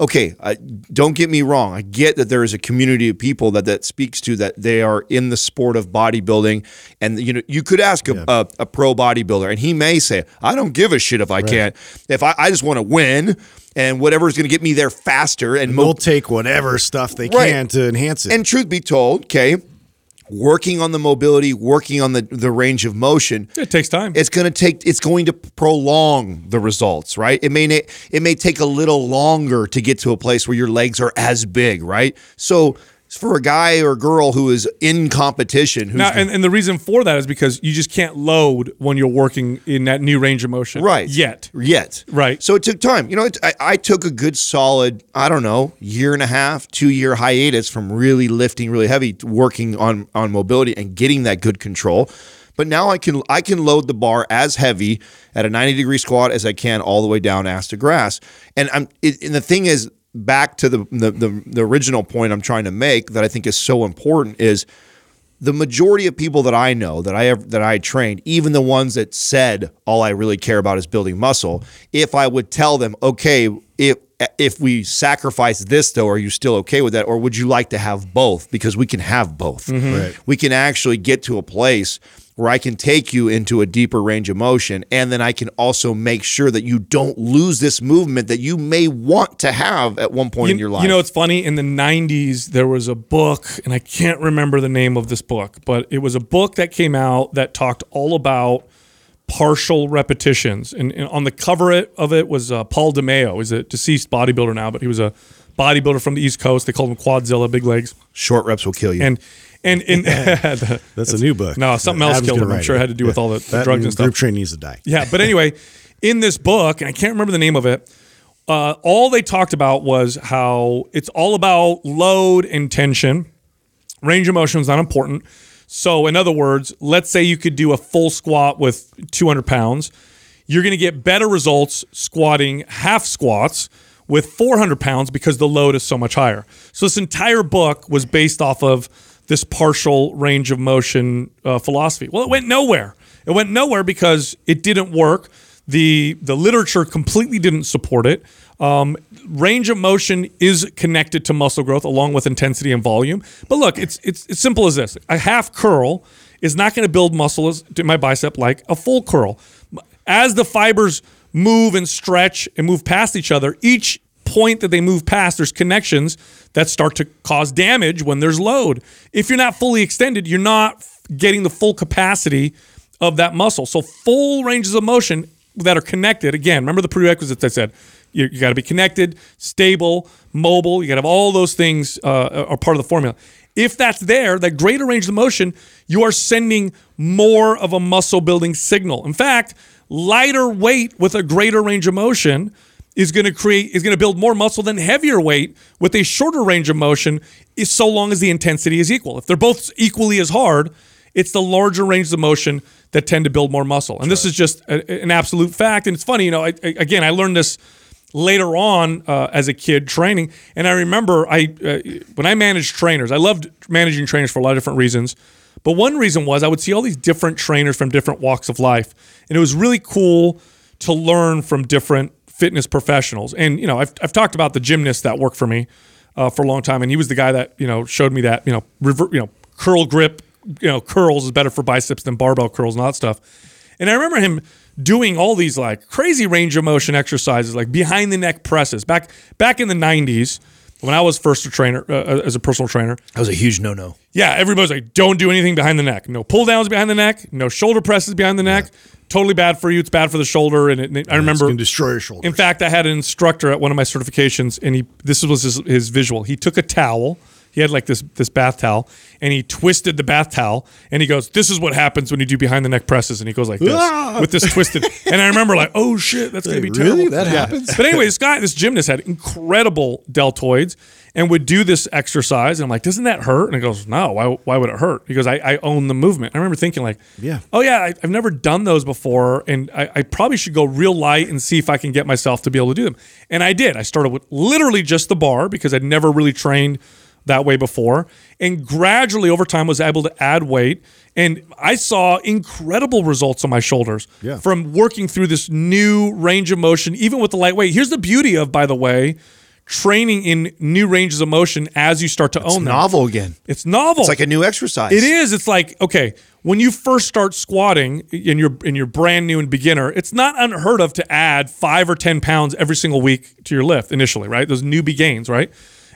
okay, 0.00 0.34
I, 0.40 0.54
don't 0.92 1.14
get 1.14 1.30
me 1.30 1.42
wrong. 1.42 1.72
I 1.72 1.82
get 1.82 2.16
that 2.16 2.28
there 2.28 2.42
is 2.44 2.52
a 2.54 2.58
community 2.58 3.08
of 3.08 3.18
people 3.18 3.50
that 3.52 3.64
that 3.66 3.84
speaks 3.84 4.20
to 4.22 4.36
that 4.36 4.54
they 4.60 4.82
are 4.82 5.04
in 5.08 5.30
the 5.30 5.36
sport 5.36 5.76
of 5.76 5.88
bodybuilding, 5.90 6.64
and 7.00 7.18
you 7.20 7.32
know 7.32 7.42
you 7.48 7.62
could 7.62 7.80
ask 7.80 8.08
a, 8.08 8.24
a, 8.28 8.46
a 8.60 8.66
pro 8.66 8.94
bodybuilder, 8.94 9.48
and 9.50 9.58
he 9.58 9.72
may 9.72 9.98
say, 9.98 10.24
"I 10.42 10.54
don't 10.54 10.72
give 10.72 10.92
a 10.92 10.98
shit 10.98 11.20
if 11.20 11.30
I 11.30 11.42
can't. 11.42 11.74
If 12.08 12.22
I, 12.22 12.34
I 12.38 12.50
just 12.50 12.62
want 12.62 12.78
to 12.78 12.82
win." 12.82 13.36
And 13.76 13.98
whatever 14.00 14.28
is 14.28 14.36
going 14.36 14.44
to 14.44 14.48
get 14.48 14.62
me 14.62 14.72
there 14.72 14.88
faster, 14.88 15.56
and 15.56 15.74
mo- 15.74 15.82
They'll 15.82 15.94
take 15.94 16.30
whatever 16.30 16.78
stuff 16.78 17.16
they 17.16 17.24
Right. 17.28 17.50
can 17.50 17.66
to 17.68 17.88
enhance 17.88 18.24
it. 18.24 18.32
and 18.32 18.46
truth 18.46 18.68
be 18.68 18.78
told, 18.78 19.24
okay, 19.24 19.56
working 20.30 20.80
on 20.80 20.92
the 20.92 20.98
mobility, 20.98 21.52
working 21.52 22.00
on 22.00 22.12
the 22.12 22.22
the 22.22 22.50
range 22.50 22.84
of 22.84 22.94
motion, 22.94 23.48
it 23.56 23.70
takes 23.70 23.88
time. 23.88 24.12
it's 24.16 24.28
going 24.28 24.44
to 24.44 24.50
take 24.50 24.86
it's 24.86 25.00
going 25.00 25.26
to 25.26 25.32
prolong 25.32 26.48
the 26.48 26.58
results 26.58 27.18
right 27.18 27.38
it 27.42 27.50
may 27.50 27.64
it 28.10 28.22
may 28.22 28.34
take 28.34 28.60
a 28.60 28.64
little 28.64 29.08
longer 29.08 29.66
to 29.66 29.80
get 29.80 29.98
to 30.00 30.12
a 30.12 30.16
place 30.16 30.48
where 30.48 30.56
your 30.56 30.68
legs 30.68 31.00
are 31.00 31.12
as 31.16 31.44
big 31.44 31.82
right 31.82 32.16
so 32.36 32.76
for 33.16 33.36
a 33.36 33.40
guy 33.40 33.80
or 33.82 33.96
girl 33.96 34.32
who 34.32 34.50
is 34.50 34.68
in 34.80 35.08
competition 35.08 35.88
who's 35.88 35.98
Now, 35.98 36.10
and, 36.10 36.30
and 36.30 36.42
the 36.42 36.50
reason 36.50 36.78
for 36.78 37.04
that 37.04 37.16
is 37.18 37.26
because 37.26 37.60
you 37.62 37.72
just 37.72 37.90
can't 37.90 38.16
load 38.16 38.72
when 38.78 38.96
you're 38.96 39.06
working 39.08 39.60
in 39.66 39.84
that 39.84 40.00
new 40.00 40.18
range 40.18 40.44
of 40.44 40.50
motion. 40.50 40.82
right 40.82 41.08
Yet. 41.08 41.50
yet 41.54 42.04
Right. 42.08 42.42
so 42.42 42.54
it 42.54 42.62
took 42.62 42.80
time 42.80 43.08
you 43.08 43.16
know 43.16 43.24
it, 43.24 43.38
I, 43.42 43.52
I 43.60 43.76
took 43.76 44.04
a 44.04 44.10
good 44.10 44.36
solid 44.36 45.04
i 45.14 45.28
don't 45.28 45.42
know 45.42 45.72
year 45.80 46.14
and 46.14 46.22
a 46.22 46.26
half 46.26 46.66
two 46.68 46.90
year 46.90 47.14
hiatus 47.14 47.68
from 47.70 47.92
really 47.92 48.28
lifting 48.28 48.70
really 48.70 48.88
heavy 48.88 49.16
working 49.22 49.76
on 49.76 50.08
on 50.14 50.32
mobility 50.32 50.76
and 50.76 50.94
getting 50.94 51.22
that 51.24 51.40
good 51.40 51.58
control 51.60 52.10
but 52.56 52.66
now 52.68 52.88
I 52.88 52.98
can 52.98 53.20
I 53.28 53.40
can 53.40 53.64
load 53.64 53.88
the 53.88 53.94
bar 53.94 54.26
as 54.30 54.54
heavy 54.56 55.00
at 55.34 55.44
a 55.44 55.50
90 55.50 55.74
degree 55.74 55.98
squat 55.98 56.30
as 56.30 56.46
I 56.46 56.52
can 56.52 56.80
all 56.80 57.02
the 57.02 57.08
way 57.08 57.18
down 57.18 57.48
ass 57.48 57.66
to 57.68 57.76
grass. 57.76 58.20
And 58.56 58.70
I'm 58.72 58.88
it, 59.02 59.20
and 59.22 59.34
the 59.34 59.40
thing 59.40 59.66
is 59.66 59.90
back 60.14 60.56
to 60.58 60.68
the, 60.68 60.78
the 60.90 61.10
the 61.10 61.42
the 61.46 61.62
original 61.62 62.04
point 62.04 62.32
I'm 62.32 62.40
trying 62.40 62.64
to 62.64 62.70
make 62.70 63.10
that 63.10 63.24
I 63.24 63.28
think 63.28 63.46
is 63.46 63.56
so 63.56 63.84
important 63.84 64.40
is 64.40 64.66
the 65.40 65.52
majority 65.52 66.06
of 66.06 66.16
people 66.16 66.42
that 66.44 66.54
I 66.54 66.72
know 66.74 67.02
that 67.02 67.14
I 67.14 67.24
have 67.24 67.50
that 67.50 67.62
I 67.62 67.78
trained, 67.78 68.22
even 68.24 68.52
the 68.52 68.62
ones 68.62 68.94
that 68.94 69.14
said 69.14 69.70
all 69.84 70.02
I 70.02 70.10
really 70.10 70.36
care 70.36 70.58
about 70.58 70.78
is 70.78 70.86
building 70.86 71.18
muscle, 71.18 71.64
if 71.92 72.14
I 72.14 72.26
would 72.26 72.50
tell 72.50 72.78
them, 72.78 72.94
okay, 73.02 73.48
if 73.76 73.98
if 74.38 74.60
we 74.60 74.84
sacrifice 74.84 75.58
this 75.64 75.92
though, 75.92 76.08
are 76.08 76.18
you 76.18 76.30
still 76.30 76.54
okay 76.56 76.80
with 76.80 76.92
that, 76.92 77.06
or 77.06 77.18
would 77.18 77.36
you 77.36 77.48
like 77.48 77.70
to 77.70 77.78
have 77.78 78.14
both? 78.14 78.50
Because 78.50 78.76
we 78.76 78.86
can 78.86 79.00
have 79.00 79.36
both. 79.36 79.68
Right. 79.68 80.16
We 80.26 80.36
can 80.36 80.52
actually 80.52 80.96
get 80.96 81.22
to 81.24 81.36
a 81.38 81.42
place 81.42 81.98
where 82.36 82.48
I 82.48 82.58
can 82.58 82.74
take 82.74 83.12
you 83.12 83.28
into 83.28 83.60
a 83.60 83.66
deeper 83.66 84.02
range 84.02 84.28
of 84.28 84.36
motion. 84.36 84.84
And 84.90 85.12
then 85.12 85.20
I 85.20 85.30
can 85.32 85.50
also 85.50 85.94
make 85.94 86.24
sure 86.24 86.50
that 86.50 86.64
you 86.64 86.80
don't 86.80 87.16
lose 87.16 87.60
this 87.60 87.80
movement 87.80 88.26
that 88.26 88.40
you 88.40 88.56
may 88.56 88.88
want 88.88 89.38
to 89.38 89.52
have 89.52 89.98
at 90.00 90.10
one 90.10 90.30
point 90.30 90.48
You, 90.48 90.54
in 90.54 90.58
your 90.58 90.70
life. 90.70 90.82
you 90.82 90.88
know, 90.88 90.98
it's 90.98 91.10
funny. 91.10 91.44
In 91.44 91.54
the 91.54 91.62
'90s, 91.62 92.46
there 92.46 92.66
was 92.66 92.88
a 92.88 92.94
book, 92.96 93.46
and 93.64 93.72
I 93.72 93.78
can't 93.78 94.18
remember 94.20 94.60
the 94.60 94.68
name 94.68 94.96
of 94.96 95.06
this 95.08 95.22
book, 95.22 95.58
but 95.64 95.86
it 95.90 95.98
was 95.98 96.14
a 96.16 96.20
book 96.20 96.56
that 96.56 96.72
came 96.72 96.94
out 96.96 97.34
that 97.34 97.54
talked 97.54 97.84
all 97.90 98.14
about 98.16 98.66
partial 99.26 99.88
repetitions. 99.88 100.72
And, 100.72 100.92
and 100.92 101.08
on 101.08 101.24
the 101.24 101.30
cover 101.30 101.72
of 101.96 102.12
it 102.12 102.28
was 102.28 102.52
uh, 102.52 102.64
Paul 102.64 102.92
DeMayo. 102.92 103.36
He's 103.38 103.52
a 103.52 103.62
deceased 103.62 104.10
bodybuilder 104.10 104.54
now, 104.54 104.70
but 104.70 104.82
he 104.82 104.88
was 104.88 105.00
a 105.00 105.12
bodybuilder 105.58 106.02
from 106.02 106.14
the 106.14 106.20
East 106.22 106.40
Coast. 106.40 106.66
They 106.66 106.72
called 106.72 106.90
him 106.90 106.96
Quadzilla, 106.96 107.50
big 107.50 107.64
legs. 107.64 107.94
Short 108.12 108.44
reps 108.44 108.66
will 108.66 108.72
kill 108.72 108.92
you. 108.92 109.02
And 109.02 109.18
and 109.64 109.80
the- 110.04 110.80
That's 110.94 111.12
a 111.12 111.18
new 111.18 111.34
book. 111.34 111.56
No, 111.56 111.76
something 111.76 112.02
else 112.02 112.18
Adam's 112.18 112.28
killed 112.28 112.42
him. 112.42 112.52
I'm 112.52 112.62
sure 112.62 112.76
it 112.76 112.80
had 112.80 112.88
to 112.90 112.94
do 112.94 113.06
with 113.06 113.18
all 113.18 113.30
the- 113.30 113.38
the 113.38 113.64
drugs 113.64 113.84
and 113.84 113.92
stuff. 113.92 114.04
Group 114.04 114.14
train 114.14 114.34
needs 114.34 114.50
to 114.52 114.56
die. 114.58 114.80
Yeah, 114.84 115.06
but 115.10 115.20
anyway, 115.20 115.52
in 116.02 116.20
this 116.20 116.36
book, 116.38 116.80
and 116.80 116.88
I 116.88 116.92
can't 116.92 117.12
remember 117.12 117.32
the 117.32 117.38
name 117.38 117.56
of 117.56 117.66
it, 117.66 117.90
uh, 118.46 118.72
all 118.82 119.08
they 119.10 119.22
talked 119.22 119.54
about 119.54 119.84
was 119.84 120.16
how 120.22 120.84
it's 120.92 121.08
all 121.10 121.34
about 121.34 121.84
load 121.84 122.44
and 122.44 122.70
tension. 122.70 123.26
Range 124.02 124.28
of 124.28 124.34
motion 124.34 124.60
is 124.60 124.68
not 124.68 124.78
important. 124.78 125.22
So, 125.66 126.06
in 126.06 126.14
other 126.14 126.30
words, 126.30 126.74
let's 126.78 127.08
say 127.10 127.22
you 127.22 127.38
could 127.38 127.56
do 127.56 127.72
a 127.72 127.78
full 127.78 128.10
squat 128.10 128.60
with 128.60 128.92
200 129.12 129.46
pounds. 129.46 129.90
You're 130.46 130.62
going 130.62 130.72
to 130.72 130.76
get 130.76 131.02
better 131.02 131.26
results 131.26 131.86
squatting 131.90 132.64
half 132.68 133.04
squats 133.06 133.70
with 134.06 134.26
400 134.26 134.78
pounds 134.78 135.10
because 135.10 135.38
the 135.38 135.48
load 135.48 135.74
is 135.74 135.82
so 135.82 135.96
much 135.96 136.14
higher. 136.16 136.44
So, 136.72 136.84
this 136.84 136.98
entire 136.98 137.42
book 137.42 137.88
was 137.88 138.04
based 138.04 138.42
off 138.42 138.62
of 138.62 138.90
this 139.26 139.44
partial 139.44 140.14
range 140.14 140.50
of 140.50 140.58
motion 140.58 141.30
uh, 141.44 141.58
philosophy. 141.58 142.08
Well, 142.10 142.22
it 142.22 142.30
went 142.30 142.46
nowhere. 142.46 142.94
It 143.26 143.32
went 143.32 143.50
nowhere 143.50 143.82
because 143.82 144.36
it 144.46 144.62
didn't 144.62 144.92
work. 144.92 145.30
The 145.66 146.18
the 146.20 146.36
literature 146.36 146.84
completely 146.84 147.38
didn't 147.38 147.64
support 147.64 148.06
it. 148.06 148.22
Um, 148.60 148.96
range 149.28 149.70
of 149.70 149.78
motion 149.78 150.28
is 150.38 150.70
connected 150.76 151.24
to 151.26 151.32
muscle 151.32 151.64
growth 151.64 151.84
along 151.84 152.12
with 152.12 152.26
intensity 152.26 152.70
and 152.70 152.82
volume. 152.82 153.22
But 153.48 153.56
look, 153.56 153.78
it's 153.78 153.98
it's 154.02 154.26
as 154.26 154.38
simple 154.38 154.66
as 154.66 154.74
this: 154.74 154.98
a 155.08 155.16
half 155.16 155.52
curl 155.52 156.04
is 156.42 156.54
not 156.54 156.74
going 156.74 156.84
to 156.84 156.92
build 156.92 157.14
muscle 157.14 157.50
to 157.52 157.84
my 157.84 157.96
bicep 157.96 158.36
like 158.36 158.62
a 158.68 158.76
full 158.76 159.02
curl. 159.02 159.38
As 160.06 160.34
the 160.34 160.44
fibers 160.44 161.00
move 161.32 161.74
and 161.74 161.88
stretch 161.88 162.46
and 162.58 162.66
move 162.66 162.84
past 162.84 163.16
each 163.16 163.32
other, 163.32 163.56
each 163.62 164.00
point 164.24 164.60
that 164.60 164.68
they 164.68 164.80
move 164.80 165.06
past, 165.06 165.38
there's 165.38 165.52
connections 165.52 166.16
that 166.54 166.68
start 166.68 166.96
to 166.96 167.04
cause 167.22 167.52
damage 167.52 168.02
when 168.02 168.20
there's 168.20 168.40
load. 168.40 168.82
If 169.12 169.28
you're 169.28 169.38
not 169.38 169.56
fully 169.56 169.82
extended, 169.82 170.26
you're 170.26 170.40
not 170.40 170.86
getting 171.16 171.42
the 171.42 171.50
full 171.50 171.74
capacity 171.74 172.54
of 173.00 173.16
that 173.18 173.34
muscle. 173.34 173.66
So 173.66 173.82
full 173.82 174.44
ranges 174.44 174.74
of 174.74 174.82
motion 174.82 175.28
that 175.56 175.76
are 175.76 175.82
connected. 175.82 176.34
Again, 176.34 176.62
remember 176.62 176.82
the 176.82 176.88
prerequisites 176.88 177.44
I 177.44 177.48
said. 177.48 177.72
You, 178.12 178.28
you 178.30 178.40
got 178.40 178.48
to 178.50 178.54
be 178.54 178.62
connected, 178.62 179.18
stable, 179.38 180.08
mobile. 180.32 180.82
You 180.82 180.88
got 180.88 180.94
to 180.94 180.98
have 180.98 181.04
all 181.04 181.32
those 181.32 181.54
things 181.54 181.98
uh, 182.02 182.46
are 182.48 182.56
part 182.56 182.76
of 182.76 182.82
the 182.82 182.88
formula. 182.88 183.14
If 183.56 183.76
that's 183.76 184.00
there, 184.00 184.38
that 184.38 184.52
greater 184.52 184.86
range 184.86 185.08
of 185.08 185.14
motion, 185.14 185.54
you 185.86 186.02
are 186.02 186.12
sending 186.12 186.72
more 186.96 187.56
of 187.56 187.72
a 187.72 187.80
muscle 187.80 188.20
building 188.20 188.54
signal. 188.54 189.04
In 189.06 189.12
fact, 189.12 189.54
lighter 189.88 190.48
weight 190.48 190.98
with 190.98 191.14
a 191.14 191.22
greater 191.22 191.62
range 191.62 191.86
of 191.86 191.94
motion 191.94 192.52
is 192.96 193.10
going 193.12 193.24
to 193.26 193.32
create 193.32 193.72
is 193.72 193.82
going 193.82 193.92
to 193.92 193.98
build 193.98 194.18
more 194.18 194.34
muscle 194.34 194.62
than 194.62 194.76
heavier 194.78 195.20
weight 195.20 195.56
with 195.80 195.94
a 195.94 196.02
shorter 196.02 196.42
range 196.44 196.68
of 196.68 196.76
motion 196.76 197.20
is 197.56 197.70
so 197.70 197.88
long 197.88 198.12
as 198.12 198.20
the 198.20 198.30
intensity 198.30 198.78
is 198.80 198.90
equal. 198.90 199.18
If 199.18 199.26
they're 199.26 199.36
both 199.36 199.70
equally 199.76 200.20
as 200.20 200.30
hard, 200.30 200.70
it's 201.14 201.32
the 201.32 201.42
larger 201.42 201.84
ranges 201.84 202.12
of 202.12 202.20
motion 202.20 202.62
that 202.92 203.06
tend 203.06 203.24
to 203.24 203.30
build 203.30 203.50
more 203.50 203.64
muscle. 203.64 204.00
And 204.00 204.10
this 204.10 204.24
is 204.24 204.32
just 204.32 204.60
a, 204.68 205.02
an 205.02 205.10
absolute 205.10 205.52
fact. 205.54 205.86
And 205.86 205.94
it's 205.94 206.04
funny, 206.04 206.24
you 206.24 206.30
know, 206.30 206.44
I, 206.44 206.52
I- 206.62 206.74
again, 206.78 207.02
I 207.02 207.10
learned 207.10 207.36
this 207.36 207.58
later 208.12 208.56
on 208.56 209.02
uh, 209.08 209.28
as 209.32 209.48
a 209.48 209.54
kid 209.54 209.88
training. 209.88 210.30
And 210.54 210.68
I 210.68 210.72
remember 210.72 211.26
I 211.28 211.52
uh, 211.64 211.78
when 212.14 212.26
I 212.26 212.34
managed 212.36 212.76
trainers, 212.76 213.10
I 213.10 213.16
loved 213.16 213.50
managing 213.68 214.06
trainers 214.06 214.30
for 214.30 214.38
a 214.38 214.42
lot 214.42 214.52
of 214.52 214.56
different 214.56 214.78
reasons. 214.78 215.16
But 215.64 215.72
one 215.72 215.96
reason 215.96 216.26
was 216.26 216.42
I 216.44 216.48
would 216.48 216.60
see 216.60 216.72
all 216.72 216.82
these 216.82 216.96
different 216.96 217.38
trainers 217.38 217.76
from 217.76 217.88
different 217.88 218.20
walks 218.20 218.48
of 218.48 218.58
life, 218.60 218.94
and 219.28 219.36
it 219.36 219.40
was 219.40 219.54
really 219.54 219.80
cool 219.80 220.40
to 220.80 220.92
learn 220.92 221.42
from 221.42 221.64
different 221.66 222.12
fitness 222.34 222.66
professionals. 222.66 223.32
And 223.34 223.60
you 223.60 223.66
know, 223.66 223.78
I've 223.78 223.92
I've 224.02 224.12
talked 224.12 224.34
about 224.34 224.52
the 224.52 224.60
gymnast 224.60 225.04
that 225.04 225.18
worked 225.18 225.36
for 225.36 225.46
me 225.46 225.66
uh, 226.16 226.30
for 226.30 226.42
a 226.42 226.46
long 226.46 226.62
time, 226.62 226.82
and 226.82 226.90
he 226.90 226.96
was 226.96 227.08
the 227.08 227.14
guy 227.14 227.32
that 227.32 227.54
you 227.58 227.66
know 227.66 227.84
showed 227.84 228.12
me 228.12 228.20
that 228.22 228.46
you 228.46 228.52
know 228.52 228.64
rever- 228.80 229.08
you 229.12 229.20
know 229.20 229.30
curl 229.56 229.86
grip, 229.86 230.20
you 230.60 230.68
know 230.68 230.80
curls 230.80 231.24
is 231.24 231.32
better 231.32 231.50
for 231.50 231.62
biceps 231.62 232.02
than 232.02 232.16
barbell 232.16 232.48
curls 232.48 232.74
and 232.74 232.82
all 232.82 232.88
that 232.88 232.96
stuff. 232.96 233.20
And 233.78 233.88
I 233.90 233.94
remember 233.94 234.20
him 234.20 234.40
doing 234.80 235.16
all 235.16 235.36
these 235.36 235.56
like 235.56 235.88
crazy 235.88 236.26
range 236.26 236.56
of 236.56 236.64
motion 236.64 236.94
exercises, 236.94 237.54
like 237.54 237.70
behind 237.70 238.12
the 238.12 238.18
neck 238.18 238.42
presses. 238.42 238.84
Back 238.84 239.10
back 239.38 239.60
in 239.60 239.68
the 239.68 239.74
'90s, 239.74 240.40
when 240.80 240.94
I 240.94 241.00
was 241.00 241.18
first 241.18 241.46
a 241.46 241.50
trainer 241.50 241.84
uh, 241.88 242.20
as 242.24 242.34
a 242.34 242.40
personal 242.40 242.68
trainer, 242.68 242.96
that 243.14 243.20
was 243.20 243.28
a 243.28 243.34
huge 243.34 243.60
no 243.60 243.74
no. 243.74 243.96
yeah, 244.12 244.34
everybody's 244.36 244.70
like, 244.70 244.94
don't 244.94 245.18
do 245.18 245.30
anything 245.30 245.54
behind 245.54 245.78
the 245.78 245.82
neck. 245.82 246.08
No 246.08 246.24
pull 246.24 246.44
downs 246.44 246.68
behind 246.68 246.90
the 246.90 246.94
neck. 246.94 247.32
No 247.32 247.48
shoulder 247.48 247.80
presses 247.80 248.14
behind 248.14 248.38
the 248.38 248.42
neck. 248.42 248.70
Totally 249.08 249.34
bad 249.34 249.60
for 249.60 249.70
you. 249.70 249.80
It's 249.80 249.90
bad 249.90 250.10
for 250.10 250.18
the 250.18 250.24
shoulder. 250.24 250.70
And, 250.70 250.80
it, 250.80 250.90
and 250.90 251.06
I 251.10 251.16
remember, 251.16 251.48
to 251.48 251.56
destroy 251.56 251.90
your 251.90 252.00
shoulder. 252.00 252.26
in 252.26 252.32
fact, 252.34 252.62
I 252.62 252.68
had 252.68 252.86
an 252.86 252.92
instructor 252.92 253.50
at 253.50 253.60
one 253.60 253.70
of 253.70 253.76
my 253.76 253.82
certifications, 253.82 254.58
and 254.62 254.74
he 254.74 254.86
this 255.04 255.22
was 255.22 255.42
his, 255.42 255.56
his 255.66 255.88
visual. 255.90 256.22
He 256.22 256.36
took 256.36 256.56
a 256.56 256.62
towel. 256.62 257.18
He 257.54 257.60
had 257.60 257.70
like 257.70 257.86
this 257.86 258.02
this 258.16 258.28
bath 258.28 258.58
towel, 258.58 258.88
and 259.20 259.32
he 259.32 259.42
twisted 259.42 259.96
the 259.96 260.04
bath 260.04 260.30
towel, 260.30 260.66
and 260.90 261.00
he 261.00 261.06
goes, 261.06 261.30
"This 261.30 261.50
is 261.50 261.58
what 261.60 261.72
happens 261.72 262.10
when 262.10 262.20
you 262.20 262.26
do 262.26 262.36
behind 262.36 262.64
the 262.64 262.68
neck 262.68 262.86
presses." 262.86 263.20
And 263.20 263.28
he 263.28 263.32
goes 263.34 263.48
like 263.48 263.60
this 263.60 263.72
Ah! 263.74 264.18
with 264.20 264.30
this 264.32 264.52
twisted. 264.52 264.84
And 265.06 265.20
I 265.22 265.28
remember 265.28 265.54
like, 265.56 265.70
"Oh 265.74 265.96
shit, 265.96 266.32
that's 266.32 266.46
gonna 266.46 266.60
be 266.60 266.70
Wait, 266.70 266.78
really? 266.78 267.08
That 267.08 267.26
Yeah. 267.26 267.32
happens? 267.40 267.74
But 267.76 267.86
anyway, 267.86 268.04
this 268.06 268.18
guy, 268.18 268.38
this 268.40 268.54
gymnast 268.54 268.88
had 268.88 269.00
incredible 269.00 270.02
deltoids 270.10 270.76
and 271.16 271.30
would 271.30 271.46
do 271.46 271.62
this 271.62 271.86
exercise. 271.92 272.58
And 272.58 272.64
I'm 272.64 272.70
like, 272.70 272.82
doesn't 272.82 273.04
that 273.04 273.22
hurt? 273.22 273.46
And 273.46 273.54
he 273.54 273.60
goes, 273.60 273.86
no, 273.86 274.10
why, 274.12 274.26
why 274.44 274.56
would 274.56 274.68
it 274.68 274.80
hurt? 274.80 275.02
He 275.06 275.14
goes, 275.14 275.28
I, 275.28 275.34
I 275.36 275.56
own 275.62 275.86
the 275.86 275.94
movement. 275.94 276.34
I 276.34 276.38
remember 276.38 276.56
thinking 276.56 276.82
like, 276.82 276.98
Yeah. 277.20 277.38
oh 277.52 277.60
yeah, 277.60 277.78
I, 277.78 277.94
I've 278.02 278.10
never 278.10 278.32
done 278.32 278.64
those 278.64 278.84
before. 278.84 279.44
And 279.46 279.70
I, 279.72 279.90
I 279.94 280.02
probably 280.02 280.36
should 280.36 280.54
go 280.54 280.64
real 280.64 280.92
light 280.94 281.28
and 281.28 281.40
see 281.40 281.56
if 281.58 281.70
I 281.70 281.76
can 281.76 281.92
get 281.92 282.04
myself 282.04 282.42
to 282.42 282.50
be 282.50 282.58
able 282.58 282.70
to 282.70 282.74
do 282.74 282.82
them. 282.84 282.96
And 283.30 283.44
I 283.44 283.52
did. 283.52 283.76
I 283.76 283.82
started 283.82 284.08
with 284.08 284.24
literally 284.30 284.82
just 284.82 285.08
the 285.08 285.14
bar 285.14 285.48
because 285.48 285.72
I'd 285.72 285.84
never 285.84 286.10
really 286.10 286.32
trained 286.32 286.80
that 287.26 287.44
way 287.44 287.56
before. 287.56 288.06
And 288.40 288.66
gradually 288.66 289.30
over 289.30 289.44
time 289.44 289.66
was 289.66 289.80
able 289.80 290.02
to 290.02 290.22
add 290.22 290.42
weight. 290.44 290.82
And 291.16 291.42
I 291.58 291.74
saw 291.76 292.16
incredible 292.18 293.04
results 293.04 293.44
on 293.44 293.50
my 293.50 293.60
shoulders 293.60 294.06
Yeah. 294.22 294.38
from 294.38 294.72
working 294.72 295.08
through 295.08 295.28
this 295.28 295.48
new 295.48 296.12
range 296.14 296.50
of 296.52 296.58
motion, 296.58 296.94
even 296.94 297.20
with 297.20 297.30
the 297.30 297.36
lightweight. 297.36 297.72
Here's 297.72 297.90
the 297.90 297.98
beauty 297.98 298.34
of, 298.36 298.50
by 298.52 298.66
the 298.66 298.74
way, 298.74 299.16
training 299.66 300.22
in 300.24 300.52
new 300.58 300.86
ranges 300.86 301.22
of 301.22 301.28
motion 301.28 301.68
as 301.74 302.02
you 302.02 302.08
start 302.08 302.32
to 302.32 302.38
It's 302.40 302.54
own 302.54 302.64
them. 302.64 302.72
novel 302.74 303.06
again. 303.06 303.36
It's 303.46 303.64
novel. 303.64 304.02
It's 304.02 304.08
like 304.10 304.20
a 304.20 304.26
new 304.26 304.44
exercise. 304.44 304.92
It 304.92 305.02
is. 305.02 305.32
It's 305.32 305.48
like 305.48 305.74
okay, 305.80 306.12
when 306.42 306.60
you 306.60 306.70
first 306.70 307.08
start 307.08 307.32
squatting 307.32 308.02
and 308.12 308.38
you're 308.38 308.54
and 308.66 308.76
you're 308.76 308.84
brand 308.84 309.26
new 309.26 309.38
and 309.38 309.48
beginner, 309.48 309.90
it's 309.92 310.12
not 310.12 310.34
unheard 310.36 310.82
of 310.82 310.92
to 310.94 311.10
add 311.12 311.48
five 311.48 311.88
or 311.88 311.94
ten 311.94 312.20
pounds 312.20 312.54
every 312.56 312.76
single 312.76 313.00
week 313.00 313.42
to 313.44 313.54
your 313.54 313.64
lift 313.64 313.90
initially, 313.90 314.28
right? 314.28 314.46
Those 314.46 314.62
newbie 314.62 314.94
gains, 314.96 315.30
right? 315.30 315.50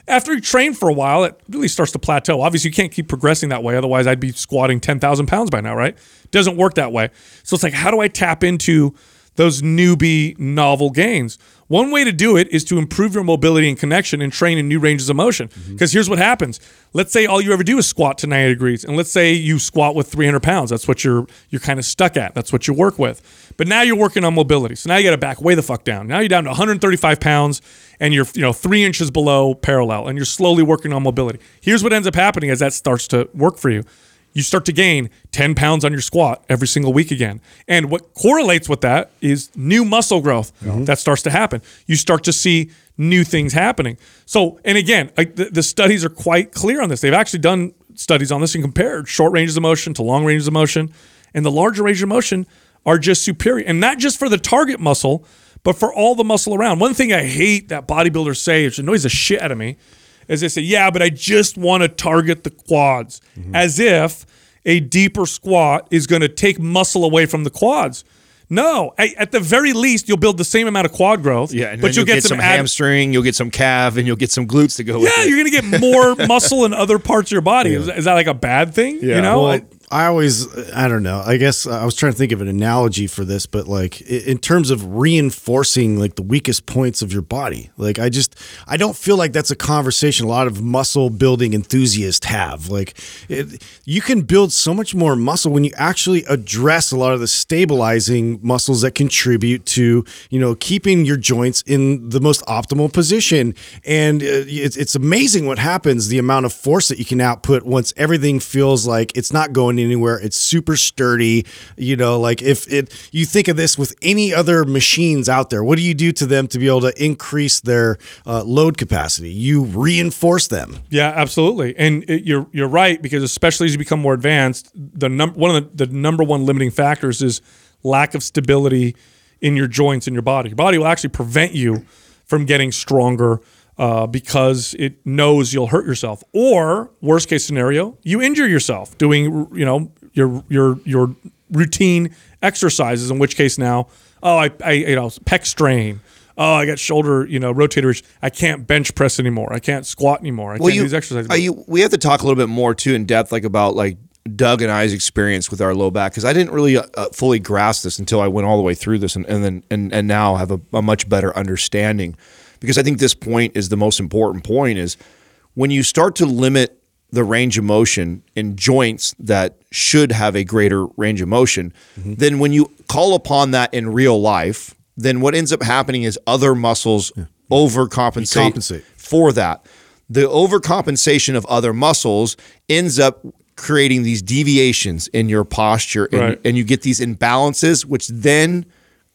After 0.09 0.33
you 0.33 0.41
train 0.41 0.73
for 0.73 0.89
a 0.89 0.93
while, 0.93 1.23
it 1.23 1.39
really 1.47 1.67
starts 1.67 1.91
to 1.93 1.99
plateau. 1.99 2.41
Obviously, 2.41 2.69
you 2.69 2.73
can't 2.73 2.91
keep 2.91 3.07
progressing 3.07 3.49
that 3.49 3.63
way. 3.63 3.77
Otherwise, 3.77 4.07
I'd 4.07 4.19
be 4.19 4.31
squatting 4.31 4.79
ten 4.79 4.99
thousand 4.99 5.27
pounds 5.27 5.49
by 5.49 5.61
now, 5.61 5.75
right? 5.75 5.97
Doesn't 6.31 6.57
work 6.57 6.73
that 6.73 6.91
way. 6.91 7.09
So 7.43 7.53
it's 7.53 7.63
like, 7.63 7.73
how 7.73 7.91
do 7.91 7.99
I 7.99 8.07
tap 8.07 8.43
into 8.43 8.95
those 9.39 9.61
newbie 9.61 10.37
novel 10.37 10.89
gains. 10.89 11.39
One 11.69 11.91
way 11.91 12.03
to 12.03 12.11
do 12.11 12.35
it 12.35 12.47
is 12.49 12.63
to 12.65 12.79
improve 12.79 13.13
your 13.13 13.23
mobility 13.23 13.69
and 13.69 13.77
connection 13.77 14.23
and 14.23 14.33
train 14.33 14.57
in 14.57 14.67
new 14.67 14.79
ranges 14.79 15.07
of 15.07 15.15
motion. 15.15 15.49
Mm-hmm. 15.49 15.73
Because 15.73 15.93
here's 15.93 16.09
what 16.09 16.17
happens. 16.17 16.59
Let's 16.93 17.13
say 17.13 17.27
all 17.27 17.39
you 17.39 17.53
ever 17.53 17.63
do 17.63 17.77
is 17.77 17.85
squat 17.85 18.17
to 18.19 18.27
90 18.27 18.53
degrees, 18.55 18.83
and 18.83 18.97
let's 18.97 19.11
say 19.11 19.33
you 19.33 19.59
squat 19.59 19.93
with 19.93 20.07
300 20.11 20.41
pounds. 20.41 20.71
That's 20.71 20.87
what 20.87 21.03
you're 21.03 21.27
you're 21.49 21.61
kind 21.61 21.77
of 21.77 21.85
stuck 21.85 22.17
at. 22.17 22.33
That's 22.33 22.51
what 22.51 22.67
you 22.67 22.73
work 22.73 22.97
with. 22.97 23.53
But 23.55 23.67
now 23.67 23.83
you're 23.83 23.95
working 23.95 24.23
on 24.25 24.33
mobility. 24.33 24.73
So 24.73 24.89
now 24.89 24.97
you 24.97 25.03
got 25.03 25.11
to 25.11 25.17
back 25.17 25.41
way 25.41 25.53
the 25.53 25.61
fuck 25.61 25.83
down. 25.83 26.07
Now 26.07 26.19
you're 26.19 26.27
down 26.27 26.45
to 26.45 26.49
135 26.49 27.19
pounds, 27.19 27.61
and 27.99 28.15
you're 28.15 28.25
you 28.33 28.41
know 28.41 28.51
three 28.51 28.83
inches 28.83 29.11
below 29.11 29.53
parallel, 29.53 30.07
and 30.07 30.17
you're 30.17 30.25
slowly 30.25 30.63
working 30.63 30.91
on 30.91 31.03
mobility. 31.03 31.39
Here's 31.61 31.83
what 31.83 31.93
ends 31.93 32.07
up 32.07 32.15
happening 32.15 32.49
as 32.49 32.57
that 32.59 32.73
starts 32.73 33.07
to 33.09 33.29
work 33.35 33.59
for 33.59 33.69
you 33.69 33.83
you 34.39 34.43
start 34.43 34.63
to 34.63 34.71
gain 34.71 35.09
10 35.31 35.53
pounds 35.53 35.83
on 35.83 35.91
your 35.91 35.99
squat 35.99 36.45
every 36.47 36.65
single 36.65 36.93
week 36.93 37.11
again. 37.11 37.41
And 37.67 37.91
what 37.91 38.13
correlates 38.13 38.69
with 38.69 38.79
that 38.81 39.11
is 39.19 39.49
new 39.53 39.83
muscle 39.83 40.21
growth 40.21 40.57
mm-hmm. 40.61 40.85
that 40.85 40.97
starts 40.97 41.21
to 41.23 41.29
happen. 41.29 41.61
You 41.87 41.97
start 41.97 42.23
to 42.23 42.31
see 42.31 42.71
new 42.97 43.25
things 43.25 43.51
happening. 43.51 43.97
So, 44.25 44.61
and 44.63 44.77
again, 44.77 45.11
I, 45.17 45.25
the, 45.25 45.49
the 45.51 45.61
studies 45.61 46.05
are 46.05 46.09
quite 46.09 46.53
clear 46.53 46.81
on 46.81 46.87
this. 46.87 47.01
They've 47.01 47.11
actually 47.11 47.39
done 47.39 47.73
studies 47.95 48.31
on 48.31 48.39
this 48.39 48.55
and 48.55 48.63
compared 48.63 49.09
short 49.09 49.33
ranges 49.33 49.57
of 49.57 49.63
motion 49.63 49.93
to 49.95 50.03
long 50.03 50.23
ranges 50.23 50.47
of 50.47 50.53
motion. 50.53 50.93
And 51.33 51.45
the 51.45 51.51
larger 51.51 51.83
ranges 51.83 52.03
of 52.03 52.07
motion 52.07 52.47
are 52.85 52.97
just 52.97 53.23
superior. 53.23 53.65
And 53.67 53.81
not 53.81 53.97
just 53.97 54.17
for 54.17 54.29
the 54.29 54.37
target 54.37 54.79
muscle, 54.79 55.25
but 55.63 55.73
for 55.73 55.93
all 55.93 56.15
the 56.15 56.23
muscle 56.23 56.55
around. 56.55 56.79
One 56.79 56.93
thing 56.93 57.11
I 57.11 57.25
hate 57.25 57.67
that 57.67 57.89
bodybuilders 57.89 58.37
say, 58.37 58.63
which 58.63 58.79
annoys 58.79 59.03
the 59.03 59.09
shit 59.09 59.41
out 59.41 59.51
of 59.51 59.57
me, 59.57 59.75
is 60.29 60.41
they 60.41 60.47
say, 60.47 60.61
yeah, 60.61 60.89
but 60.91 61.01
I 61.01 61.09
just 61.09 61.57
want 61.57 61.83
to 61.83 61.89
target 61.89 62.43
the 62.43 62.51
quads, 62.51 63.19
mm-hmm. 63.37 63.55
as 63.55 63.79
if 63.79 64.25
a 64.69 64.79
deeper 64.79 65.25
squat 65.25 65.87
is 65.91 66.07
going 66.07 66.21
to 66.21 66.29
take 66.29 66.59
muscle 66.59 67.03
away 67.03 67.25
from 67.25 67.43
the 67.43 67.49
quads. 67.49 68.05
No, 68.51 68.93
at 68.97 69.31
the 69.31 69.39
very 69.39 69.73
least, 69.73 70.07
you'll 70.07 70.17
build 70.17 70.37
the 70.37 70.43
same 70.43 70.67
amount 70.67 70.85
of 70.87 70.91
quad 70.91 71.21
growth. 71.21 71.53
Yeah, 71.53 71.67
and 71.67 71.81
but 71.81 71.89
then 71.89 71.95
you'll, 71.97 72.05
get, 72.05 72.23
some, 72.23 72.39
add- 72.39 72.55
hamstring, 72.57 73.13
you'll 73.13 73.21
get 73.23 73.35
some 73.35 73.51
calf, 73.51 73.95
and 73.97 74.07
you'll 74.07 74.15
get 74.15 74.31
some 74.31 74.47
glutes 74.47 74.77
to 74.77 74.83
go 74.83 74.99
with 74.99 75.11
Yeah, 75.15 75.25
you're 75.25 75.37
going 75.37 75.51
to 75.51 75.61
get 75.61 75.79
more 75.81 76.15
muscle 76.27 76.65
in 76.65 76.73
other 76.73 76.97
parts 76.97 77.29
of 77.29 77.33
your 77.33 77.41
body. 77.41 77.73
Is, 77.75 77.87
is 77.87 78.05
that 78.05 78.13
like 78.13 78.25
a 78.25 78.33
bad 78.33 78.73
thing? 78.73 79.03
You 79.03 79.21
know, 79.21 79.43
Well, 79.43 79.61
I 79.91 80.05
always, 80.05 80.47
I 80.71 80.87
don't 80.87 81.01
know. 81.01 81.23
I 81.25 81.37
guess 81.37 81.65
I 81.65 81.83
was 81.83 81.95
trying 81.95 82.11
to 82.11 82.17
think 82.17 82.31
of 82.31 82.41
an 82.41 82.47
analogy 82.47 83.07
for 83.07 83.25
this, 83.25 83.47
but 83.47 83.67
like 83.67 84.01
in 84.01 84.37
terms 84.37 84.69
of 84.69 84.85
reinforcing 84.95 85.97
like 85.97 86.15
the 86.15 86.21
weakest 86.21 86.67
points 86.67 87.01
of 87.01 87.11
your 87.11 87.23
body, 87.23 87.71
like 87.75 87.97
I 87.97 88.09
just, 88.09 88.35
I 88.67 88.77
don't 88.77 88.95
feel 88.95 89.17
like 89.17 89.33
that's 89.33 89.49
a 89.49 89.55
conversation 89.55 90.27
a 90.27 90.29
lot 90.29 90.45
of 90.45 90.61
muscle 90.61 91.09
building 91.09 91.55
enthusiasts 91.55 92.27
have. 92.27 92.69
Like 92.69 92.99
it, 93.29 93.63
you 93.83 93.99
can 94.01 94.21
build 94.21 94.53
so 94.53 94.75
much 94.75 94.93
more 94.93 95.15
muscle 95.15 95.51
when 95.51 95.63
you 95.63 95.71
actually 95.75 96.23
address 96.25 96.91
a 96.91 96.97
lot 96.97 97.13
of 97.13 97.19
the 97.19 97.27
stabilizing 97.27 98.39
muscles 98.43 98.81
that 98.81 98.93
contribute 98.93 99.65
to, 99.67 100.05
you 100.29 100.39
know, 100.39 100.53
keeping 100.53 101.03
your 101.03 101.17
joints 101.17 101.63
in 101.63 102.09
the 102.09 102.19
most 102.19 102.45
optimal 102.45 102.93
position. 102.93 103.55
And 103.85 104.21
uh, 104.21 104.45
it's, 104.45 104.77
it's 104.77 104.93
amazing 104.93 105.47
what 105.47 105.57
happens, 105.57 106.09
the 106.09 106.19
amount 106.19 106.45
of 106.45 106.53
force 106.53 106.89
that 106.89 106.99
you 106.99 107.05
can 107.05 107.19
output 107.21 107.63
once 107.63 107.91
everything 107.97 108.39
feels 108.39 108.85
like 108.85 109.17
it's 109.17 109.33
not 109.33 109.51
going 109.51 109.78
anywhere. 109.83 110.19
It's 110.19 110.37
super 110.37 110.75
sturdy. 110.75 111.45
You 111.77 111.95
know, 111.95 112.19
like 112.19 112.41
if 112.41 112.71
it, 112.71 113.09
you 113.11 113.25
think 113.25 113.47
of 113.47 113.57
this 113.57 113.77
with 113.77 113.95
any 114.01 114.33
other 114.33 114.65
machines 114.65 115.29
out 115.29 115.49
there, 115.49 115.63
what 115.63 115.77
do 115.77 115.83
you 115.83 115.93
do 115.93 116.11
to 116.13 116.25
them 116.25 116.47
to 116.47 116.59
be 116.59 116.67
able 116.67 116.81
to 116.81 117.03
increase 117.03 117.59
their 117.59 117.97
uh, 118.25 118.43
load 118.43 118.77
capacity? 118.77 119.31
You 119.31 119.63
reinforce 119.63 120.47
them. 120.47 120.79
Yeah, 120.89 121.13
absolutely, 121.15 121.77
and 121.77 122.09
it, 122.09 122.23
you're 122.23 122.47
you're 122.51 122.67
right 122.67 123.01
because 123.01 123.23
especially 123.23 123.65
as 123.65 123.73
you 123.73 123.79
become 123.79 123.99
more 123.99 124.13
advanced, 124.13 124.71
the 124.75 125.09
num- 125.09 125.33
one 125.33 125.55
of 125.55 125.77
the, 125.77 125.85
the 125.85 125.93
number 125.93 126.23
one 126.23 126.45
limiting 126.45 126.71
factors 126.71 127.21
is 127.21 127.41
lack 127.83 128.15
of 128.15 128.23
stability 128.23 128.95
in 129.41 129.55
your 129.55 129.67
joints 129.67 130.07
in 130.07 130.13
your 130.13 130.23
body. 130.23 130.49
Your 130.49 130.55
body 130.55 130.77
will 130.77 130.87
actually 130.87 131.09
prevent 131.09 131.53
you 131.53 131.85
from 132.25 132.45
getting 132.45 132.71
stronger 132.71 133.41
uh, 133.79 134.05
because 134.05 134.75
it 134.77 135.03
knows 135.05 135.53
you'll 135.53 135.67
hurt 135.67 135.87
yourself, 135.87 136.21
or 136.33 136.91
worst 137.01 137.29
case 137.29 137.45
scenario, 137.45 137.97
you 138.03 138.21
injure 138.21 138.47
yourself 138.47 138.95
doing 138.97 139.47
you 139.53 139.65
know 139.65 139.91
your 140.13 140.43
your 140.49 140.79
your 140.83 141.15
routine 141.49 142.13
exercises. 142.41 143.09
In 143.09 143.17
which 143.17 143.35
case 143.35 143.57
now, 143.57 143.87
oh, 144.21 144.37
I, 144.37 144.51
I 144.63 144.71
you 144.73 144.95
know 144.95 145.07
pec 145.07 145.45
strain. 145.45 146.01
Oh, 146.37 146.53
I 146.53 146.65
got 146.65 146.79
shoulder, 146.79 147.25
you 147.25 147.37
know, 147.37 147.53
rotators. 147.53 148.01
I 148.21 148.29
can't 148.29 148.65
bench 148.65 148.95
press 148.95 149.19
anymore. 149.19 149.51
I 149.51 149.59
can't 149.59 149.85
squat 149.85 150.21
anymore. 150.21 150.53
I 150.53 150.57
can't 150.57 150.71
do 150.71 150.81
these 150.83 150.93
exercises. 150.93 151.37
You, 151.37 151.65
we 151.67 151.81
have 151.81 151.91
to 151.91 151.97
talk 151.97 152.21
a 152.21 152.23
little 152.23 152.37
bit 152.37 152.47
more 152.47 152.73
too 152.73 152.93
in 152.93 153.05
depth, 153.05 153.33
like 153.33 153.43
about 153.43 153.75
like 153.75 153.97
Doug 154.35 154.61
and 154.61 154.71
I's 154.71 154.93
experience 154.93 155.51
with 155.51 155.61
our 155.61 155.73
low 155.73 155.91
back, 155.91 156.11
because 156.11 156.25
I 156.25 156.33
didn't 156.33 156.53
really 156.53 156.77
uh, 156.77 156.83
uh, 156.95 157.09
fully 157.13 157.39
grasp 157.39 157.83
this 157.83 157.99
until 157.99 158.21
I 158.21 158.27
went 158.27 158.47
all 158.47 158.57
the 158.57 158.63
way 158.63 158.73
through 158.73 158.99
this, 158.99 159.15
and, 159.15 159.25
and 159.25 159.43
then 159.43 159.63
and, 159.71 159.93
and 159.93 160.07
now 160.07 160.35
have 160.35 160.51
a, 160.51 160.59
a 160.73 160.81
much 160.81 161.07
better 161.09 161.35
understanding. 161.37 162.15
Because 162.59 162.77
I 162.77 162.83
think 162.83 162.99
this 162.99 163.13
point 163.13 163.55
is 163.55 163.69
the 163.69 163.77
most 163.77 163.99
important 163.99 164.43
point: 164.43 164.77
is 164.77 164.97
when 165.53 165.71
you 165.71 165.83
start 165.83 166.15
to 166.15 166.25
limit 166.25 166.81
the 167.11 167.23
range 167.23 167.57
of 167.57 167.63
motion 167.63 168.21
in 168.35 168.55
joints 168.55 169.15
that 169.19 169.57
should 169.71 170.11
have 170.11 170.35
a 170.35 170.43
greater 170.43 170.85
range 170.97 171.21
of 171.21 171.27
motion, 171.27 171.73
mm-hmm. 171.99 172.13
then 172.15 172.39
when 172.39 172.53
you 172.53 172.71
call 172.87 173.15
upon 173.15 173.51
that 173.51 173.73
in 173.73 173.91
real 173.91 174.21
life, 174.21 174.75
then 174.95 175.19
what 175.21 175.33
ends 175.33 175.51
up 175.51 175.63
happening 175.63 176.03
is 176.03 176.19
other 176.27 176.53
muscles 176.53 177.11
overcompensate 177.51 178.33
compensate. 178.43 178.83
for 178.95 179.31
that. 179.33 179.65
The 180.09 180.21
overcompensation 180.21 181.35
of 181.35 181.45
other 181.47 181.73
muscles 181.73 182.37
ends 182.67 182.99
up 182.99 183.25
creating 183.55 184.03
these 184.03 184.21
deviations 184.21 185.07
in 185.09 185.29
your 185.29 185.43
posture 185.43 186.05
and, 186.11 186.21
Right. 186.21 186.41
and 186.45 186.57
you 186.57 186.63
get 186.63 186.81
these 186.81 186.99
imbalances, 186.99 187.85
which 187.85 188.07
then 188.07 188.65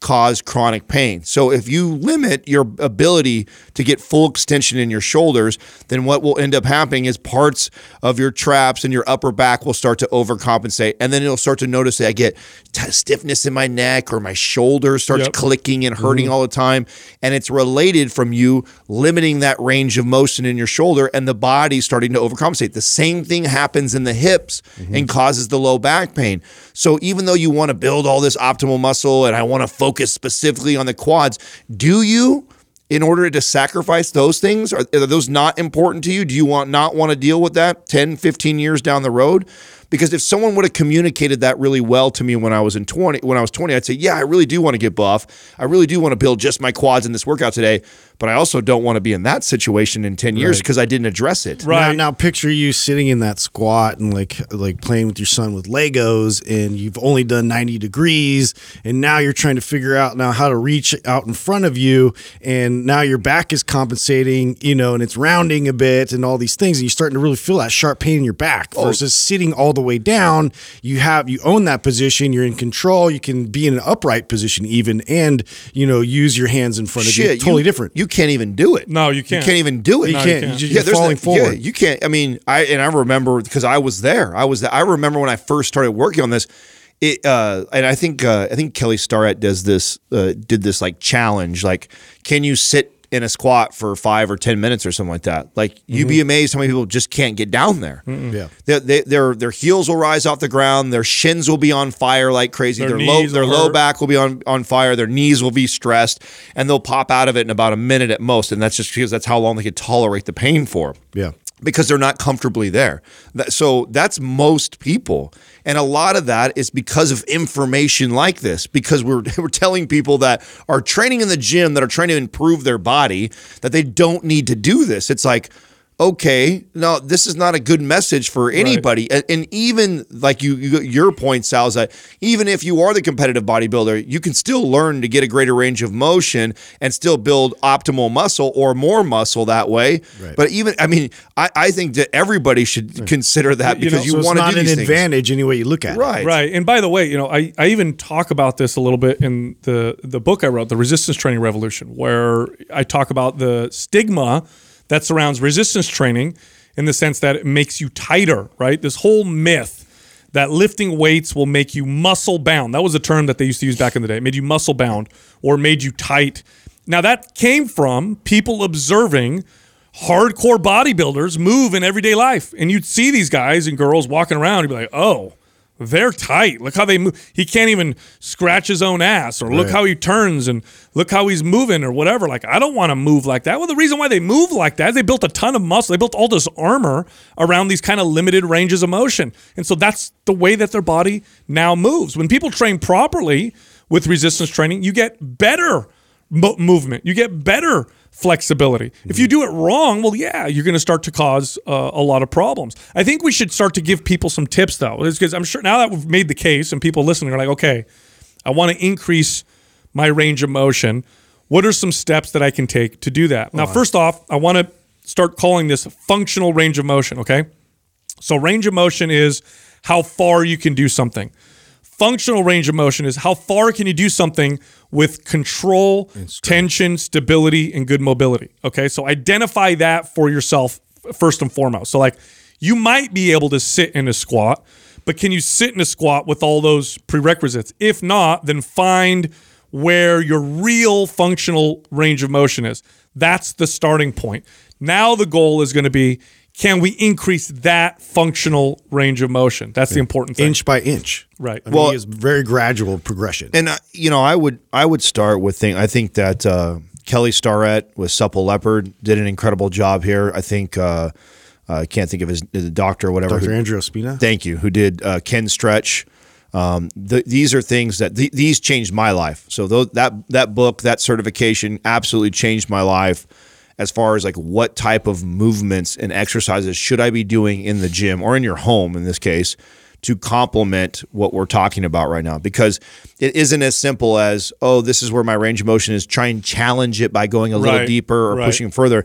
cause 0.04 0.42
chronic 0.42 0.86
pain. 0.86 1.22
So 1.22 1.50
if 1.50 1.66
you 1.66 1.94
limit 1.94 2.46
your 2.46 2.70
ability 2.78 3.48
to 3.72 3.82
get 3.82 4.02
full 4.02 4.28
extension 4.28 4.78
in 4.78 4.90
your 4.90 5.00
shoulders, 5.00 5.58
then 5.88 6.04
what 6.04 6.22
will 6.22 6.38
end 6.38 6.54
up 6.54 6.66
happening 6.66 7.06
is 7.06 7.16
parts 7.16 7.70
of 8.02 8.18
your 8.18 8.30
traps 8.30 8.84
and 8.84 8.92
your 8.92 9.04
upper 9.06 9.32
back 9.32 9.64
will 9.64 9.72
start 9.72 9.98
to 10.00 10.08
overcompensate. 10.12 10.96
And 11.00 11.10
then 11.10 11.22
you'll 11.22 11.38
start 11.38 11.58
to 11.60 11.66
notice 11.66 11.96
that 11.98 12.08
I 12.08 12.12
get 12.12 12.36
t- 12.72 12.90
stiffness 12.90 13.46
in 13.46 13.54
my 13.54 13.66
neck 13.66 14.12
or 14.12 14.20
my 14.20 14.34
shoulders 14.34 15.02
starts 15.02 15.24
Yep. 15.24 15.32
clicking 15.32 15.86
and 15.86 15.96
hurting 15.96 16.26
mm-hmm. 16.26 16.34
all 16.34 16.42
the 16.42 16.48
time. 16.48 16.84
And 17.22 17.32
it's 17.32 17.48
related 17.48 18.12
from 18.12 18.34
you 18.34 18.64
limiting 18.88 19.38
that 19.40 19.58
range 19.58 19.96
of 19.96 20.04
motion 20.04 20.44
in 20.44 20.58
your 20.58 20.66
shoulder 20.66 21.08
and 21.14 21.26
the 21.26 21.34
body 21.34 21.80
starting 21.80 22.12
to 22.12 22.18
overcompensate. 22.18 22.74
The 22.74 22.82
same 22.82 23.24
thing 23.24 23.44
happens 23.44 23.94
in 23.94 24.04
the 24.04 24.12
hips 24.12 24.60
mm-hmm. 24.76 24.96
and 24.96 25.08
causes 25.08 25.48
the 25.48 25.58
low 25.58 25.78
back 25.78 26.14
pain. 26.14 26.42
So 26.74 26.98
even 27.00 27.24
though 27.24 27.32
you 27.32 27.48
want 27.48 27.70
to 27.70 27.74
build 27.74 28.06
all 28.06 28.20
this 28.20 28.36
optimal 28.36 28.78
muscle 28.78 29.24
and 29.24 29.34
I 29.34 29.44
want 29.44 29.62
to 29.62 29.68
focus 29.68 29.93
specifically 30.00 30.76
on 30.76 30.86
the 30.86 30.94
quads, 30.94 31.38
do 31.74 32.02
you? 32.02 32.48
In 32.90 33.02
order 33.02 33.30
to 33.30 33.40
sacrifice 33.40 34.10
those 34.10 34.40
things, 34.40 34.72
are, 34.72 34.84
are 34.92 35.06
those 35.06 35.28
not 35.28 35.58
important 35.58 36.04
to 36.04 36.12
you? 36.12 36.24
Do 36.24 36.34
you 36.34 36.44
want 36.44 36.68
not 36.68 36.94
want 36.94 37.10
to 37.10 37.16
deal 37.16 37.40
with 37.40 37.54
that 37.54 37.86
10, 37.86 38.18
15 38.18 38.58
years 38.58 38.82
down 38.82 39.02
the 39.02 39.10
road? 39.10 39.48
Because 39.94 40.12
if 40.12 40.22
someone 40.22 40.56
would 40.56 40.64
have 40.64 40.72
communicated 40.72 41.42
that 41.42 41.56
really 41.56 41.80
well 41.80 42.10
to 42.10 42.24
me 42.24 42.34
when 42.34 42.52
I 42.52 42.60
was 42.60 42.74
in 42.74 42.84
20, 42.84 43.20
when 43.22 43.38
I 43.38 43.40
was 43.40 43.52
20, 43.52 43.76
I'd 43.76 43.84
say, 43.84 43.94
"Yeah, 43.94 44.16
I 44.16 44.22
really 44.22 44.44
do 44.44 44.60
want 44.60 44.74
to 44.74 44.78
get 44.78 44.96
buff. 44.96 45.24
I 45.56 45.66
really 45.66 45.86
do 45.86 46.00
want 46.00 46.10
to 46.10 46.16
build 46.16 46.40
just 46.40 46.60
my 46.60 46.72
quads 46.72 47.06
in 47.06 47.12
this 47.12 47.24
workout 47.24 47.52
today, 47.52 47.80
but 48.18 48.28
I 48.28 48.32
also 48.32 48.60
don't 48.60 48.82
want 48.82 48.96
to 48.96 49.00
be 49.00 49.12
in 49.12 49.22
that 49.22 49.44
situation 49.44 50.04
in 50.04 50.16
10 50.16 50.36
years 50.36 50.58
because 50.58 50.78
I 50.78 50.84
didn't 50.84 51.06
address 51.06 51.46
it." 51.46 51.62
Right. 51.62 51.96
Now, 51.96 52.06
now 52.06 52.10
picture 52.10 52.50
you 52.50 52.72
sitting 52.72 53.06
in 53.06 53.20
that 53.20 53.38
squat 53.38 54.00
and 54.00 54.12
like 54.12 54.52
like 54.52 54.80
playing 54.80 55.06
with 55.06 55.20
your 55.20 55.26
son 55.26 55.54
with 55.54 55.66
Legos, 55.66 56.42
and 56.44 56.76
you've 56.76 56.98
only 56.98 57.22
done 57.22 57.46
ninety 57.46 57.78
degrees, 57.78 58.52
and 58.82 59.00
now 59.00 59.18
you're 59.18 59.32
trying 59.32 59.54
to 59.54 59.60
figure 59.60 59.94
out 59.94 60.16
now 60.16 60.32
how 60.32 60.48
to 60.48 60.56
reach 60.56 60.92
out 61.04 61.24
in 61.24 61.34
front 61.34 61.66
of 61.66 61.78
you, 61.78 62.12
and 62.40 62.84
now 62.84 63.02
your 63.02 63.18
back 63.18 63.52
is 63.52 63.62
compensating, 63.62 64.56
you 64.60 64.74
know, 64.74 64.94
and 64.94 65.04
it's 65.04 65.16
rounding 65.16 65.68
a 65.68 65.72
bit, 65.72 66.10
and 66.10 66.24
all 66.24 66.36
these 66.36 66.56
things, 66.56 66.78
and 66.78 66.82
you're 66.82 66.90
starting 66.90 67.14
to 67.14 67.20
really 67.20 67.36
feel 67.36 67.58
that 67.58 67.70
sharp 67.70 68.00
pain 68.00 68.18
in 68.18 68.24
your 68.24 68.32
back. 68.32 68.72
Oh. 68.76 68.86
Versus 68.86 69.14
sitting 69.14 69.52
all 69.52 69.72
the 69.72 69.83
way 69.84 69.98
down, 69.98 70.52
you 70.82 70.98
have 70.98 71.28
you 71.28 71.38
own 71.44 71.64
that 71.66 71.82
position, 71.82 72.32
you're 72.32 72.44
in 72.44 72.54
control, 72.54 73.10
you 73.10 73.20
can 73.20 73.46
be 73.46 73.66
in 73.66 73.74
an 73.74 73.80
upright 73.84 74.28
position 74.28 74.64
even, 74.66 75.02
and 75.02 75.44
you 75.72 75.86
know 75.86 76.00
use 76.00 76.36
your 76.36 76.48
hands 76.48 76.78
in 76.78 76.86
front 76.86 77.08
of 77.08 77.16
you. 77.16 77.28
Totally 77.36 77.58
you- 77.58 77.64
different. 77.64 77.96
You 77.96 78.06
can't 78.06 78.30
even 78.30 78.54
do 78.54 78.76
it. 78.76 78.88
No, 78.88 79.10
you 79.10 79.22
can't. 79.22 79.42
You 79.42 79.46
can't 79.46 79.58
even 79.58 79.82
do 79.82 80.04
it. 80.04 80.08
You 80.08 80.14
can't. 80.14 80.44
can't. 80.44 80.60
You- 80.60 80.68
Yeah, 80.68 80.74
You're 80.74 80.82
there's 80.84 80.96
falling 80.98 81.16
that- 81.16 81.26
yeah, 81.30 81.36
forward. 81.42 81.58
you 81.60 81.72
can't. 81.72 82.04
I 82.04 82.08
mean, 82.08 82.38
I 82.46 82.64
and 82.64 82.80
I 82.82 82.86
remember 82.86 83.40
because 83.42 83.64
I 83.64 83.78
was 83.78 84.00
there. 84.00 84.34
I 84.36 84.44
was. 84.44 84.60
There. 84.62 84.72
I 84.72 84.80
remember 84.80 85.18
when 85.20 85.30
I 85.30 85.36
first 85.36 85.68
started 85.68 85.92
working 85.92 86.22
on 86.22 86.30
this. 86.30 86.46
It 87.00 87.26
uh, 87.26 87.64
and 87.72 87.84
I 87.84 87.94
think 87.96 88.24
uh, 88.24 88.48
I 88.50 88.54
think 88.54 88.72
Kelly 88.74 88.96
Starrett 88.96 89.40
does 89.40 89.64
this. 89.64 89.98
Uh, 90.12 90.32
did 90.32 90.62
this 90.62 90.80
like 90.80 91.00
challenge. 91.00 91.64
Like, 91.64 91.88
can 92.22 92.44
you 92.44 92.56
sit 92.56 92.92
in 93.14 93.22
a 93.22 93.28
squat 93.28 93.74
for 93.74 93.94
five 93.96 94.30
or 94.30 94.36
ten 94.36 94.60
minutes 94.60 94.84
or 94.84 94.92
something 94.92 95.10
like 95.10 95.22
that? 95.22 95.48
Like, 95.54 95.78
you'd 95.86 96.08
be 96.08 96.16
mm-hmm. 96.16 96.22
amazed 96.22 96.52
how 96.54 96.58
many 96.58 96.68
people 96.70 96.86
just 96.86 97.10
can't 97.10 97.36
get 97.36 97.50
down 97.50 97.80
there. 97.80 98.02
Yeah. 98.06 98.48
Their, 98.64 98.80
they, 98.80 99.00
their 99.02 99.34
their 99.34 99.50
heels 99.50 99.88
will 99.88 99.96
rise 99.96 100.26
off 100.26 100.40
the 100.40 100.48
ground. 100.48 100.92
Their 100.92 101.04
shins 101.04 101.48
will 101.48 101.58
be 101.58 101.72
on 101.72 101.90
fire 101.90 102.32
like 102.32 102.52
crazy. 102.52 102.80
Their 102.84 102.98
Their, 102.98 103.06
low 103.06 103.20
knees 103.22 103.32
their 103.32 103.44
will 103.44 103.50
low 103.50 103.64
hurt. 103.64 103.72
back 103.72 104.00
will 104.00 104.08
be 104.08 104.16
on 104.16 104.42
on 104.46 104.64
fire. 104.64 104.96
Their 104.96 105.06
knees 105.06 105.42
will 105.42 105.50
be 105.52 105.66
stressed, 105.66 106.22
and 106.54 106.68
they'll 106.68 106.80
pop 106.80 107.10
out 107.10 107.28
of 107.28 107.36
it 107.36 107.42
in 107.42 107.50
about 107.50 107.72
a 107.72 107.76
minute 107.76 108.10
at 108.10 108.20
most. 108.20 108.52
And 108.52 108.60
that's 108.60 108.76
just 108.76 108.94
because 108.94 109.10
that's 109.10 109.26
how 109.26 109.38
long 109.38 109.56
they 109.56 109.62
could 109.62 109.76
tolerate 109.76 110.24
the 110.24 110.32
pain 110.32 110.66
for 110.66 110.94
Yeah. 111.14 111.30
Because 111.64 111.88
they're 111.88 111.98
not 111.98 112.18
comfortably 112.18 112.68
there. 112.68 113.02
So 113.48 113.86
that's 113.90 114.20
most 114.20 114.78
people. 114.78 115.32
And 115.64 115.78
a 115.78 115.82
lot 115.82 116.16
of 116.16 116.26
that 116.26 116.56
is 116.56 116.70
because 116.70 117.10
of 117.10 117.22
information 117.24 118.10
like 118.10 118.40
this, 118.40 118.66
because 118.66 119.02
we're, 119.02 119.22
we're 119.38 119.48
telling 119.48 119.88
people 119.88 120.18
that 120.18 120.46
are 120.68 120.80
training 120.80 121.20
in 121.20 121.28
the 121.28 121.36
gym, 121.36 121.74
that 121.74 121.82
are 121.82 121.88
trying 121.88 122.08
to 122.08 122.16
improve 122.16 122.64
their 122.64 122.78
body, 122.78 123.32
that 123.62 123.72
they 123.72 123.82
don't 123.82 124.24
need 124.24 124.46
to 124.46 124.54
do 124.54 124.84
this. 124.84 125.10
It's 125.10 125.24
like, 125.24 125.50
okay, 126.00 126.64
no, 126.74 126.98
this 126.98 127.26
is 127.26 127.36
not 127.36 127.54
a 127.54 127.60
good 127.60 127.80
message 127.80 128.28
for 128.28 128.50
anybody. 128.50 129.08
And, 129.10 129.22
and 129.28 129.46
even 129.54 130.04
like 130.10 130.42
you, 130.42 130.56
you, 130.56 130.80
your 130.80 131.12
point, 131.12 131.44
Sal, 131.44 131.68
is 131.68 131.74
that 131.74 131.92
even 132.20 132.48
if 132.48 132.64
you 132.64 132.80
are 132.80 132.92
the 132.92 133.00
competitive 133.00 133.44
bodybuilder, 133.44 134.04
you 134.06 134.18
can 134.18 134.34
still 134.34 134.68
learn 134.68 135.02
to 135.02 135.08
get 135.08 135.22
a 135.22 135.28
greater 135.28 135.54
range 135.54 135.82
of 135.82 135.92
motion 135.92 136.54
and 136.80 136.92
still 136.92 137.16
build 137.16 137.54
optimal 137.62 138.10
muscle 138.10 138.52
or 138.56 138.74
more 138.74 139.04
muscle 139.04 139.44
that 139.44 139.68
way. 139.68 140.00
Right. 140.20 140.34
But 140.36 140.50
even, 140.50 140.74
I 140.80 140.88
mean, 140.88 141.10
I, 141.36 141.50
I 141.54 141.70
think 141.70 141.94
that 141.94 142.08
everybody 142.12 142.64
should 142.64 143.06
consider 143.06 143.54
that 143.54 143.78
You 143.78 143.90
know, 143.90 143.90
because 143.90 144.06
you, 144.06 144.12
so 144.12 144.26
want 144.26 144.38
to 144.38 144.44
not 144.44 144.54
do 144.54 144.58
an 144.60 144.66
these 144.66 144.74
things. 144.74 144.88
advantage 144.88 145.30
any 145.30 145.44
way 145.44 145.56
you 145.56 145.64
look 145.64 145.84
at 145.84 145.96
it. 145.96 146.00
Right. 146.00 146.26
Right. 146.26 146.52
And 146.52 146.66
by 146.66 146.80
the 146.80 146.88
way, 146.88 147.08
you 147.08 147.16
know, 147.16 147.30
I, 147.30 147.52
I 147.56 147.68
even 147.68 147.96
talk 147.96 148.32
about 148.32 148.56
this 148.56 148.74
a 148.74 148.80
little 148.80 148.98
bit 148.98 149.20
in 149.20 149.56
the 149.62 149.96
the 150.02 150.20
book 150.20 150.42
I 150.42 150.48
wrote, 150.48 150.68
The 150.68 150.76
Resistance 150.76 151.16
Training 151.16 151.40
Revolution, 151.40 151.94
where 151.94 152.48
I 152.72 152.82
talk 152.82 153.10
about 153.10 153.38
the 153.38 153.68
stigma 153.70 154.44
that 154.88 155.04
surrounds 155.04 155.40
resistance 155.40 155.88
training 155.88 156.36
in 156.76 156.84
the 156.84 156.92
sense 156.92 157.20
that 157.20 157.36
it 157.36 157.46
makes 157.46 157.80
you 157.80 157.88
tighter, 157.88 158.50
right? 158.58 158.80
This 158.80 158.96
whole 158.96 159.24
myth 159.24 159.80
that 160.32 160.50
lifting 160.50 160.98
weights 160.98 161.34
will 161.34 161.46
make 161.46 161.74
you 161.74 161.86
muscle 161.86 162.38
bound. 162.38 162.74
That 162.74 162.82
was 162.82 162.94
a 162.94 162.98
term 162.98 163.26
that 163.26 163.38
they 163.38 163.44
used 163.44 163.60
to 163.60 163.66
use 163.66 163.78
back 163.78 163.94
in 163.94 164.02
the 164.02 164.08
day. 164.08 164.16
It 164.16 164.22
made 164.22 164.34
you 164.34 164.42
muscle 164.42 164.74
bound 164.74 165.08
or 165.42 165.56
made 165.56 165.82
you 165.82 165.92
tight. 165.92 166.42
Now 166.86 167.00
that 167.00 167.34
came 167.34 167.66
from 167.66 168.16
people 168.16 168.64
observing 168.64 169.44
hardcore 170.02 170.58
bodybuilders 170.58 171.38
move 171.38 171.72
in 171.72 171.84
everyday 171.84 172.14
life. 172.14 172.52
And 172.58 172.70
you'd 172.70 172.84
see 172.84 173.10
these 173.10 173.30
guys 173.30 173.66
and 173.66 173.78
girls 173.78 174.08
walking 174.08 174.36
around, 174.36 174.64
you'd 174.64 174.68
be 174.68 174.74
like, 174.74 174.88
oh, 174.92 175.34
they're 175.78 176.12
tight. 176.12 176.60
Look 176.60 176.74
how 176.74 176.84
they 176.84 176.98
move. 176.98 177.30
He 177.34 177.44
can't 177.44 177.68
even 177.68 177.96
scratch 178.20 178.68
his 178.68 178.80
own 178.82 179.02
ass, 179.02 179.42
or 179.42 179.52
look 179.52 179.66
Right. 179.66 179.72
how 179.74 179.84
he 179.84 179.94
turns, 179.96 180.46
and 180.46 180.62
look 180.94 181.10
how 181.10 181.26
he's 181.28 181.42
moving, 181.42 181.82
or 181.82 181.90
whatever. 181.90 182.28
Like, 182.28 182.44
I 182.46 182.58
don't 182.58 182.74
want 182.74 182.90
to 182.90 182.96
move 182.96 183.26
like 183.26 183.42
that. 183.44 183.58
Well, 183.58 183.66
the 183.66 183.74
reason 183.74 183.98
why 183.98 184.06
they 184.08 184.20
move 184.20 184.52
like 184.52 184.76
that 184.76 184.90
is 184.90 184.94
they 184.94 185.02
built 185.02 185.24
a 185.24 185.28
ton 185.28 185.56
of 185.56 185.62
muscle. 185.62 185.92
They 185.92 185.96
built 185.98 186.14
all 186.14 186.28
this 186.28 186.46
armor 186.56 187.06
around 187.38 187.68
these 187.68 187.80
kind 187.80 187.98
of 187.98 188.06
limited 188.06 188.44
ranges 188.44 188.82
of 188.84 188.90
motion. 188.90 189.32
And 189.56 189.66
so 189.66 189.74
that's 189.74 190.12
the 190.26 190.32
way 190.32 190.54
that 190.54 190.70
their 190.70 190.82
body 190.82 191.24
now 191.48 191.74
moves. 191.74 192.16
When 192.16 192.28
people 192.28 192.50
train 192.50 192.78
properly 192.78 193.52
with 193.88 194.06
resistance 194.06 194.50
training, 194.50 194.82
you 194.84 194.92
get 194.92 195.16
better 195.20 195.88
mo- 196.30 196.56
movement, 196.56 197.04
you 197.04 197.14
get 197.14 197.42
better 197.44 197.86
flexibility. 198.14 198.92
If 199.04 199.18
you 199.18 199.26
do 199.26 199.42
it 199.42 199.48
wrong, 199.48 200.00
well, 200.00 200.14
yeah, 200.14 200.46
you're 200.46 200.64
going 200.64 200.74
to 200.74 200.80
start 200.80 201.02
to 201.02 201.10
cause 201.10 201.58
uh, 201.66 201.90
a 201.92 202.00
lot 202.00 202.22
of 202.22 202.30
problems. 202.30 202.76
I 202.94 203.02
think 203.02 203.24
we 203.24 203.32
should 203.32 203.50
start 203.50 203.74
to 203.74 203.82
give 203.82 204.04
people 204.04 204.30
some 204.30 204.46
tips, 204.46 204.76
though, 204.76 204.98
because 204.98 205.34
I'm 205.34 205.42
sure 205.42 205.60
now 205.62 205.78
that 205.78 205.90
we've 205.90 206.06
made 206.06 206.28
the 206.28 206.34
case 206.34 206.72
and 206.72 206.80
people 206.80 207.04
listening 207.04 207.34
are 207.34 207.38
like, 207.38 207.48
okay, 207.48 207.84
I 208.44 208.50
want 208.50 208.70
to 208.70 208.78
increase 208.78 209.42
my 209.92 210.06
range 210.06 210.44
of 210.44 210.50
motion. 210.50 211.04
What 211.48 211.66
are 211.66 211.72
some 211.72 211.90
steps 211.90 212.30
that 212.30 212.42
I 212.42 212.52
can 212.52 212.68
take 212.68 213.00
to 213.00 213.10
do 213.10 213.26
that? 213.28 213.52
Now, 213.52 213.66
first 213.66 213.96
off, 213.96 214.24
I 214.30 214.36
want 214.36 214.58
to 214.58 214.70
start 215.08 215.36
calling 215.36 215.66
this 215.66 215.84
functional 215.84 216.52
range 216.52 216.78
of 216.78 216.84
motion, 216.84 217.18
okay? 217.18 217.46
So, 218.20 218.36
range 218.36 218.66
of 218.66 218.74
motion 218.74 219.10
is 219.10 219.42
how 219.82 220.02
far 220.02 220.44
you 220.44 220.56
can 220.56 220.74
do 220.74 220.88
something. 220.88 221.32
Functional 221.98 222.42
range 222.42 222.68
of 222.68 222.74
motion 222.74 223.06
is 223.06 223.16
how 223.16 223.34
far 223.34 223.70
can 223.70 223.86
you 223.86 223.92
do 223.92 224.08
something 224.08 224.58
with 224.90 225.24
control, 225.24 226.10
tension, 226.42 226.98
stability, 226.98 227.72
and 227.72 227.86
good 227.86 228.00
mobility. 228.00 228.50
Okay, 228.64 228.88
so 228.88 229.06
identify 229.06 229.74
that 229.76 230.12
for 230.14 230.28
yourself 230.28 230.80
first 231.12 231.42
and 231.42 231.52
foremost. 231.52 231.90
So, 231.90 231.98
like, 231.98 232.16
you 232.58 232.74
might 232.74 233.14
be 233.14 233.32
able 233.32 233.48
to 233.50 233.60
sit 233.60 233.92
in 233.92 234.08
a 234.08 234.12
squat, 234.12 234.64
but 235.04 235.16
can 235.16 235.32
you 235.32 235.40
sit 235.40 235.74
in 235.74 235.80
a 235.80 235.84
squat 235.84 236.26
with 236.26 236.42
all 236.42 236.60
those 236.60 236.98
prerequisites? 236.98 237.72
If 237.78 238.02
not, 238.02 238.46
then 238.46 238.60
find 238.60 239.32
where 239.70 240.20
your 240.20 240.40
real 240.40 241.06
functional 241.06 241.84
range 241.90 242.22
of 242.22 242.30
motion 242.30 242.64
is. 242.64 242.82
That's 243.14 243.52
the 243.52 243.66
starting 243.66 244.12
point. 244.12 244.44
Now 244.80 245.14
the 245.14 245.26
goal 245.26 245.62
is 245.62 245.72
going 245.72 245.84
to 245.84 245.90
be 245.90 246.20
can 246.56 246.80
we 246.80 246.90
increase 246.90 247.48
that 247.48 248.00
functional 248.00 248.80
range 248.90 249.22
of 249.22 249.30
motion? 249.30 249.72
That's 249.72 249.90
the 249.92 249.98
important 250.00 250.36
thing. 250.36 250.46
inch 250.48 250.64
by 250.64 250.80
inch. 250.80 251.28
Right. 251.38 251.60
I 251.66 251.70
mean, 251.70 251.76
Well- 251.76 251.90
it's 251.90 252.04
very 252.04 252.42
gradual 252.44 252.98
progression. 252.98 253.50
And 253.52 253.68
uh, 253.68 253.76
you 253.92 254.10
know, 254.10 254.20
I 254.22 254.36
would 254.36 254.58
I 254.72 254.86
would 254.86 255.02
start 255.02 255.40
with 255.40 255.58
thing. 255.58 255.76
I 255.76 255.86
think 255.86 256.14
that 256.14 256.46
uh, 256.46 256.78
Kelly 257.06 257.32
Starrett 257.32 257.90
with 257.96 258.10
Supple 258.12 258.44
Leopard 258.44 258.92
did 259.02 259.18
an 259.18 259.26
incredible 259.26 259.68
job 259.68 260.04
here. 260.04 260.30
I 260.34 260.40
think 260.40 260.78
uh, 260.78 261.10
I 261.68 261.86
can't 261.86 262.08
think 262.08 262.22
of 262.22 262.28
his 262.28 262.40
the 262.52 262.70
doctor 262.70 263.08
or 263.08 263.12
whatever. 263.12 263.40
Dr. 263.40 263.50
who- 263.52 263.62
Andreo 263.62 263.82
Spina. 263.82 264.16
Thank 264.16 264.44
you. 264.44 264.58
Who 264.58 264.70
did 264.70 265.02
uh, 265.02 265.20
Kinstretch? 265.20 266.06
Um, 266.52 266.88
th- 266.90 267.24
these 267.24 267.52
are 267.52 267.60
things 267.62 267.98
that 267.98 268.14
th- 268.14 268.30
these 268.30 268.60
changed 268.60 268.92
my 268.92 269.10
life. 269.10 269.44
So 269.48 269.66
tho- 269.66 269.86
that 269.86 270.12
that 270.28 270.54
book, 270.54 270.82
that 270.82 271.00
certification, 271.00 271.80
absolutely 271.84 272.30
changed 272.30 272.70
my 272.70 272.80
life. 272.82 273.26
As 273.78 273.90
far 273.90 274.14
as 274.14 274.24
like 274.24 274.36
what 274.36 274.76
type 274.76 275.06
of 275.06 275.24
movements 275.24 275.96
and 275.96 276.12
exercises 276.12 276.76
should 276.76 277.00
I 277.00 277.10
be 277.10 277.24
doing 277.24 277.64
in 277.64 277.80
the 277.80 277.88
gym 277.88 278.22
or 278.22 278.36
in 278.36 278.42
your 278.44 278.56
home, 278.56 278.96
in 278.96 279.04
this 279.04 279.18
case, 279.18 279.56
to 280.02 280.14
complement 280.16 281.02
what 281.12 281.32
we're 281.34 281.46
talking 281.46 281.84
about 281.84 282.08
right 282.08 282.22
now, 282.22 282.38
because 282.38 282.78
it 283.18 283.34
isn't 283.34 283.62
as 283.62 283.74
simple 283.76 284.18
as 284.18 284.52
oh, 284.62 284.80
this 284.80 285.02
is 285.02 285.10
where 285.10 285.24
my 285.24 285.32
range 285.32 285.60
of 285.60 285.66
motion 285.66 285.94
is. 285.94 286.06
Try 286.06 286.26
and 286.28 286.44
challenge 286.44 287.00
it 287.00 287.12
by 287.12 287.26
going 287.26 287.52
a 287.52 287.58
little 287.58 287.78
Right, 287.80 287.86
deeper 287.86 288.30
or 288.32 288.36
right. 288.36 288.44
pushing 288.46 288.70
further. 288.70 289.04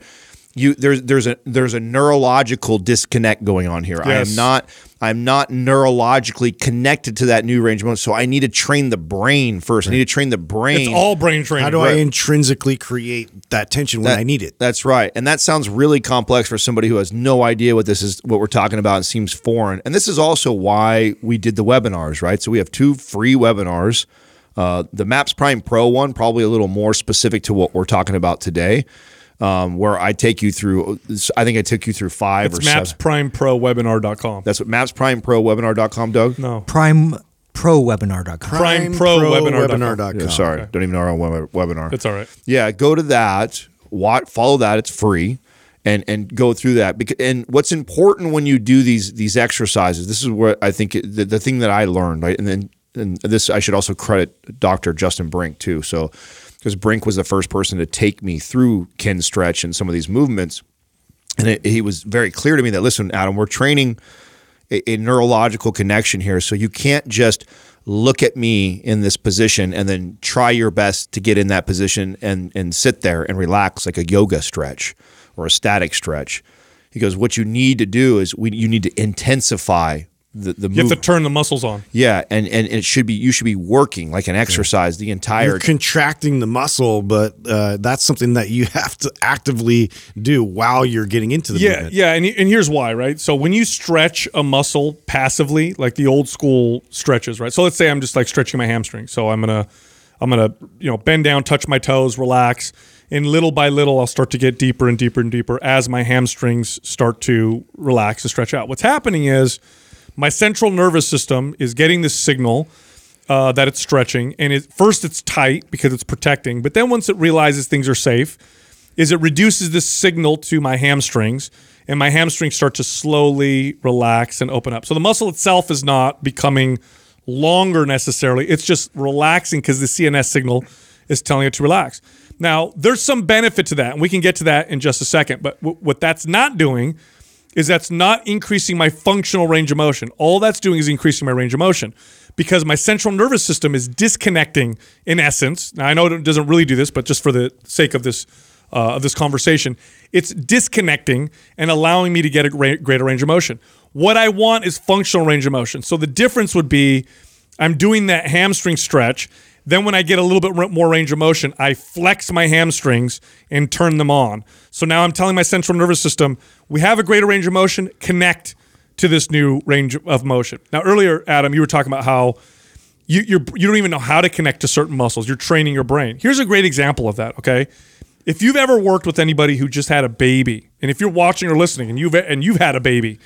You 0.55 0.75
there's 0.75 1.01
there's 1.03 1.25
a 1.25 1.37
there's 1.45 1.73
a 1.73 1.79
neurological 1.79 2.79
disconnect 2.79 3.43
going 3.43 3.67
on 3.67 3.83
here. 3.83 4.01
I 4.03 4.15
am 4.15 4.35
not 4.35 4.67
I'm 5.01 5.23
not 5.23 5.49
neurologically 5.49 6.57
connected 6.59 7.15
to 7.17 7.27
that 7.27 7.45
new 7.45 7.61
range 7.61 7.81
of 7.81 7.85
motion. 7.87 7.97
So 7.97 8.13
I 8.13 8.25
need 8.25 8.41
to 8.41 8.49
train 8.49 8.89
the 8.89 8.97
brain 8.97 9.61
first. 9.61 9.87
I 9.87 9.91
need 9.91 9.99
to 9.99 10.05
train 10.13 10.29
the 10.29 10.37
brain. 10.37 10.81
it's 10.81 10.89
all 10.89 11.15
brain 11.15 11.43
training. 11.45 11.63
How 11.63 11.69
do 11.69 11.79
I 11.79 11.93
intrinsically 11.93 12.75
create 12.75 13.49
that 13.49 13.71
tension 13.71 14.01
when 14.01 14.11
That- 14.11 14.19
I 14.19 14.23
need 14.23 14.41
it? 14.41 14.59
That's 14.59 14.83
right. 14.83 15.11
And 15.15 15.25
that 15.25 15.39
sounds 15.39 15.69
really 15.69 16.01
complex 16.01 16.49
for 16.49 16.57
somebody 16.57 16.89
who 16.89 16.97
has 16.97 17.13
no 17.13 17.43
idea 17.43 17.75
what 17.75 17.85
this 17.85 18.01
is, 18.01 18.19
what 18.25 18.39
we're 18.41 18.47
talking 18.47 18.77
about, 18.77 18.97
and 18.97 19.05
seems 19.05 19.31
foreign. 19.31 19.81
And 19.85 19.95
this 19.95 20.07
is 20.09 20.19
also 20.19 20.51
why 20.51 21.15
we 21.21 21.37
did 21.37 21.55
the 21.55 21.63
webinars, 21.63 22.21
right? 22.21 22.41
So 22.41 22.51
we 22.51 22.57
have 22.57 22.69
two 22.71 22.93
free 22.95 23.35
webinars. 23.35 24.05
Uh, 24.57 24.83
the 24.91 25.05
Maps 25.05 25.31
Prime 25.31 25.61
Pro 25.61 25.87
one, 25.87 26.11
probably 26.11 26.43
a 26.43 26.49
little 26.49 26.67
more 26.67 26.93
specific 26.93 27.43
to 27.43 27.53
what 27.53 27.73
we're 27.73 27.85
talking 27.85 28.15
about 28.15 28.41
today, 28.41 28.83
um, 29.39 29.77
where 29.77 29.97
I 29.99 30.11
take 30.13 30.41
you 30.41 30.51
through, 30.51 30.99
I 31.37 31.43
think 31.45 31.57
I 31.57 31.61
took 31.61 31.87
you 31.87 31.93
through 31.93 32.09
five 32.09 32.51
It's 32.53 32.59
or 32.59 32.61
seven. 32.61 32.83
mapsprimeprowebinar.com. 33.31 34.43
That's 34.43 34.59
what 34.59 34.67
Maps 34.67 34.91
Prime 34.91 35.21
Pro 35.21 35.41
mapsprimeprowebinar.com, 35.43 36.11
Doug? 36.11 36.39
No. 36.39 36.61
prime 36.61 37.15
pro 37.53 37.81
webinar.com 37.81 38.37
primeprowebinar.com. 38.39 38.99
PrimeProWebinar.com. 38.99 40.19
Yeah, 40.19 40.27
sorry, 40.27 40.67
don't 40.71 40.83
even 40.83 40.91
know 40.93 40.99
our 40.99 41.09
own 41.09 41.19
web- 41.19 41.51
webinar. 41.51 41.91
It's 41.93 42.05
all 42.05 42.13
right. 42.13 42.27
Yeah, 42.45 42.71
go 42.71 42.95
to 42.95 43.03
that. 43.03 43.67
Watch, 43.89 44.29
follow 44.29 44.57
that. 44.57 44.77
It's 44.79 44.89
free, 44.95 45.39
and 45.83 46.03
and 46.07 46.33
go 46.33 46.53
through 46.53 46.75
that. 46.75 46.97
Because 46.97 47.17
and 47.19 47.45
what's 47.49 47.71
important 47.71 48.33
when 48.33 48.45
you 48.45 48.59
do 48.59 48.83
these 48.83 49.13
these 49.13 49.35
exercises. 49.35 50.07
This 50.07 50.21
is 50.21 50.29
where 50.29 50.57
I 50.61 50.71
think 50.71 50.91
the, 50.93 51.25
the 51.25 51.39
thing 51.39 51.59
that 51.59 51.69
I 51.71 51.85
learned. 51.85 52.21
Right, 52.23 52.37
and 52.37 52.47
then 52.47 52.69
and 52.95 53.17
this 53.21 53.49
I 53.49 53.59
should 53.59 53.73
also 53.73 53.95
credit 53.95 54.59
Dr. 54.59 54.93
Justin 54.93 55.29
Brink 55.29 55.57
too. 55.59 55.81
So 55.81 56.11
because 56.59 56.75
Brink 56.75 57.05
was 57.05 57.15
the 57.15 57.23
first 57.23 57.49
person 57.49 57.79
to 57.79 57.85
take 57.85 58.21
me 58.21 58.37
through 58.37 58.87
Kinstretch 58.97 59.63
and 59.63 59.75
some 59.75 59.87
of 59.87 59.93
these 59.93 60.09
movements, 60.09 60.61
and 61.37 61.47
it, 61.47 61.65
he 61.65 61.81
was 61.81 62.03
very 62.03 62.31
clear 62.31 62.57
to 62.57 62.63
me 62.63 62.69
that 62.69 62.81
listen, 62.81 63.11
Adam, 63.11 63.35
we're 63.35 63.45
training 63.45 63.97
a, 64.69 64.87
a 64.89 64.97
neurological 64.97 65.71
connection 65.71 66.21
here. 66.21 66.41
So 66.41 66.55
you 66.55 66.69
can't 66.69 67.07
just 67.07 67.45
look 67.85 68.21
at 68.21 68.35
me 68.35 68.73
in 68.73 69.01
this 69.01 69.17
position 69.17 69.73
and 69.73 69.87
then 69.87 70.17
try 70.21 70.51
your 70.51 70.69
best 70.69 71.11
to 71.13 71.21
get 71.21 71.37
in 71.37 71.47
that 71.47 71.65
position 71.65 72.17
and 72.21 72.51
and 72.53 72.75
sit 72.75 73.01
there 73.01 73.23
and 73.23 73.37
relax 73.37 73.85
like 73.85 73.97
a 73.97 74.05
yoga 74.05 74.41
stretch 74.41 74.95
or 75.37 75.45
a 75.45 75.51
static 75.51 75.93
stretch. 75.93 76.43
He 76.91 76.99
goes, 76.99 77.15
what 77.15 77.37
you 77.37 77.45
need 77.45 77.77
to 77.77 77.85
do 77.85 78.19
is 78.19 78.35
we, 78.35 78.51
you 78.51 78.67
need 78.67 78.83
to 78.83 79.01
intensify 79.01 80.03
the 80.35 80.53
the 80.53 80.69
You 80.69 80.83
have 80.83 80.89
to 80.89 80.95
turn 80.95 81.23
the 81.23 81.29
muscles 81.29 81.63
on. 81.63 81.83
yeah, 81.91 82.23
and, 82.29 82.47
and 82.47 82.67
it 82.67 82.85
should 82.85 83.05
be 83.07 83.13
you 83.13 83.31
should 83.31 83.45
be 83.45 83.55
working 83.55 84.11
like 84.11 84.27
an 84.27 84.35
exercise 84.35 84.97
the 84.97 85.09
entire 85.09 85.47
You're 85.47 85.59
contracting 85.59 86.39
the 86.39 86.45
muscle, 86.45 87.01
but 87.01 87.33
uh, 87.47 87.77
that's 87.79 88.03
something 88.03 88.33
that 88.33 88.49
you 88.49 88.65
have 88.73 88.95
to 88.99 89.11
actively 89.23 89.89
do 90.21 90.43
while 90.43 90.85
you're 90.85 91.07
getting 91.07 91.31
into 91.31 91.53
the 91.53 91.59
Yeah, 91.59 91.69
movement. 91.71 91.93
yeah, 91.93 92.13
and, 92.13 92.25
and 92.25 92.47
here's 92.47 92.69
why, 92.69 92.93
right? 92.93 93.19
So 93.19 93.33
when 93.33 93.53
you 93.53 93.65
stretch 93.65 94.27
a 94.35 94.43
muscle 94.43 94.93
passively, 95.07 95.73
like 95.75 95.95
the 95.95 96.05
old 96.05 96.29
school 96.29 96.83
stretches, 96.91 97.39
right? 97.39 97.51
So 97.51 97.63
let's 97.63 97.75
say 97.75 97.89
I'm 97.89 97.99
just 98.01 98.15
like 98.15 98.27
stretching 98.27 98.59
my 98.59 98.67
hamstring. 98.67 99.07
So 99.07 99.29
I'm 99.29 99.39
gonna, 99.41 99.67
I'm 100.21 100.29
gonna, 100.29 100.53
you 100.79 100.91
know, 100.91 100.97
bend 100.97 101.23
down, 101.23 101.43
touch 101.43 101.67
my 101.67 101.79
toes, 101.79 102.19
relax, 102.19 102.71
and 103.09 103.25
little 103.25 103.51
by 103.51 103.69
little, 103.69 103.99
I'll 103.99 104.05
start 104.05 104.29
to 104.31 104.37
get 104.37 104.59
deeper 104.59 104.87
and 104.87 104.95
deeper 104.95 105.21
and 105.21 105.31
deeper 105.31 105.57
as 105.63 105.89
my 105.89 106.03
hamstrings 106.03 106.79
start 106.87 107.19
to 107.21 107.65
relax 107.75 108.23
and 108.23 108.29
stretch 108.29 108.53
out. 108.53 108.67
What's 108.69 108.83
happening 108.83 109.25
is 109.25 109.59
my 110.19 110.27
central 110.27 110.69
nervous 110.69 111.07
system 111.07 111.55
is 111.59 111.73
getting 111.73 112.01
this 112.01 112.13
signal 112.13 112.67
uh, 113.29 113.53
that 113.53 113.69
it's 113.69 113.79
stretching, 113.79 114.35
and 114.37 114.51
it, 114.51 114.71
first 114.73 115.05
it's 115.05 115.21
tight 115.21 115.71
because 115.71 115.93
it's 115.93 116.03
protecting, 116.03 116.61
but 116.61 116.73
then 116.73 116.89
once 116.89 117.07
it 117.07 117.15
realizes 117.15 117.67
things 117.67 117.87
are 117.87 117.95
safe, 117.95 118.37
is 118.97 119.13
it 119.13 119.21
reduces 119.21 119.71
this 119.71 119.89
signal 119.89 120.35
to 120.35 120.59
my 120.59 120.75
hamstrings, 120.75 121.49
and 121.87 121.97
my 121.97 122.09
hamstrings 122.09 122.53
start 122.53 122.75
to 122.75 122.83
slowly 122.83 123.77
relax 123.81 124.41
and 124.41 124.51
open 124.51 124.73
up. 124.73 124.85
So 124.85 124.93
the 124.93 124.99
muscle 124.99 125.29
itself 125.29 125.71
is 125.71 125.85
not 125.85 126.21
becoming 126.21 126.79
longer 127.25 127.85
necessarily; 127.85 128.45
it's 128.47 128.65
just 128.65 128.91
relaxing 128.95 129.61
because 129.61 129.79
the 129.79 129.85
CNS 129.85 130.25
signal 130.25 130.65
is 131.07 131.21
telling 131.21 131.47
it 131.47 131.53
to 131.53 131.63
relax. 131.63 132.01
Now, 132.39 132.73
there's 132.75 133.01
some 133.01 133.21
benefit 133.25 133.67
to 133.67 133.75
that, 133.75 133.93
and 133.93 134.01
we 134.01 134.09
can 134.09 134.19
get 134.19 134.35
to 134.37 134.43
that 134.45 134.69
in 134.69 134.81
just 134.81 135.01
a 135.01 135.05
second. 135.05 135.41
But 135.41 135.61
w- 135.61 135.77
what 135.79 136.01
that's 136.01 136.25
not 136.25 136.57
doing 136.57 136.97
is 137.55 137.67
that's 137.67 137.89
not 137.89 138.25
increasing 138.27 138.77
my 138.77 138.89
functional 138.89 139.47
range 139.47 139.71
of 139.71 139.77
motion. 139.77 140.09
All 140.17 140.39
that's 140.39 140.59
doing 140.59 140.79
is 140.79 140.87
increasing 140.87 141.25
my 141.25 141.31
range 141.31 141.53
of 141.53 141.59
motion 141.59 141.93
because 142.35 142.63
my 142.63 142.75
central 142.75 143.13
nervous 143.13 143.43
system 143.43 143.75
is 143.75 143.87
disconnecting 143.87 144.77
in 145.05 145.19
essence. 145.19 145.73
Now 145.75 145.87
I 145.87 145.93
know 145.93 146.05
it 146.05 146.23
doesn't 146.23 146.47
really 146.47 146.65
do 146.65 146.75
this, 146.75 146.91
but 146.91 147.05
just 147.05 147.23
for 147.23 147.31
the 147.31 147.51
sake 147.63 147.93
of 147.93 148.03
this 148.03 148.25
uh, 148.71 148.95
of 148.95 149.01
this 149.01 149.15
conversation, 149.15 149.75
it's 150.11 150.31
disconnecting 150.31 151.31
and 151.57 151.71
allowing 151.71 152.13
me 152.13 152.21
to 152.21 152.29
get 152.29 152.45
a 152.45 152.49
greater 152.49 153.03
range 153.03 153.23
of 153.23 153.27
motion. 153.27 153.59
What 153.93 154.15
I 154.15 154.29
want 154.29 154.65
is 154.65 154.77
functional 154.77 155.25
range 155.25 155.47
of 155.47 155.51
motion. 155.51 155.81
So 155.81 155.97
the 155.97 156.05
difference 156.05 156.53
would 156.53 156.69
be 156.69 157.07
I'm 157.57 157.75
doing 157.75 158.07
that 158.07 158.27
hamstring 158.27 158.77
stretch. 158.77 159.29
Then, 159.69 159.85
when 159.85 159.95
I 159.95 160.01
get 160.01 160.19
a 160.19 160.23
little 160.23 160.41
bit 160.41 160.71
more 160.71 160.89
range 160.89 161.11
of 161.11 161.19
motion, 161.19 161.53
I 161.59 161.73
flex 161.73 162.31
my 162.31 162.47
hamstrings 162.47 163.21
and 163.51 163.71
turn 163.71 163.97
them 163.97 164.09
on. 164.09 164.43
So 164.71 164.85
now 164.85 165.03
I'm 165.03 165.11
telling 165.11 165.35
my 165.35 165.43
central 165.43 165.77
nervous 165.77 166.01
system, 166.01 166.37
we 166.67 166.81
have 166.81 166.97
a 166.97 167.03
greater 167.03 167.27
range 167.27 167.45
of 167.47 167.53
motion, 167.53 167.89
connect 167.99 168.55
to 168.97 169.07
this 169.07 169.29
new 169.29 169.61
range 169.65 169.95
of 169.95 170.25
motion. 170.25 170.59
Now, 170.73 170.81
earlier, 170.81 171.23
Adam, 171.27 171.53
you 171.53 171.61
were 171.61 171.67
talking 171.67 171.91
about 171.93 172.03
how 172.03 172.33
you, 173.05 173.21
you 173.27 173.67
don't 173.67 173.77
even 173.77 173.91
know 173.91 173.99
how 173.99 174.21
to 174.21 174.29
connect 174.29 174.59
to 174.61 174.67
certain 174.67 174.97
muscles. 174.97 175.27
You're 175.27 175.37
training 175.37 175.73
your 175.73 175.83
brain. 175.83 176.17
Here's 176.19 176.39
a 176.39 176.45
great 176.45 176.65
example 176.65 177.07
of 177.07 177.15
that, 177.15 177.37
okay? 177.39 177.67
If 178.25 178.41
you've 178.41 178.55
ever 178.55 178.77
worked 178.77 179.05
with 179.05 179.17
anybody 179.19 179.57
who 179.57 179.67
just 179.67 179.89
had 179.89 180.03
a 180.03 180.09
baby, 180.09 180.69
and 180.81 180.91
if 180.91 180.99
you're 180.99 181.09
watching 181.09 181.49
or 181.49 181.57
listening 181.57 181.89
and 181.89 181.97
you've, 181.97 182.13
and 182.13 182.43
you've 182.43 182.57
had 182.57 182.75
a 182.75 182.79
baby, 182.79 183.19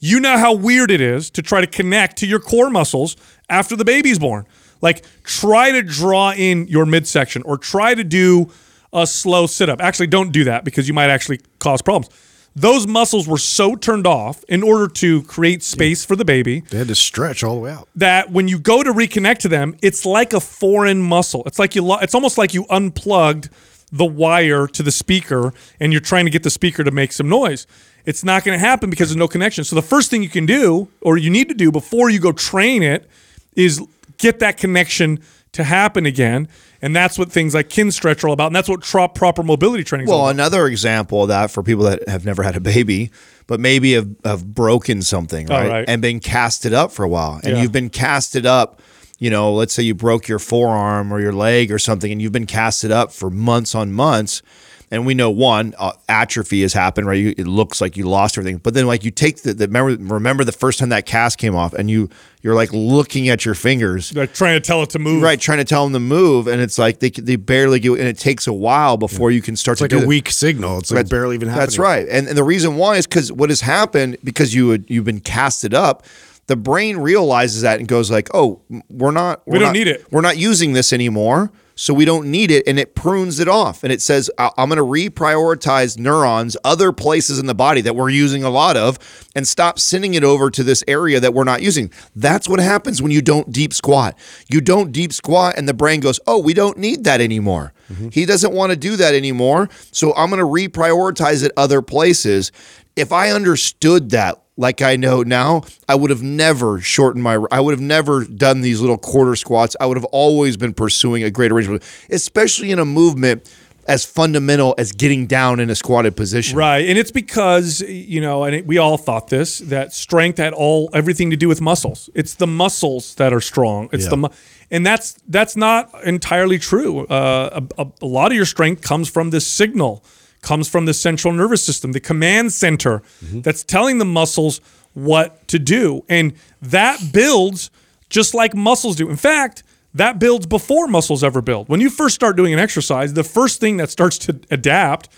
You 0.00 0.20
know 0.20 0.38
how 0.38 0.54
weird 0.54 0.90
it 0.90 1.00
is 1.00 1.30
to 1.30 1.42
try 1.42 1.60
to 1.60 1.66
connect 1.66 2.18
to 2.18 2.26
your 2.26 2.38
core 2.38 2.70
muscles 2.70 3.16
after 3.48 3.74
the 3.74 3.84
baby's 3.84 4.18
born. 4.18 4.46
Like 4.80 5.04
try 5.24 5.72
to 5.72 5.82
draw 5.82 6.32
in 6.32 6.66
your 6.68 6.86
midsection 6.86 7.42
or 7.42 7.58
try 7.58 7.94
to 7.94 8.04
do 8.04 8.50
a 8.92 9.06
slow 9.06 9.46
sit 9.46 9.68
up. 9.68 9.80
Actually, 9.80 10.06
don't 10.06 10.32
do 10.32 10.44
that 10.44 10.64
because 10.64 10.88
you 10.88 10.94
might 10.94 11.10
actually 11.10 11.40
cause 11.58 11.82
problems. 11.82 12.08
Those 12.56 12.86
muscles 12.88 13.28
were 13.28 13.38
so 13.38 13.76
turned 13.76 14.06
off 14.06 14.42
in 14.48 14.62
order 14.64 14.88
to 14.94 15.22
create 15.24 15.62
space 15.62 16.04
for 16.04 16.16
the 16.16 16.24
baby 16.24 16.60
They 16.70 16.78
had 16.78 16.88
to 16.88 16.94
stretch 16.96 17.44
all 17.44 17.54
the 17.54 17.60
way 17.60 17.70
out. 17.70 17.88
that 17.94 18.32
when 18.32 18.48
you 18.48 18.58
go 18.58 18.82
to 18.82 18.92
reconnect 18.92 19.38
to 19.40 19.48
them, 19.48 19.76
it's 19.82 20.04
like 20.04 20.32
a 20.32 20.40
foreign 20.40 21.00
muscle. 21.00 21.42
It's 21.46 21.58
like 21.60 21.76
you 21.76 21.82
lo- 21.84 21.98
it's 22.00 22.14
almost 22.14 22.36
like 22.38 22.54
you 22.54 22.64
unplugged 22.68 23.48
the 23.92 24.04
wire 24.06 24.66
to 24.66 24.82
the 24.82 24.90
speaker 24.90 25.52
and 25.78 25.92
you're 25.92 26.00
trying 26.00 26.24
to 26.24 26.30
get 26.32 26.42
the 26.42 26.50
speaker 26.50 26.82
to 26.82 26.90
make 26.90 27.12
some 27.12 27.28
noise. 27.28 27.66
It's 28.04 28.24
not 28.24 28.42
going 28.42 28.58
to 28.58 28.64
happen 28.64 28.90
because 28.90 29.08
there's 29.10 29.16
no 29.16 29.28
connection. 29.28 29.62
So 29.64 29.76
the 29.76 29.82
first 29.82 30.10
thing 30.10 30.22
you 30.22 30.28
can 30.28 30.46
do 30.46 30.88
or 31.00 31.16
you 31.16 31.30
need 31.30 31.48
to 31.50 31.54
do 31.54 31.70
before 31.70 32.10
you 32.10 32.18
go 32.18 32.32
train 32.32 32.82
it 32.82 33.08
is 33.54 33.80
get 34.18 34.38
that 34.40 34.56
connection 34.56 35.20
to 35.52 35.64
happen 35.64 36.06
again. 36.06 36.48
And 36.80 36.94
that's 36.94 37.18
what 37.18 37.32
things 37.32 37.54
like 37.54 37.68
Kinstretch 37.68 38.22
are 38.22 38.28
all 38.28 38.34
about. 38.34 38.48
And 38.48 38.56
that's 38.56 38.68
what 38.68 38.82
proper 39.14 39.42
mobility 39.42 39.82
training 39.82 40.06
is 40.06 40.12
all 40.12 40.24
Well, 40.24 40.28
another 40.28 40.66
example 40.66 41.22
of 41.22 41.28
that 41.28 41.50
for 41.50 41.62
people 41.62 41.84
that 41.84 42.06
have 42.08 42.24
never 42.24 42.42
had 42.42 42.54
a 42.54 42.60
baby, 42.60 43.10
but 43.46 43.58
maybe 43.58 43.94
have, 43.94 44.08
have 44.24 44.54
broken 44.54 45.02
something, 45.02 45.50
oh, 45.50 45.54
right? 45.54 45.66
Oh, 45.66 45.70
right. 45.70 45.88
And 45.88 46.02
been 46.02 46.20
casted 46.20 46.72
up 46.72 46.92
for 46.92 47.04
a 47.04 47.08
while. 47.08 47.40
And 47.42 47.56
Yeah. 47.56 47.62
you've 47.62 47.72
been 47.72 47.90
casted 47.90 48.46
up, 48.46 48.80
you 49.18 49.30
know, 49.30 49.52
let's 49.52 49.72
say 49.74 49.82
you 49.82 49.94
broke 49.94 50.28
your 50.28 50.38
forearm 50.38 51.12
or 51.12 51.20
your 51.20 51.32
leg 51.32 51.72
or 51.72 51.78
something, 51.78 52.12
and 52.12 52.22
you've 52.22 52.32
been 52.32 52.46
casted 52.46 52.92
up 52.92 53.10
for 53.10 53.30
months 53.30 53.74
on 53.74 53.90
months. 53.90 54.42
And 54.90 55.04
we 55.04 55.12
know 55.12 55.28
one 55.30 55.74
uh, 55.78 55.92
atrophy 56.08 56.62
has 56.62 56.72
happened, 56.72 57.06
right? 57.06 57.18
You, 57.18 57.34
it 57.36 57.46
looks 57.46 57.82
like 57.82 57.98
you 57.98 58.08
lost 58.08 58.38
everything, 58.38 58.56
but 58.56 58.72
then 58.72 58.86
like 58.86 59.04
you 59.04 59.10
take 59.10 59.42
the, 59.42 59.52
the 59.52 59.66
remember 59.66 60.14
remember 60.14 60.44
the 60.44 60.52
first 60.52 60.78
time 60.78 60.88
that 60.88 61.04
cast 61.04 61.36
came 61.36 61.54
off, 61.54 61.74
and 61.74 61.90
you 61.90 62.08
you're 62.40 62.54
like 62.54 62.72
looking 62.72 63.28
at 63.28 63.44
your 63.44 63.54
fingers, 63.54 64.14
Like 64.16 64.32
trying 64.32 64.54
to 64.58 64.66
tell 64.66 64.82
it 64.82 64.88
to 64.90 64.98
move. 64.98 65.22
right, 65.22 65.38
trying 65.38 65.58
to 65.58 65.64
tell 65.64 65.84
them 65.84 65.92
to 65.92 66.00
move, 66.00 66.46
and 66.46 66.62
it's 66.62 66.78
like 66.78 67.00
they 67.00 67.10
they 67.10 67.36
barely 67.36 67.80
get, 67.80 67.92
and 67.98 68.08
it 68.08 68.16
takes 68.18 68.46
a 68.46 68.52
while 68.52 68.96
before 68.96 69.30
you 69.30 69.42
can 69.42 69.56
start 69.56 69.74
It's 69.74 69.80
to 69.80 69.84
like 69.84 69.90
do 69.90 69.98
a 69.98 70.00
that. 70.00 70.06
weak 70.06 70.30
signal. 70.30 70.78
It's 70.78 70.90
like 70.90 70.96
That's- 71.04 71.10
barely 71.10 71.34
even 71.34 71.48
happening. 71.48 71.66
That's 71.66 71.78
right. 71.78 72.08
And, 72.08 72.26
and 72.26 72.38
the 72.38 72.44
reason 72.44 72.76
why 72.76 72.96
is 72.96 73.06
because 73.06 73.30
what 73.30 73.50
has 73.50 73.60
happened 73.60 74.16
because 74.24 74.54
you 74.54 74.68
would, 74.68 74.86
you've 74.88 75.04
been 75.04 75.20
casted 75.20 75.74
up. 75.74 76.04
The 76.46 76.56
brain 76.56 76.96
realizes 76.96 77.60
that 77.60 77.78
and 77.78 77.86
goes 77.86 78.10
like, 78.10 78.30
"Oh, 78.32 78.62
we're 78.88 79.10
not. 79.10 79.42
We're 79.46 79.58
don't 79.58 79.64
not- 79.64 79.72
need 79.74 79.86
it. 79.88 80.10
We're 80.10 80.22
not 80.22 80.38
using 80.38 80.72
this 80.72 80.94
anymore, 80.94 81.50
so 81.78 81.94
we 81.94 82.04
don't 82.04 82.26
need 82.26 82.50
it." 82.50 82.66
And 82.66 82.78
it 82.78 82.94
prunes 82.94 83.38
it 83.38 83.48
off, 83.48 83.84
and 83.84 83.92
it 83.92 84.02
says, 84.02 84.30
"I- 84.36 84.50
"I'm 84.58 84.68
going 84.68 84.76
to 84.78 84.82
reprioritize 84.82 85.98
neurons, 85.98 86.56
other 86.64 86.92
places 86.92 87.38
in 87.38 87.46
the 87.46 87.54
body 87.54 87.80
that 87.80 87.94
we're 87.94 88.10
using 88.10 88.42
a 88.42 88.50
lot 88.50 88.76
of, 88.76 88.98
and 89.34 89.46
stop 89.46 89.78
sending 89.78 90.14
it 90.14 90.24
over 90.24 90.50
to 90.50 90.64
this 90.64 90.82
area 90.88 91.20
that 91.20 91.32
we're 91.32 91.44
not 91.44 91.62
using." 91.62 91.90
That's 92.16 92.48
what 92.48 92.60
happens 92.60 93.00
when 93.00 93.12
you 93.12 93.22
don't 93.22 93.52
deep 93.52 93.72
squat. 93.72 94.16
You 94.48 94.60
don't 94.60 94.92
deep 94.92 95.12
squat, 95.12 95.54
and 95.56 95.68
the 95.68 95.74
brain 95.74 96.00
goes, 96.00 96.18
"Oh, 96.26 96.38
we 96.38 96.54
don't 96.54 96.78
need 96.78 97.04
that 97.04 97.20
anymore." 97.20 97.72
Mm-hmm. 97.92 98.08
He 98.10 98.26
doesn't 98.26 98.52
want 98.52 98.70
to 98.70 98.76
do 98.76 98.96
that 98.96 99.14
anymore, 99.14 99.68
so 99.92 100.12
I'm 100.16 100.30
going 100.30 100.40
to 100.40 100.44
reprioritize 100.44 101.42
it 101.42 101.52
other 101.56 101.80
places. 101.80 102.52
If 102.96 103.12
I 103.12 103.30
understood 103.30 104.10
that 104.10 104.42
like 104.58 104.82
I 104.82 104.96
know 104.96 105.22
now, 105.22 105.62
I 105.88 105.94
would 105.94 106.10
have 106.10 106.22
never 106.22 106.80
shortened 106.80 107.22
my 107.22 107.38
I 107.50 107.60
would 107.60 107.72
have 107.72 107.80
never 107.80 108.24
done 108.24 108.60
these 108.60 108.80
little 108.80 108.98
quarter 108.98 109.36
squats. 109.36 109.74
I 109.80 109.86
would 109.86 109.96
have 109.96 110.04
always 110.06 110.58
been 110.58 110.74
pursuing 110.74 111.22
a 111.22 111.30
greater 111.30 111.54
range, 111.54 111.82
especially 112.10 112.70
in 112.72 112.78
a 112.78 112.84
movement 112.84 113.48
as 113.86 114.04
fundamental 114.04 114.74
as 114.76 114.92
getting 114.92 115.26
down 115.26 115.60
in 115.60 115.70
a 115.70 115.74
squatted 115.74 116.14
position. 116.14 116.58
Right, 116.58 116.86
and 116.86 116.98
it's 116.98 117.12
because 117.12 117.80
you 117.80 118.20
know, 118.20 118.44
and 118.44 118.54
it, 118.56 118.66
we 118.66 118.76
all 118.78 118.98
thought 118.98 119.28
this 119.28 119.60
that 119.60 119.94
strength 119.94 120.38
had 120.38 120.52
all 120.52 120.90
everything 120.92 121.30
to 121.30 121.36
do 121.36 121.48
with 121.48 121.60
muscles. 121.60 122.10
It's 122.14 122.34
the 122.34 122.46
muscles 122.46 123.14
that 123.14 123.32
are 123.32 123.40
strong. 123.40 123.88
It's 123.92 124.08
the 124.08 124.16
mu- 124.16 124.28
and 124.70 124.84
that's 124.84 125.14
that's 125.28 125.56
not 125.56 126.04
entirely 126.04 126.58
true. 126.58 127.06
Uh, 127.06 127.62
a, 127.78 127.82
a, 127.82 127.92
a 128.02 128.06
lot 128.06 128.32
of 128.32 128.36
your 128.36 128.44
strength 128.44 128.82
comes 128.82 129.08
from 129.08 129.30
this 129.30 129.46
signal, 129.46 130.04
comes 130.40 130.68
from 130.68 130.86
the 130.86 130.94
central 130.94 131.32
nervous 131.32 131.62
system, 131.64 131.92
the 131.92 132.00
command 132.00 132.52
center 132.52 133.02
that's 133.42 133.64
telling 133.64 133.98
the 133.98 134.04
muscles 134.04 134.60
what 134.94 135.46
to 135.48 135.58
do, 135.58 136.04
and 136.08 136.32
that 136.62 137.12
builds 137.12 137.70
just 138.08 138.34
like 138.34 138.54
muscles 138.54 138.96
do. 138.96 139.08
In 139.10 139.16
fact. 139.16 139.62
That 139.94 140.18
builds 140.18 140.46
before 140.46 140.86
muscles 140.86 141.24
ever 141.24 141.40
build. 141.40 141.70
When 141.70 141.80
you 141.80 141.88
first 141.88 142.14
start 142.14 142.36
doing 142.36 142.52
an 142.52 142.58
exercise, 142.58 143.14
the 143.14 143.24
first 143.24 143.58
thing 143.58 143.78
that 143.78 143.88
starts 143.88 144.18
to 144.18 144.38
adapt 144.50 145.08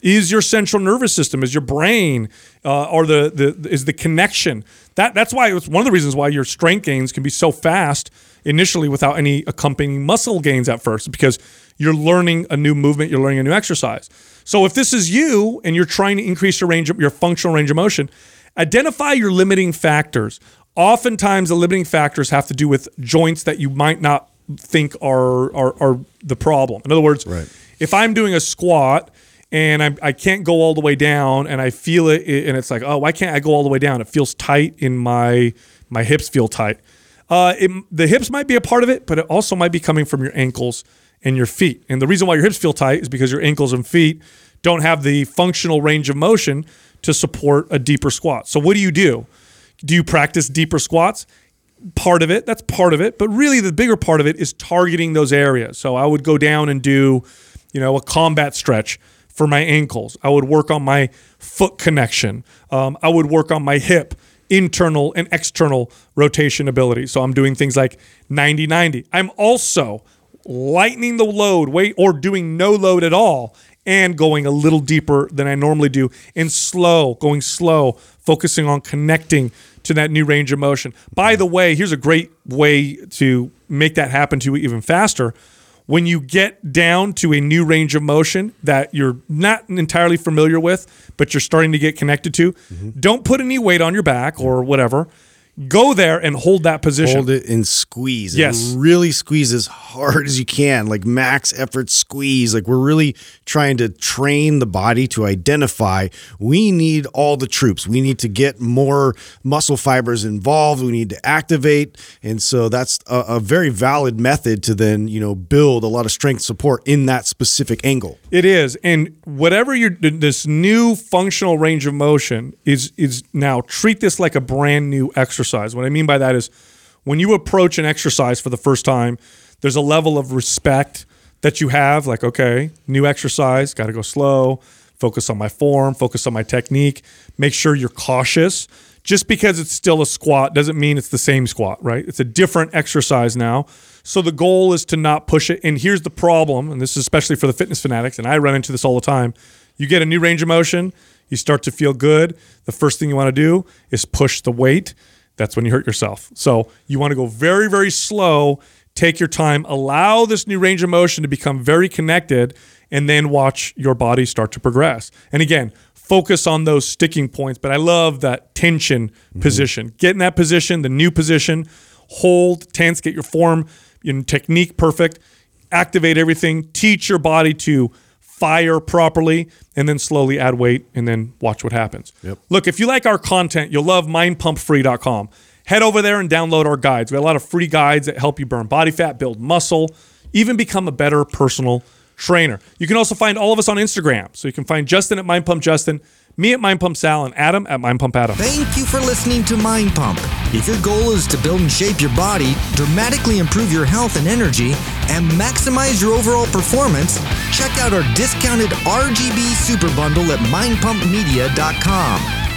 is 0.00 0.30
your 0.30 0.40
central 0.40 0.82
nervous 0.82 1.12
system, 1.12 1.42
is 1.42 1.52
your 1.52 1.60
brain, 1.60 2.30
uh, 2.64 2.84
or 2.84 3.04
the, 3.06 3.30
the 3.34 3.68
is 3.68 3.84
the 3.84 3.92
connection. 3.92 4.64
That 4.94 5.14
that's 5.14 5.32
why 5.34 5.54
it's 5.54 5.68
one 5.68 5.82
of 5.82 5.84
the 5.84 5.92
reasons 5.92 6.16
why 6.16 6.28
your 6.28 6.44
strength 6.44 6.84
gains 6.84 7.12
can 7.12 7.22
be 7.22 7.30
so 7.30 7.52
fast 7.52 8.10
initially 8.44 8.88
without 8.88 9.18
any 9.18 9.44
accompanying 9.46 10.04
muscle 10.06 10.40
gains 10.40 10.70
at 10.70 10.82
first, 10.82 11.12
because 11.12 11.38
you're 11.76 11.94
learning 11.94 12.46
a 12.48 12.56
new 12.56 12.74
movement, 12.74 13.10
you're 13.10 13.20
learning 13.20 13.40
a 13.40 13.42
new 13.42 13.52
exercise. 13.52 14.08
So 14.44 14.64
if 14.64 14.74
this 14.74 14.92
is 14.92 15.10
you 15.10 15.60
and 15.64 15.74
you're 15.74 15.84
trying 15.84 16.18
to 16.18 16.22
increase 16.22 16.60
your 16.60 16.68
range 16.68 16.90
of 16.90 17.00
your 17.00 17.10
functional 17.10 17.54
range 17.54 17.70
of 17.70 17.76
motion, 17.76 18.10
identify 18.56 19.12
your 19.12 19.32
limiting 19.32 19.72
factors. 19.72 20.38
Oftentimes, 20.76 21.48
the 21.48 21.54
limiting 21.54 21.84
factors 21.84 22.30
have 22.30 22.46
to 22.48 22.54
do 22.54 22.68
with 22.68 22.88
joints 23.00 23.44
that 23.44 23.58
you 23.58 23.70
might 23.70 24.00
not 24.00 24.30
think 24.58 24.94
are 25.00 25.54
are, 25.54 25.82
are 25.82 26.00
the 26.22 26.36
problem. 26.36 26.82
In 26.84 26.92
other 26.92 27.00
words, 27.00 27.26
if 27.80 27.94
I'm 27.94 28.12
doing 28.12 28.34
a 28.34 28.40
squat 28.40 29.10
and 29.50 29.82
I'm, 29.82 29.98
I 30.02 30.12
can't 30.12 30.44
go 30.44 30.54
all 30.54 30.74
the 30.74 30.80
way 30.80 30.94
down 30.96 31.46
and 31.46 31.60
I 31.60 31.70
feel 31.70 32.08
it 32.08 32.22
and 32.26 32.56
it's 32.56 32.70
like, 32.70 32.82
oh, 32.82 32.98
why 32.98 33.12
can't 33.12 33.34
I 33.34 33.40
go 33.40 33.52
all 33.52 33.62
the 33.62 33.68
way 33.68 33.78
down? 33.78 34.00
It 34.00 34.08
feels 34.08 34.34
tight 34.34 34.74
in 34.78 34.96
my 34.96 35.54
my 35.90 36.02
hips 36.02 36.28
feel 36.28 36.48
tight. 36.48 36.80
Uh, 37.30 37.54
it, 37.58 37.70
the 37.90 38.06
hips 38.06 38.30
might 38.30 38.46
be 38.46 38.54
a 38.54 38.60
part 38.60 38.82
of 38.82 38.90
it, 38.90 39.06
but 39.06 39.18
it 39.18 39.26
also 39.26 39.56
might 39.56 39.72
be 39.72 39.80
coming 39.80 40.04
from 40.04 40.22
your 40.22 40.36
ankles 40.36 40.84
and 41.24 41.36
your 41.36 41.46
feet. 41.46 41.82
And 41.88 42.00
the 42.00 42.06
reason 42.06 42.28
why 42.28 42.34
your 42.34 42.44
hips 42.44 42.58
feel 42.58 42.72
tight 42.72 43.00
is 43.00 43.08
because 43.08 43.32
your 43.32 43.42
ankles 43.42 43.72
and 43.72 43.86
feet 43.86 44.22
don't 44.62 44.82
have 44.82 45.02
the 45.02 45.24
functional 45.24 45.82
range 45.82 46.08
of 46.08 46.16
motion 46.16 46.64
to 47.02 47.12
support 47.12 47.66
a 47.70 47.78
deeper 47.78 48.10
squat. 48.10 48.46
So 48.46 48.60
what 48.60 48.74
do 48.74 48.80
you 48.80 48.90
do? 48.90 49.26
Do 49.84 49.94
you 49.94 50.04
practice 50.04 50.48
deeper 50.48 50.78
squats? 50.78 51.26
part 51.94 52.22
of 52.22 52.30
it. 52.30 52.46
That's 52.46 52.62
part 52.62 52.94
of 52.94 53.00
it. 53.00 53.18
But 53.18 53.28
really, 53.28 53.60
the 53.60 53.72
bigger 53.72 53.96
part 53.96 54.20
of 54.20 54.26
it 54.26 54.36
is 54.36 54.52
targeting 54.52 55.12
those 55.12 55.32
areas. 55.32 55.78
So 55.78 55.96
I 55.96 56.06
would 56.06 56.24
go 56.24 56.38
down 56.38 56.68
and 56.68 56.82
do, 56.82 57.22
you 57.72 57.80
know, 57.80 57.96
a 57.96 58.00
combat 58.00 58.54
stretch 58.54 58.98
for 59.28 59.46
my 59.46 59.60
ankles. 59.60 60.16
I 60.22 60.30
would 60.30 60.44
work 60.44 60.70
on 60.70 60.82
my 60.82 61.08
foot 61.38 61.78
connection. 61.78 62.44
Um, 62.70 62.96
I 63.02 63.08
would 63.08 63.26
work 63.26 63.50
on 63.50 63.62
my 63.62 63.78
hip 63.78 64.14
internal 64.50 65.12
and 65.16 65.26
external 65.32 65.90
rotation 66.14 66.68
ability. 66.68 67.06
So 67.06 67.22
I'm 67.22 67.32
doing 67.32 67.54
things 67.54 67.76
like 67.76 67.98
90 68.28 68.66
90. 68.66 69.06
I'm 69.12 69.30
also 69.36 70.04
lightening 70.46 71.16
the 71.16 71.24
load, 71.24 71.68
weight, 71.68 71.94
or 71.96 72.12
doing 72.12 72.56
no 72.56 72.72
load 72.72 73.04
at 73.04 73.12
all. 73.12 73.54
And 73.86 74.16
going 74.16 74.46
a 74.46 74.50
little 74.50 74.80
deeper 74.80 75.28
than 75.30 75.46
I 75.46 75.54
normally 75.56 75.90
do, 75.90 76.10
and 76.34 76.50
slow, 76.50 77.16
going 77.16 77.42
slow, 77.42 77.92
focusing 77.92 78.66
on 78.66 78.80
connecting 78.80 79.52
to 79.82 79.92
that 79.92 80.10
new 80.10 80.24
range 80.24 80.52
of 80.52 80.58
motion. 80.58 80.94
By 81.14 81.36
the 81.36 81.44
way, 81.44 81.74
here's 81.74 81.92
a 81.92 81.98
great 81.98 82.32
way 82.46 82.94
to 82.94 83.50
make 83.68 83.94
that 83.96 84.10
happen 84.10 84.40
to 84.40 84.52
you 84.52 84.56
even 84.56 84.80
faster. 84.80 85.34
When 85.84 86.06
you 86.06 86.20
get 86.20 86.72
down 86.72 87.12
to 87.14 87.34
a 87.34 87.40
new 87.42 87.62
range 87.62 87.94
of 87.94 88.02
motion 88.02 88.54
that 88.62 88.94
you're 88.94 89.18
not 89.28 89.68
entirely 89.68 90.16
familiar 90.16 90.58
with, 90.58 91.12
but 91.18 91.34
you're 91.34 91.42
starting 91.42 91.72
to 91.72 91.78
get 91.78 91.98
connected 91.98 92.32
to, 92.34 92.52
mm-hmm. 92.52 92.98
don't 92.98 93.22
put 93.22 93.42
any 93.42 93.58
weight 93.58 93.82
on 93.82 93.92
your 93.92 94.02
back 94.02 94.40
or 94.40 94.64
whatever. 94.64 95.08
Go 95.68 95.94
there 95.94 96.18
and 96.18 96.34
hold 96.34 96.64
that 96.64 96.82
position. 96.82 97.16
Hold 97.16 97.30
it 97.30 97.48
and 97.48 97.66
squeeze. 97.66 98.36
Yes. 98.36 98.72
And 98.72 98.82
really 98.82 99.12
squeeze 99.12 99.52
as 99.52 99.68
hard 99.68 100.26
as 100.26 100.36
you 100.36 100.44
can, 100.44 100.86
like 100.86 101.04
max 101.04 101.56
effort 101.56 101.90
squeeze. 101.90 102.54
Like 102.54 102.66
we're 102.66 102.84
really 102.84 103.14
trying 103.44 103.76
to 103.76 103.88
train 103.88 104.58
the 104.58 104.66
body 104.66 105.06
to 105.08 105.24
identify 105.24 106.08
we 106.40 106.72
need 106.72 107.06
all 107.14 107.36
the 107.36 107.46
troops. 107.46 107.86
We 107.86 108.00
need 108.00 108.18
to 108.18 108.28
get 108.28 108.60
more 108.60 109.14
muscle 109.44 109.76
fibers 109.76 110.24
involved. 110.24 110.82
We 110.82 110.90
need 110.90 111.10
to 111.10 111.24
activate. 111.24 111.98
And 112.20 112.42
so 112.42 112.68
that's 112.68 112.98
a, 113.06 113.20
a 113.28 113.40
very 113.40 113.70
valid 113.70 114.18
method 114.18 114.64
to 114.64 114.74
then, 114.74 115.06
you 115.06 115.20
know, 115.20 115.36
build 115.36 115.84
a 115.84 115.88
lot 115.88 116.04
of 116.04 116.10
strength 116.10 116.42
support 116.42 116.82
in 116.84 117.06
that 117.06 117.26
specific 117.26 117.84
angle. 117.84 118.18
It 118.32 118.44
is, 118.44 118.76
and 118.82 119.16
whatever 119.24 119.72
you're 119.72 119.90
this 119.90 120.48
new 120.48 120.96
functional 120.96 121.58
range 121.58 121.86
of 121.86 121.94
motion 121.94 122.54
is 122.64 122.92
is 122.96 123.22
now 123.32 123.60
treat 123.60 124.00
this 124.00 124.18
like 124.18 124.34
a 124.34 124.40
brand 124.40 124.90
new 124.90 125.12
exercise. 125.14 125.43
What 125.52 125.84
I 125.84 125.90
mean 125.90 126.06
by 126.06 126.18
that 126.18 126.34
is 126.34 126.50
when 127.04 127.20
you 127.20 127.34
approach 127.34 127.78
an 127.78 127.84
exercise 127.84 128.40
for 128.40 128.50
the 128.50 128.56
first 128.56 128.84
time, 128.84 129.18
there's 129.60 129.76
a 129.76 129.80
level 129.80 130.18
of 130.18 130.32
respect 130.32 131.06
that 131.42 131.60
you 131.60 131.68
have. 131.68 132.06
Like, 132.06 132.24
okay, 132.24 132.70
new 132.86 133.06
exercise, 133.06 133.74
got 133.74 133.86
to 133.86 133.92
go 133.92 134.02
slow. 134.02 134.60
Focus 134.96 135.28
on 135.28 135.36
my 135.36 135.48
form. 135.48 135.94
Focus 135.94 136.26
on 136.26 136.32
my 136.32 136.42
technique. 136.42 137.02
Make 137.36 137.52
sure 137.52 137.74
you're 137.74 137.88
cautious. 137.88 138.68
Just 139.02 139.28
because 139.28 139.60
it's 139.60 139.72
still 139.72 140.00
a 140.00 140.06
squat 140.06 140.54
doesn't 140.54 140.78
mean 140.78 140.96
it's 140.96 141.08
the 141.08 141.18
same 141.18 141.46
squat, 141.46 141.82
right? 141.84 142.06
It's 142.08 142.20
a 142.20 142.24
different 142.24 142.74
exercise 142.74 143.36
now. 143.36 143.66
So 144.02 144.22
the 144.22 144.32
goal 144.32 144.72
is 144.72 144.84
to 144.86 144.96
not 144.96 145.26
push 145.26 145.50
it. 145.50 145.60
And 145.62 145.78
here's 145.78 146.02
the 146.02 146.10
problem, 146.10 146.70
and 146.70 146.80
this 146.80 146.92
is 146.92 147.02
especially 147.02 147.36
for 147.36 147.46
the 147.46 147.52
fitness 147.52 147.82
fanatics, 147.82 148.18
and 148.18 148.26
I 148.26 148.38
run 148.38 148.54
into 148.54 148.72
this 148.72 148.82
all 148.84 148.94
the 148.94 149.02
time. 149.02 149.34
You 149.76 149.86
get 149.86 150.00
a 150.00 150.06
new 150.06 150.20
range 150.20 150.40
of 150.40 150.48
motion, 150.48 150.92
you 151.28 151.36
start 151.36 151.62
to 151.64 151.70
feel 151.70 151.92
good, 151.92 152.36
the 152.64 152.72
first 152.72 152.98
thing 152.98 153.08
you 153.08 153.16
want 153.16 153.28
to 153.28 153.42
do 153.42 153.66
is 153.90 154.04
push 154.04 154.40
the 154.40 154.52
weight. 154.52 154.94
That's 155.36 155.56
when 155.56 155.64
you 155.64 155.72
hurt 155.72 155.86
yourself. 155.86 156.30
So 156.34 156.70
you 156.86 156.98
want 156.98 157.10
to 157.10 157.16
go 157.16 157.26
very, 157.26 157.68
very 157.68 157.90
slow. 157.90 158.60
Take 158.94 159.18
your 159.18 159.28
time, 159.28 159.64
allow 159.68 160.24
this 160.24 160.46
new 160.46 160.58
range 160.58 160.82
of 160.84 160.90
motion 160.90 161.22
to 161.22 161.28
become 161.28 161.62
very 161.62 161.88
connected, 161.88 162.56
and 162.92 163.08
then 163.08 163.28
watch 163.28 163.74
your 163.76 163.94
body 163.94 164.24
start 164.24 164.52
to 164.52 164.60
progress. 164.60 165.10
And 165.32 165.42
again, 165.42 165.72
focus 165.94 166.46
on 166.46 166.64
those 166.64 166.86
sticking 166.86 167.28
points. 167.28 167.58
But 167.58 167.72
I 167.72 167.76
love 167.76 168.20
that 168.20 168.54
tension 168.54 169.08
mm-hmm. 169.08 169.40
position. 169.40 169.94
Get 169.98 170.12
in 170.12 170.18
that 170.18 170.36
position, 170.36 170.82
the 170.82 170.88
new 170.88 171.10
position, 171.10 171.66
hold 172.08 172.72
tense, 172.72 173.00
get 173.00 173.14
your 173.14 173.22
form 173.22 173.66
and 174.04 174.28
technique 174.28 174.76
perfect, 174.76 175.18
activate 175.72 176.18
everything, 176.18 176.68
teach 176.72 177.08
your 177.08 177.18
body 177.18 177.54
to 177.54 177.90
fire 178.34 178.80
properly, 178.80 179.48
and 179.76 179.88
then 179.88 179.96
slowly 179.96 180.40
add 180.40 180.54
weight 180.54 180.86
and 180.92 181.06
then 181.06 181.32
watch 181.40 181.62
what 181.62 181.72
happens. 181.72 182.12
Yep. 182.22 182.38
Look, 182.48 182.66
if 182.66 182.80
you 182.80 182.86
like 182.86 183.06
our 183.06 183.16
content, 183.16 183.70
you'll 183.70 183.84
love 183.84 184.06
mindpumpfree.com. 184.06 185.28
Head 185.66 185.82
over 185.82 186.02
there 186.02 186.18
and 186.18 186.28
download 186.28 186.66
our 186.66 186.76
guides. 186.76 187.12
We 187.12 187.16
have 187.16 187.22
a 187.22 187.26
lot 187.26 187.36
of 187.36 187.44
free 187.44 187.68
guides 187.68 188.06
that 188.06 188.18
help 188.18 188.40
you 188.40 188.46
burn 188.46 188.66
body 188.66 188.90
fat, 188.90 189.18
build 189.20 189.40
muscle, 189.40 189.88
even 190.32 190.56
become 190.56 190.88
a 190.88 190.92
better 190.92 191.24
personal 191.24 191.84
trainer. 192.16 192.58
You 192.78 192.88
can 192.88 192.96
also 192.96 193.14
find 193.14 193.38
all 193.38 193.52
of 193.52 193.58
us 193.58 193.68
on 193.68 193.76
Instagram. 193.76 194.34
So 194.36 194.48
you 194.48 194.52
can 194.52 194.64
find 194.64 194.86
Justin 194.88 195.20
at 195.20 195.24
Mind 195.24 195.46
Pump 195.46 195.62
Justin, 195.62 196.00
me 196.36 196.52
at 196.52 196.60
Mind 196.60 196.80
Pump 196.80 196.96
Sal, 196.96 197.24
and 197.24 197.36
Adam 197.36 197.66
at 197.68 197.80
Mind 197.80 198.00
Pump 198.00 198.16
Adam. 198.16 198.36
Thank 198.36 198.76
you 198.76 198.84
for 198.84 199.00
listening 199.00 199.44
to 199.44 199.56
Mind 199.56 199.94
Pump. 199.94 200.18
If 200.52 200.66
your 200.66 200.80
goal 200.82 201.10
is 201.12 201.26
to 201.28 201.38
build 201.38 201.60
and 201.60 201.70
shape 201.70 202.00
your 202.00 202.14
body, 202.16 202.54
dramatically 202.74 203.38
improve 203.38 203.72
your 203.72 203.84
health 203.84 204.16
and 204.16 204.26
energy, 204.26 204.72
and 205.08 205.30
maximize 205.32 206.00
your 206.00 206.14
overall 206.14 206.46
performance, 206.46 207.18
check 207.56 207.70
out 207.78 207.92
our 207.92 208.04
discounted 208.14 208.70
RGB 208.70 209.54
Super 209.54 209.94
Bundle 209.96 210.30
at 210.32 210.38
mindpumpmedia.com. 210.50 212.43